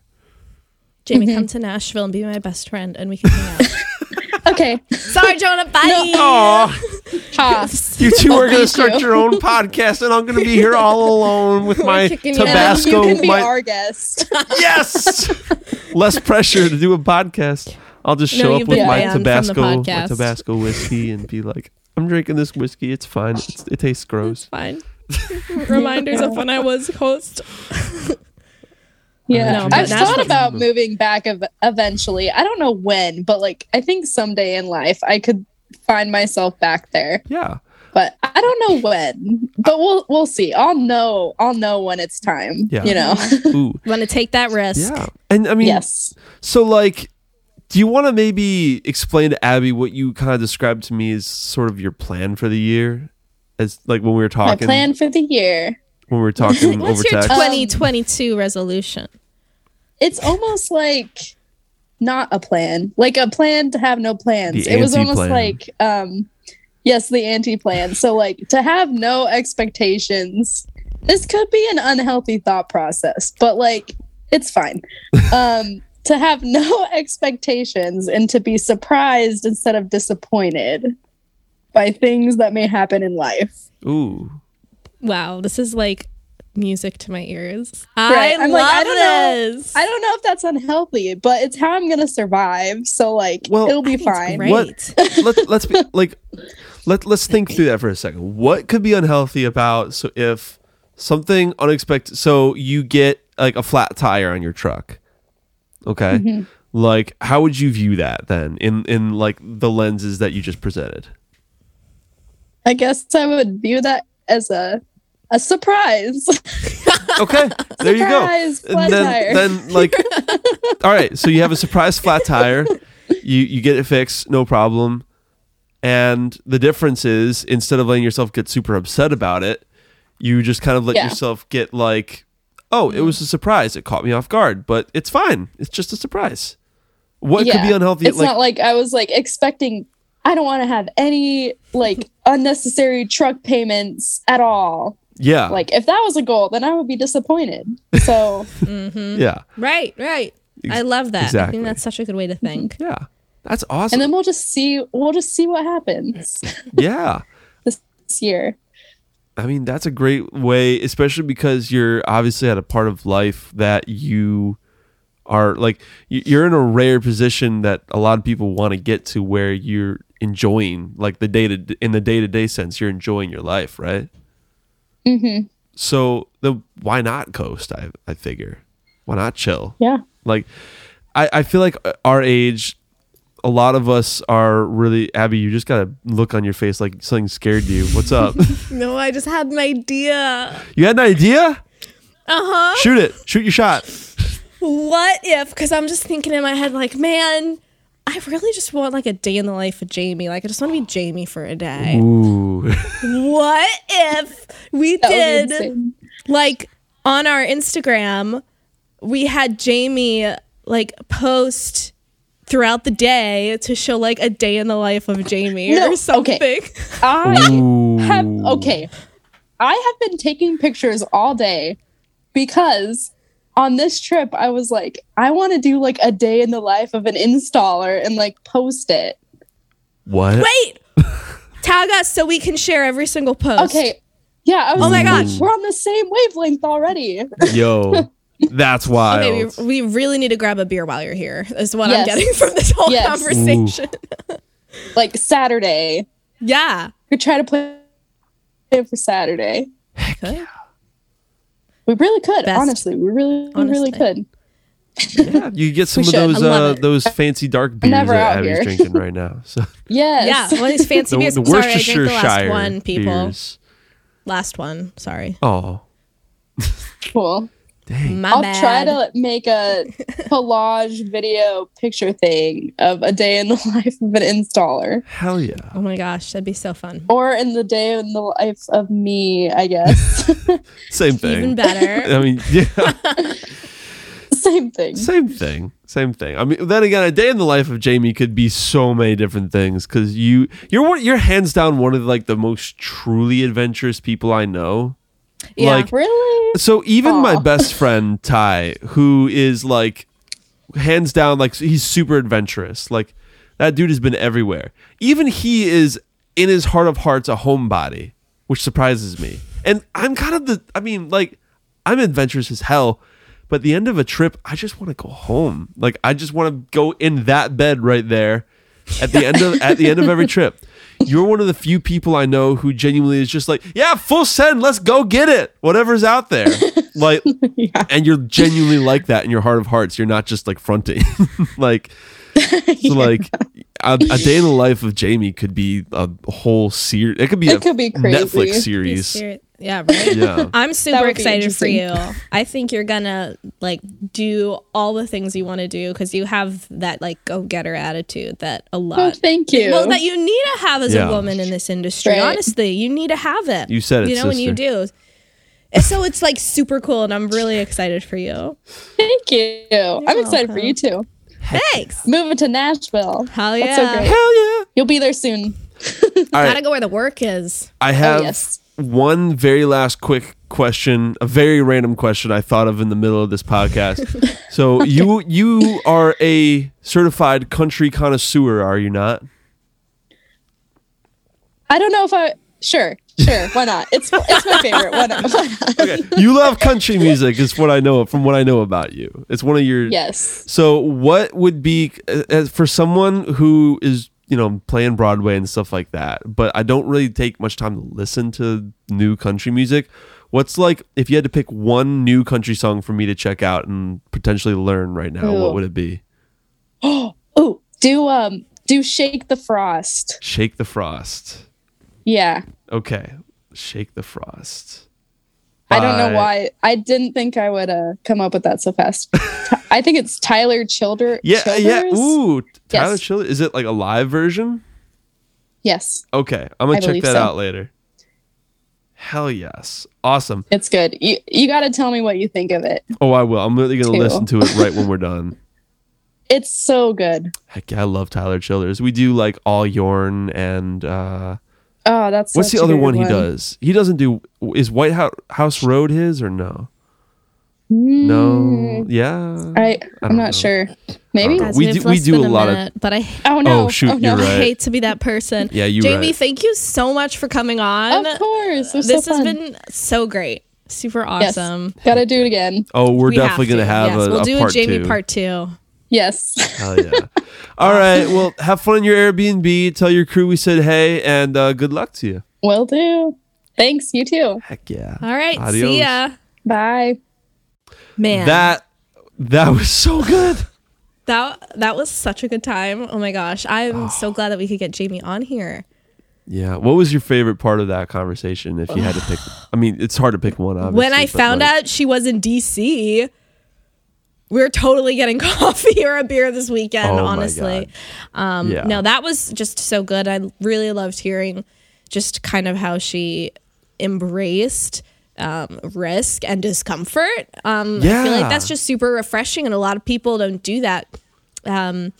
[1.09, 1.35] Jaime, Mm-hmm.
[1.35, 3.71] come to Nashville and be my best friend, and we can hang out.
[4.61, 4.81] Okay.
[4.91, 5.65] Sorry, Jonah.
[5.65, 6.11] Bye.
[6.15, 6.79] Oh,
[7.35, 7.67] Ha.
[7.97, 8.99] you two are going to start you.
[8.99, 12.41] your own podcast, and I'm going to be here all alone with my kicking you
[12.41, 12.45] out.
[12.45, 12.89] Tabasco.
[13.03, 14.31] you can be my, our guest.
[14.59, 15.31] yes,
[15.95, 17.75] less pressure to do a podcast.
[18.05, 20.07] I'll just No, show you've up with been my banned from the Tabasco, my podcast.
[20.09, 22.91] Tabasco whiskey, and be like, "I'm drinking this whiskey.
[22.91, 23.37] It's fine.
[23.37, 24.81] It's, it tastes gross." Fine.
[25.69, 27.41] Reminders of when I was host.
[29.35, 29.51] Yeah.
[29.53, 32.29] No, I've thought about moving back ev- eventually.
[32.31, 35.45] I don't know when, but like I think someday in life I could
[35.87, 37.23] find myself back there.
[37.27, 37.57] Yeah,
[37.93, 39.49] But I don't know when.
[39.57, 40.53] But we'll we'll see.
[40.53, 42.67] I'll know I'll know when it's time.
[42.71, 42.83] Yeah.
[42.83, 43.73] You know.
[43.85, 44.91] Want to take that risk?
[44.93, 45.07] yeah.
[45.29, 46.13] And I mean, yes.
[46.41, 47.09] So, like,
[47.69, 51.11] do you want to maybe explain to Abby what you kind of described to me
[51.13, 53.09] as sort of your plan for the year?
[53.57, 55.79] As like when we were My talking, plan for the year.
[56.11, 57.29] When we were talking What's over your text.
[57.29, 59.07] 2022 resolution?
[60.01, 61.37] It's almost like
[62.01, 62.91] not a plan.
[62.97, 64.65] Like a plan to have no plans.
[64.65, 65.31] The it was almost anti-plan.
[65.31, 66.29] like um
[66.83, 67.95] yes, the anti-plan.
[67.95, 70.67] So like to have no expectations.
[71.03, 73.95] This could be an unhealthy thought process, but like
[74.31, 74.81] it's fine.
[75.33, 80.97] Um to have no expectations and to be surprised instead of disappointed
[81.71, 83.69] by things that may happen in life.
[83.85, 84.29] Ooh,
[85.01, 86.07] Wow, this is like
[86.55, 87.87] music to my ears.
[87.97, 89.57] Right, I I'm love like, I don't know.
[89.57, 89.75] this.
[89.75, 92.85] I don't know if that's unhealthy, but it's how I'm gonna survive.
[92.87, 94.37] So like Well, it'll be I think it's fine.
[94.37, 94.51] great.
[94.51, 94.93] What?
[95.23, 96.15] let let's be like
[96.85, 98.35] let let's think through that for a second.
[98.35, 100.59] What could be unhealthy about so if
[100.95, 102.17] something unexpected?
[102.17, 104.99] So you get like a flat tire on your truck,
[105.87, 106.19] okay?
[106.19, 106.43] Mm-hmm.
[106.73, 110.61] Like, how would you view that then in in like the lenses that you just
[110.61, 111.07] presented?
[112.65, 114.81] I guess I would view that as a
[115.31, 116.27] a surprise.
[117.19, 117.49] Okay,
[117.79, 118.25] there you go.
[118.25, 119.93] And then, then like,
[120.83, 121.15] all right.
[121.17, 122.65] So you have a surprise flat tire.
[123.21, 125.03] You you get it fixed, no problem.
[125.83, 129.67] And the difference is, instead of letting yourself get super upset about it,
[130.19, 131.05] you just kind of let Yeah.
[131.05, 132.25] yourself get like,
[132.71, 133.75] oh, it was a surprise.
[133.75, 135.49] It caught me off guard, but it's fine.
[135.59, 136.55] It's just a surprise.
[137.19, 138.07] What could be unhealthy?
[138.07, 139.85] It's not like I was like expecting
[140.23, 144.97] I don't want to have any like unnecessary truck payments at all.
[145.21, 145.49] Yeah.
[145.49, 147.67] Like if that was a goal, then I would be disappointed.
[147.99, 149.21] So mm-hmm.
[149.21, 149.43] yeah.
[149.57, 150.33] Right, right.
[150.69, 151.33] I love that.
[151.33, 152.73] I think that's such a good way to think.
[152.73, 152.83] Mm-hmm.
[152.83, 153.05] Yeah.
[153.43, 153.95] That's awesome.
[153.95, 156.43] and then we'll just see we'll just see what happens
[156.73, 157.21] yeah.
[157.63, 157.81] this
[158.21, 158.57] year.
[159.37, 163.51] I mean, that's a great way, especially because you're obviously at a part of life
[163.55, 164.57] that you
[165.25, 169.05] are like you're in a rare position that a lot of people want to get
[169.05, 173.41] to where you're enjoying like the day to in the day-to-day sense you're enjoying your
[173.41, 174.09] life right
[175.05, 175.47] Mm-hmm.
[175.75, 178.59] so the why not coast i i figure
[179.05, 179.97] why not chill Yeah.
[180.25, 180.45] like
[181.15, 181.75] i i feel like
[182.05, 182.77] our age
[183.43, 186.79] a lot of us are really abby you just got a look on your face
[186.79, 188.35] like something scared you what's up
[188.71, 190.61] No, I just had an idea.
[190.75, 191.63] you had an idea
[192.27, 192.75] Uh huh.
[192.77, 193.83] shoot it shoot your shot
[194.59, 195.49] What if?
[195.49, 197.57] Because I'm just thinking in my head, like, man,
[198.07, 200.27] I really just want like a day in the life of Jaime.
[200.29, 201.97] Like, I just want to be Jaime for a day.
[201.99, 202.61] ooh
[203.03, 205.09] What if we That
[205.49, 205.93] did
[206.27, 206.69] like
[207.05, 208.43] on our Instagram,
[209.01, 211.93] we had Jaime like post
[212.45, 215.95] throughout the day to show like a day in the life of Jaime No, or
[215.95, 216.35] something.
[216.35, 216.59] okay.
[217.01, 217.97] I Ooh.
[217.99, 218.89] have okay.
[219.59, 221.77] I have been taking pictures all day
[222.33, 223.11] because
[223.57, 226.59] on this trip I was like, I want to do like a day in the
[226.61, 229.17] life of an installer and like post it.
[230.05, 230.79] what Wait,
[231.61, 233.75] tag us so we can share every single post.
[233.75, 234.01] Okay.
[234.43, 235.39] Yeah, I was Oh my like, gosh.
[235.39, 237.23] we're on the same wavelength already.
[237.51, 238.09] yo
[238.49, 239.19] that's why.
[239.23, 241.45] Okay, we, we really need to grab a beer while you're here.
[241.57, 243.05] Is what I'm getting from this whole Yes.
[243.07, 243.87] conversation.
[244.95, 246.07] like Saturday.
[246.39, 246.89] Yeah.
[247.11, 247.77] We try to play
[248.71, 249.67] it for Saturday.
[250.23, 250.43] Okay.
[251.85, 252.59] We really could, Best.
[252.61, 252.95] honestly.
[252.95, 253.73] We really, we Honestly.
[253.79, 254.25] really could.
[255.13, 258.57] yeah you get some of those uh those fancy dark beers never that out abby's
[258.57, 258.63] here.
[258.63, 260.51] drinking right now so Yes.
[260.51, 260.59] Yeah.
[260.61, 261.35] One of these fancy the, beers.
[261.35, 263.23] the Sorry, I drank the last worcestershire one, people.
[263.25, 263.57] beers.
[264.25, 264.91] Last one.
[264.97, 265.37] Sorry.
[265.41, 265.79] oh
[267.13, 267.49] cool.
[267.91, 268.59] Dang My I'll bad.
[268.59, 269.85] try to make a
[270.29, 275.03] collage video picture thing of a day in the life of an installer.
[275.05, 277.05] hell yeah Oh my gosh, that'd be so fun.
[277.09, 280.25] Or in the day in the life of me, I guess.
[280.89, 282.13] same thing Even better.
[282.15, 282.65] i mean yeah
[284.33, 284.95] Same thing.
[284.95, 285.71] Same thing.
[285.85, 286.35] Same thing.
[286.35, 289.15] I mean, then again, a day in the life of Jaime could be so many
[289.15, 293.43] different things because you you're one, you're hands down one of like the most truly
[293.43, 294.95] adventurous people I know.
[295.55, 295.71] Yeah.
[295.71, 296.59] Like Really?
[296.59, 300.07] so, even my best friend Ty, who is like
[300.75, 302.89] hands down like he's super adventurous.
[302.91, 303.13] Like
[303.57, 304.71] that dude has been everywhere.
[304.99, 305.99] Even he is
[306.35, 308.13] in his heart of hearts a homebody,
[308.47, 309.39] which surprises me.
[309.65, 311.39] And I'm kind of the I mean, like
[311.85, 312.99] I'm adventurous as hell,
[313.49, 315.69] but at the end of a trip, I just want to go home.
[315.77, 318.45] Like I just want to go in that bed right there
[319.01, 320.59] at the end of at the end of every trip.
[321.05, 324.25] You're one of the few people I know who genuinely is just like, yeah, full
[324.25, 325.55] send, let's go get it.
[325.61, 326.47] Whatever's out there.
[326.93, 327.23] Like
[327.55, 327.85] Yeah.
[327.89, 329.97] and you're genuinely like that in your heart of hearts.
[329.97, 331.01] You're not just like fronting.
[331.57, 331.89] like
[332.81, 333.29] so like
[333.81, 337.15] a, a day in the life of Jaime could be a whole series.
[337.17, 338.17] It could be It a could be crazy.
[338.25, 339.15] Netflix series.
[339.61, 340.15] Seri- Yeah, right.
[340.15, 340.49] Yeah.
[340.53, 341.93] I'm super excited for you.
[342.31, 343.81] I think you're gonna like
[344.13, 347.75] do all the things you want to do because you have that like go getter
[347.75, 349.17] attitude that a Oh, lot.
[349.17, 349.71] thank you.
[349.71, 351.07] well, that you need to have as Yeah.
[351.09, 352.13] a woman in this industry.
[352.13, 352.21] Right.
[352.21, 353.69] Honestly, you need to have it.
[353.69, 354.87] You said it, You know when you do.
[355.79, 358.57] So it's like super cool, and I'm really excited for you.
[358.65, 359.65] thank you.
[359.71, 361.05] I'm excited for you too.
[361.73, 362.05] Thanks.
[362.05, 363.25] Moving to Nashville.
[363.31, 363.65] Hell yeah.
[363.67, 364.07] That's so great.
[364.07, 364.63] Hell yeah.
[364.75, 365.55] You'll be there soon.
[366.03, 366.27] All right.
[366.31, 367.71] Gotta go where the work is.
[367.81, 368.59] I have Oh, yes.
[368.81, 373.23] One very last quick question, a very random question I thought of in the middle
[373.23, 374.37] of this podcast.
[374.51, 379.23] so you you are a certified country connoisseur, are you not?
[381.69, 382.33] I don't know if I.
[382.63, 383.47] Sure, sure.
[383.49, 383.87] Why not?
[383.91, 384.91] It's it's my favorite.
[384.91, 385.23] Why not?
[385.33, 385.79] Why not?
[385.79, 385.99] Okay.
[386.17, 389.25] you love country music is what I know from what I know about you.
[389.29, 390.19] It's one of your Yes.
[390.47, 395.47] So what would be uh, as for someone who is you know playing Broadway and
[395.47, 399.51] stuff like that, but I don't really take much time to listen to new country
[399.51, 399.89] music.
[400.31, 403.43] What's like if you had to pick one new country song for me to check
[403.43, 405.31] out and potentially learn right now?
[405.33, 406.01] What would it be?
[407.33, 410.17] Oh, do um do shake the frost.
[410.21, 411.47] Shake the Frost.
[412.05, 412.43] Yeah.
[412.71, 413.15] Okay,
[413.53, 414.87] Shake the Frost.
[415.71, 416.51] I don't know why.
[416.63, 419.09] I didn't think I would uh, come up with that so fast.
[419.71, 421.19] I think it's Tyler Childer.
[421.23, 421.83] Yeah, yeah.
[421.85, 422.99] Ooh, Tyler Yes.
[422.99, 423.29] Childers.
[423.29, 424.63] Is it like a live version?
[425.63, 427.19] Yes, Okay, I'm gonna I check that so.
[427.19, 427.71] out later.
[428.93, 430.45] Hell yes, awesome.
[430.51, 430.97] it's good.
[431.01, 432.83] You you got to tell me what you think of it.
[432.99, 433.39] Oh, I will.
[433.39, 434.03] I'm literally gonna Two.
[434.03, 435.37] listen to it right when we're done.
[436.29, 437.31] It's so good.
[437.47, 438.81] Heck yeah, I love Tyler Childers.
[438.81, 441.37] We do like all Your'n and uh
[441.85, 443.57] Oh, that's what's the other good one he does?
[443.61, 444.21] He doesn't do
[444.55, 446.67] is White House, House Road his or no?
[447.69, 448.85] No.
[448.89, 449.11] Yeah.
[449.13, 450.31] Mm, I don't I'm not know.
[450.31, 450.69] sure.
[451.13, 451.37] Maybe.
[451.37, 451.45] know.
[451.45, 453.65] Guys, We we, do- we do a a lot of- minute, but I Oh no.
[453.65, 454.09] Oh, shoot, no.
[454.09, 454.41] you're right.
[454.41, 455.49] hate to be that person.
[455.53, 456.15] Yeah, you Jaime, right.
[456.15, 458.05] thank you so much for coming on.
[458.05, 458.71] Of course.
[458.73, 459.23] This so has fun.
[459.23, 460.43] been so great.
[460.67, 461.37] Super Yes.
[461.37, 461.73] awesome.
[461.85, 462.65] Gotta do it again.
[462.73, 463.51] Oh, we're We definitely to.
[463.53, 464.87] gonna have yes, a, we'll a do part a Jaime two.
[464.87, 465.47] part two.
[465.89, 466.35] Yes.
[466.57, 466.91] Hell yeah.
[467.57, 468.05] All right.
[468.07, 469.75] Well, have fun in your Airbnb.
[469.75, 472.23] Tell your crew we said hey, and uh, good luck to you.
[472.43, 473.15] Will do.
[473.61, 473.93] Thanks.
[473.93, 474.39] You too.
[474.43, 474.97] Heck yeah.
[475.01, 475.69] All right, Adios.
[475.69, 476.09] see ya.
[476.45, 476.99] Bye.
[477.97, 478.65] Man, That
[479.19, 480.37] that was so good.
[481.05, 482.87] that that was such a good time.
[482.89, 485.65] Oh my gosh, I'm so glad that we could get Jaime on here.
[486.27, 486.55] Yeah.
[486.55, 488.57] What was your favorite part of that conversation?
[488.59, 489.19] If you had to pick,
[489.53, 490.57] I mean, it's hard to pick one.
[490.57, 493.09] Obviously, when I found like, out she was in DC,
[494.29, 496.89] we are totally getting coffee or a beer this weekend.
[496.99, 497.67] Oh honestly,
[498.13, 498.63] um, Yeah.
[498.63, 500.07] no, that was just so good.
[500.07, 501.43] I really loved hearing
[501.89, 503.31] just kind of how she
[503.81, 504.83] embraced
[505.17, 507.27] um, risk and discomfort.
[507.43, 510.61] Um, I feel like that's just super refreshing, and a lot of people don't do
[510.61, 510.87] that.
[511.45, 511.91] Um,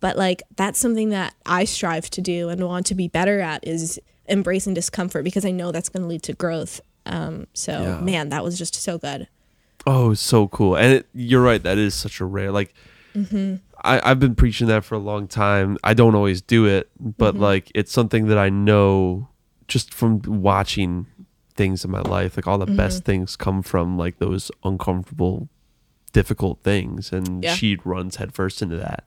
[0.00, 3.66] but like that's something that I strive to do and want to be better at
[3.66, 6.80] is embracing discomfort because I know that's going to lead to growth.
[7.06, 8.00] Um, so Yeah.
[8.00, 9.28] man, that was just so good.
[9.86, 10.76] Oh, so cool.
[10.76, 11.62] And it, you're right.
[11.62, 12.50] That is such a rare.
[12.52, 12.74] Like,
[13.16, 13.56] Mm-hmm.
[13.82, 15.78] I, I've been preaching that for a long time.
[15.82, 17.42] I don't always do it, but Mm-hmm.
[17.42, 19.28] like, it's something that I know
[19.68, 21.06] just from watching
[21.54, 22.36] things in my life.
[22.36, 22.76] Like, all the Mm-hmm.
[22.76, 25.48] best things come from like those uncomfortable,
[26.12, 27.12] difficult things.
[27.12, 27.54] And Yeah.
[27.54, 29.04] she runs headfirst into that.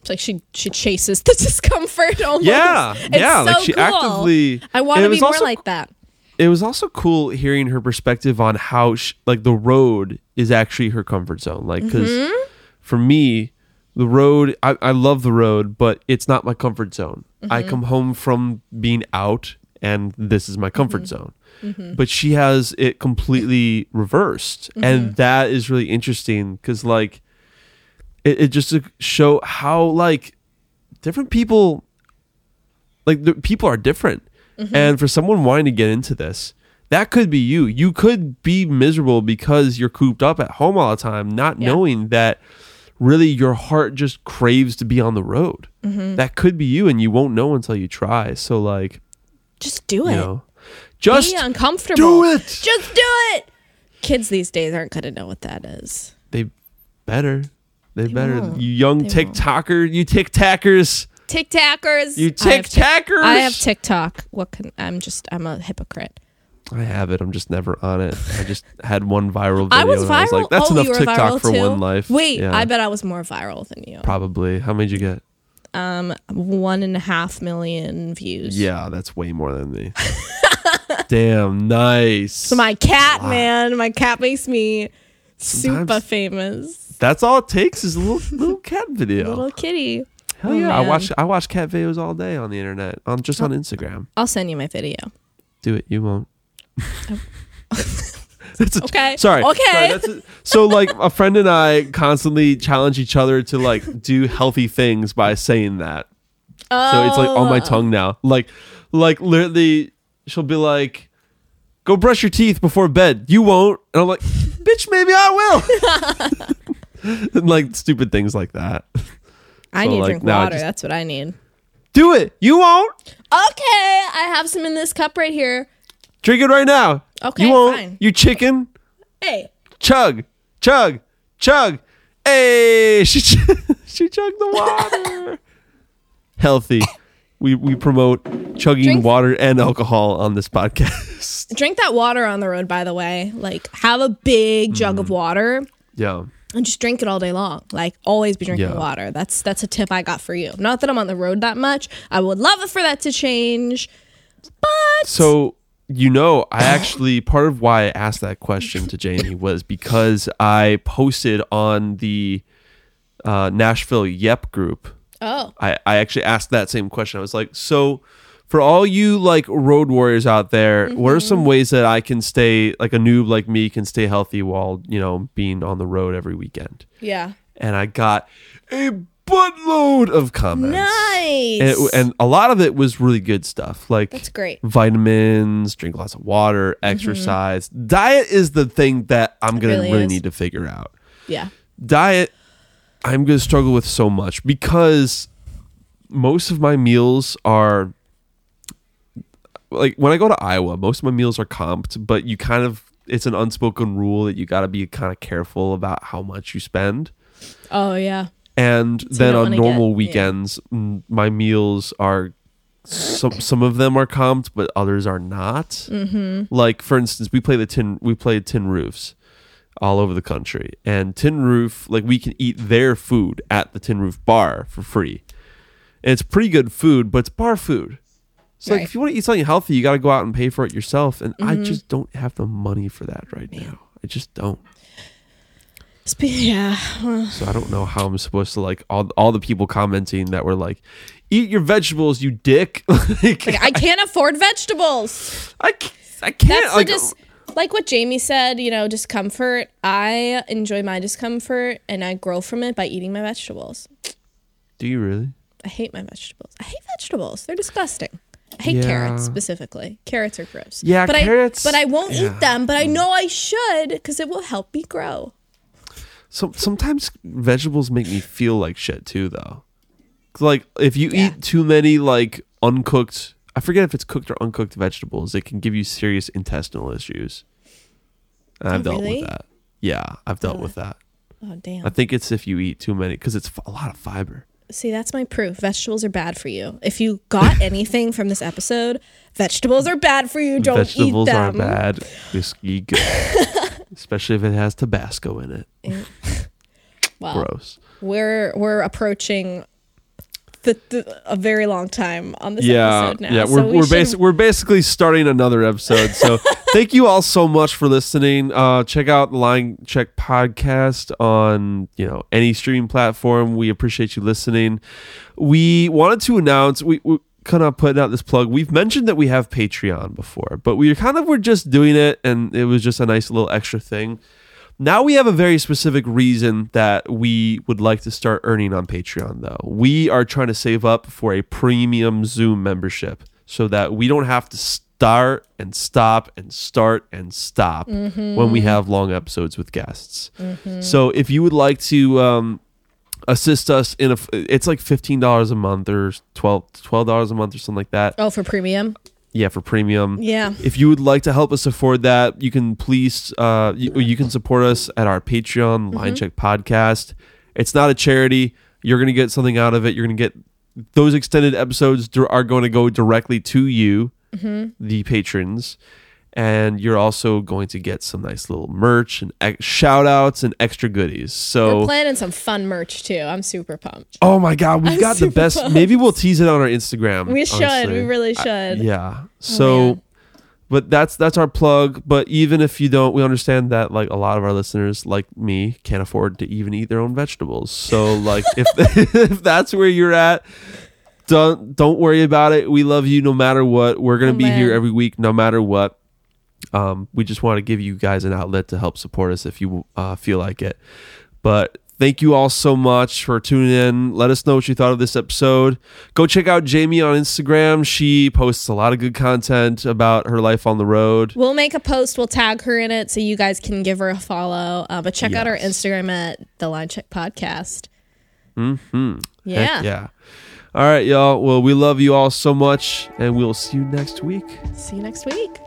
[0.00, 2.44] It's like she she chases the discomfort almost.
[2.46, 2.94] Yeah.
[2.96, 3.40] It's yeah.
[3.42, 3.82] like, she cool.
[3.82, 4.60] actively.
[4.74, 5.90] I want to be more also like that.
[6.38, 10.90] it was also cool hearing her perspective on how sh like the road is actually
[10.90, 12.50] her comfort zone like because Mm-hmm.
[12.80, 13.52] for me
[13.96, 17.70] the road I, I love the road but it's not my comfort zone i Mm-hmm.
[17.70, 21.06] come home from being out and this is my comfort Mm-hmm.
[21.06, 24.84] zone but she has it completely reversed Mm-hmm.
[24.84, 27.22] and that is really interesting because like
[28.24, 30.34] it, it just to show how like
[31.02, 31.84] different people
[33.06, 34.22] like the people are different
[34.72, 36.54] and for someone wanting to get into this
[36.88, 40.90] that could be you you could be miserable because you're cooped up at home all
[40.96, 41.68] the time not Yeah.
[41.68, 42.40] knowing that
[42.98, 46.16] really your heart just craves to be on the road Mm-hmm.
[46.16, 49.00] that could be you and you won't know until you try so like
[49.60, 50.16] Just do you it.
[50.16, 50.42] know
[50.98, 51.96] just be uncomfortable.
[51.96, 53.02] do it Just do
[53.34, 53.50] it.
[54.02, 56.14] Kids these days aren't to know what that is.
[56.30, 56.50] they
[57.04, 57.44] better
[57.94, 58.60] they, better won't.
[58.60, 59.14] you young They won't.
[59.94, 62.16] you tiktackers Tic Tackers.
[62.18, 64.24] you I have Tic- tiktakers I have TikTok.
[64.30, 66.20] What can I'm just I'm a hypocrite.
[66.72, 67.20] I have it.
[67.20, 68.16] I'm just never on it.
[68.38, 69.78] I just had one viral video.
[69.78, 70.14] I was and viral.
[70.14, 71.58] I was like, that's oh, enough you TikTok for too?
[71.60, 72.10] one life.
[72.10, 74.00] Wait, Yeah, I bet I was more viral than you.
[74.02, 74.58] Probably.
[74.58, 75.22] How many did you get?
[75.76, 78.58] Um, one and a half million views.
[78.58, 79.92] Yeah, that's way more than me.
[81.08, 82.32] Damn, nice.
[82.34, 84.88] So my cat, man, my cat makes me
[85.36, 86.96] super Sometimes- famous.
[86.98, 89.28] that's all it takes is a little little cat video.
[89.28, 90.04] Little kitty.
[90.40, 90.76] Hell Oh, yeah!
[90.76, 94.06] I watch I watch cat videos all day on the internet, on just on Instagram.
[94.16, 94.96] I'll send you my video.
[95.62, 95.84] Do it.
[95.88, 96.28] You won't.
[98.58, 99.16] That's a- Okay.
[99.16, 99.42] Sorry.
[99.44, 99.98] Okay.
[100.00, 104.26] Sorry, a- so like a friend and I constantly challenge each other to like do
[104.26, 106.06] healthy things by saying that.
[106.70, 106.92] Oh.
[106.92, 107.64] So it's like on my Oh.
[107.64, 108.18] tongue now.
[108.22, 108.48] Like
[108.92, 109.92] like literally
[110.26, 111.08] she'll be like
[111.84, 113.26] go brush your teeth before bed.
[113.28, 113.80] You won't.
[113.94, 115.30] And I'm like, bitch, maybe I
[117.02, 117.26] will.
[117.34, 118.84] and like stupid things like that.
[119.72, 120.50] I So, need to like, drink water.
[120.52, 121.34] just- That's what I need.
[121.92, 122.36] Do it.
[122.40, 122.92] You won't.
[123.32, 125.66] Okay, I have some in this cup right here.
[126.22, 127.02] Drink it right now.
[127.22, 127.76] Okay, You won't.
[127.76, 127.96] fine.
[128.00, 128.68] You chicken.
[129.20, 130.24] Hey, Chug.
[130.60, 131.00] Chug.
[131.38, 131.78] Chug.
[132.24, 133.36] Hey, she ch-
[133.86, 135.38] she chugged the water.
[136.38, 136.82] Healthy.
[137.38, 138.24] We we promote
[138.56, 141.54] chugging Drink- water and alcohol on this podcast.
[141.54, 142.66] drink that water on the road.
[142.68, 145.00] By the way, like have a big jug Mm.
[145.00, 145.62] of water
[145.94, 146.24] yeah.
[146.54, 147.62] and just drink it all day long.
[147.72, 148.74] Like always be drinking Yeah.
[148.78, 149.10] water.
[149.10, 150.52] That's that's a tip I got for you.
[150.58, 151.88] Not that I'm on the road that much.
[152.10, 153.88] I would love it for that to change,
[154.60, 155.56] but So
[155.88, 160.28] you know, I actually part of why I asked that question to Jaime was because
[160.40, 162.42] I posted on the
[163.24, 164.88] uh, Nashville Yep group.
[165.20, 167.18] oh, I, I actually asked that same question.
[167.18, 168.00] I was like, so
[168.46, 172.20] for all you like road warriors out there, what are some ways that I can
[172.20, 175.86] stay like a noob like me can stay healthy while, you know, being on the
[175.86, 176.86] road every weekend?
[177.00, 178.28] yeah, And I got
[178.70, 178.92] a
[179.26, 180.76] buttload of comments.
[180.76, 181.60] nice.
[181.60, 183.90] And, it- and a lot of it was really good stuff.
[183.90, 184.60] Like that's great.
[184.62, 186.92] vitamins, drink lots of water, mm-hmm.
[186.92, 187.68] exercise.
[187.68, 190.92] Diet is the thing that I'm gonna really really, need to figure out.
[191.26, 191.48] Yeah,
[191.84, 192.32] Diet
[193.06, 195.28] I'm going to struggle with so much because
[196.08, 197.92] most of my meals are
[199.70, 202.64] like when I go to Iowa, most of my meals are comped, but you kind
[202.64, 206.20] of it's an unspoken rule that you got to be kind of careful about how
[206.20, 207.12] much you spend.
[207.70, 208.28] Oh yeah.
[208.56, 212.32] And you then on normal get- weekends, mm, my meals are
[212.84, 215.70] some some of them are comped, but others are not.
[215.90, 216.54] Mm-hmm.
[216.54, 219.14] Like for instance, we play the tin we play tin roofs
[219.82, 223.80] all over the country, and tin roof like we can eat their food at the
[223.80, 225.22] tin roof bar for free,
[226.02, 227.98] and it's pretty good food, but it's bar food.
[228.58, 230.34] So like if you want to eat something healthy, you got to go out and
[230.34, 231.64] pay for it yourself, and I Mm-hmm.
[231.64, 233.80] just don't have the money for that right now.
[234.02, 234.58] I just don't.
[236.06, 236.76] Spe- yeah.
[237.30, 240.44] So I don't know how I'm supposed to like all all the people commenting that
[240.44, 240.80] were like,
[241.30, 245.54] "Eat your vegetables, you dick." like, Like I can't afford vegetables.
[245.60, 245.74] I,
[246.22, 246.62] I can't.
[246.64, 247.14] That's like, dis-
[247.56, 249.68] like what Jaime said, you know, discomfort.
[249.82, 253.88] I enjoy my discomfort and I grow from it by eating my vegetables.
[254.78, 255.30] do you really?
[255.64, 256.52] I hate my vegetables.
[256.60, 257.46] I hate vegetables.
[257.46, 258.20] They're disgusting.
[258.60, 258.82] I hate Yeah.
[258.82, 259.98] carrots specifically.
[260.04, 260.82] Carrots are gross.
[260.84, 262.26] Yeah, but carrots- I but I won't yeah.
[262.32, 262.64] eat them.
[262.66, 265.32] But I know I should because it will help me grow.
[266.36, 269.64] So sometimes vegetables make me feel like shit too, though.
[270.38, 271.28] Like if you Yeah.
[271.28, 275.60] eat too many like uncooked, I forget if it's cooked or uncooked vegetables, it can
[275.60, 277.44] give you serious intestinal issues.
[278.60, 279.20] And I've Oh, dealt really?
[279.22, 279.46] with that.
[279.80, 280.82] Yeah, I've dealt with uh.
[280.82, 280.96] that.
[281.42, 281.86] Oh damn.
[281.86, 284.44] I think it's if you eat too many because it's a lot of fiber.
[284.70, 285.56] See, that's my proof.
[285.56, 286.78] Vegetables are bad for you.
[286.82, 289.00] If you got anything from this episode,
[289.32, 290.60] vegetables are bad for you.
[290.60, 291.58] Don't Vegetables eat are them.
[291.58, 292.06] bad.
[292.34, 292.98] Whiskey good.
[293.92, 295.52] Especially if it has Tabasco in
[295.84, 296.08] it.
[297.20, 297.78] Gross.
[298.02, 299.64] we're we're approaching
[300.64, 303.32] the, the, a very long time on this Yeah, episode now.
[303.32, 303.44] yeah.
[303.44, 306.10] We're we we're, should- bas- we're basically starting another episode.
[306.10, 306.36] So
[306.72, 308.52] thank you all so much for listening.
[308.52, 313.56] Uh, check out the Line Check podcast on you know any streaming platform.
[313.56, 314.80] We appreciate you listening.
[315.38, 317.00] We wanted to announce we.
[317.04, 318.48] we Kind of putting out this plug.
[318.48, 322.18] We've mentioned that we have Patreon before, but we kind of were just doing it,
[322.24, 324.18] and it was just a nice little extra thing.
[324.80, 328.84] Now we have a very specific reason that we would like to start earning on
[328.86, 329.58] Patreon, though.
[329.64, 334.24] We are trying to save up for a premium Zoom membership so that we don't
[334.26, 339.70] have to start and stop and start and stop when we have long episodes with
[339.70, 340.30] guests.
[340.80, 342.60] So if you would like to um,
[343.28, 347.58] assist us in a, it's like $15 a month or 12 $12 a month or
[347.58, 348.14] something like that.
[348.18, 348.96] oh for premium.
[349.32, 350.16] Yeah, for premium.
[350.22, 350.54] Yeah.
[350.64, 354.16] If you would like to help us afford that, you can please uh, you, you
[354.16, 357.12] can support us at our Patreon Line Check Podcast.
[357.54, 358.54] It's not a charity.
[358.82, 359.94] You're going to get something out of it.
[359.94, 360.34] You're going to get
[360.92, 365.76] those extended episodes are going to go directly to you, the patrons,
[366.36, 370.54] and you're also going to get some nice little merch and ex- shout outs and
[370.60, 371.32] extra goodies.
[371.32, 373.18] So we're planning some fun merch too.
[373.20, 374.18] I'm super pumped.
[374.22, 375.56] oh my god, we've I'm got the best.
[375.56, 375.72] pumped.
[375.74, 377.32] Maybe we'll tease it on our Instagram.
[377.32, 377.62] We should.
[377.62, 377.94] honestly.
[377.94, 378.78] We really I- should.
[378.84, 379.20] yeah.
[379.24, 380.02] Oh, So, man.
[380.68, 382.02] but that's that's our plug.
[382.06, 385.24] But even if you don't, we understand that like a lot of our listeners, like
[385.36, 387.70] me, can't afford to even eat their own vegetables.
[387.70, 388.66] So like if
[389.14, 390.44] if that's where you're at,
[391.28, 392.70] don't don't worry about it.
[392.70, 393.98] We love you no matter what.
[394.00, 395.98] We're gonna Oh, be here every week, no matter what.
[396.72, 399.60] Um, we just want to give you guys an outlet to help support us if
[399.60, 400.78] you uh, feel like it.
[401.42, 404.14] But thank you all so much for tuning in.
[404.14, 405.78] Let us know what you thought of this episode.
[406.14, 407.86] Go check out Jaime on Instagram.
[407.86, 411.34] She posts a lot of good content about her life on the road.
[411.36, 412.18] We'll make a post.
[412.18, 414.86] We'll tag her in it so you guys can give her a follow.
[414.90, 417.88] Uh, but check out our Instagram at the Line Check Podcast.
[418.56, 419.18] Mm-hmm.
[419.44, 419.76] Yeah.
[419.76, 420.08] Heck yeah.
[420.74, 421.42] All right, y'all.
[421.42, 424.44] Well, we love you all so much, and we'll see you next week.
[424.74, 425.65] See you next week.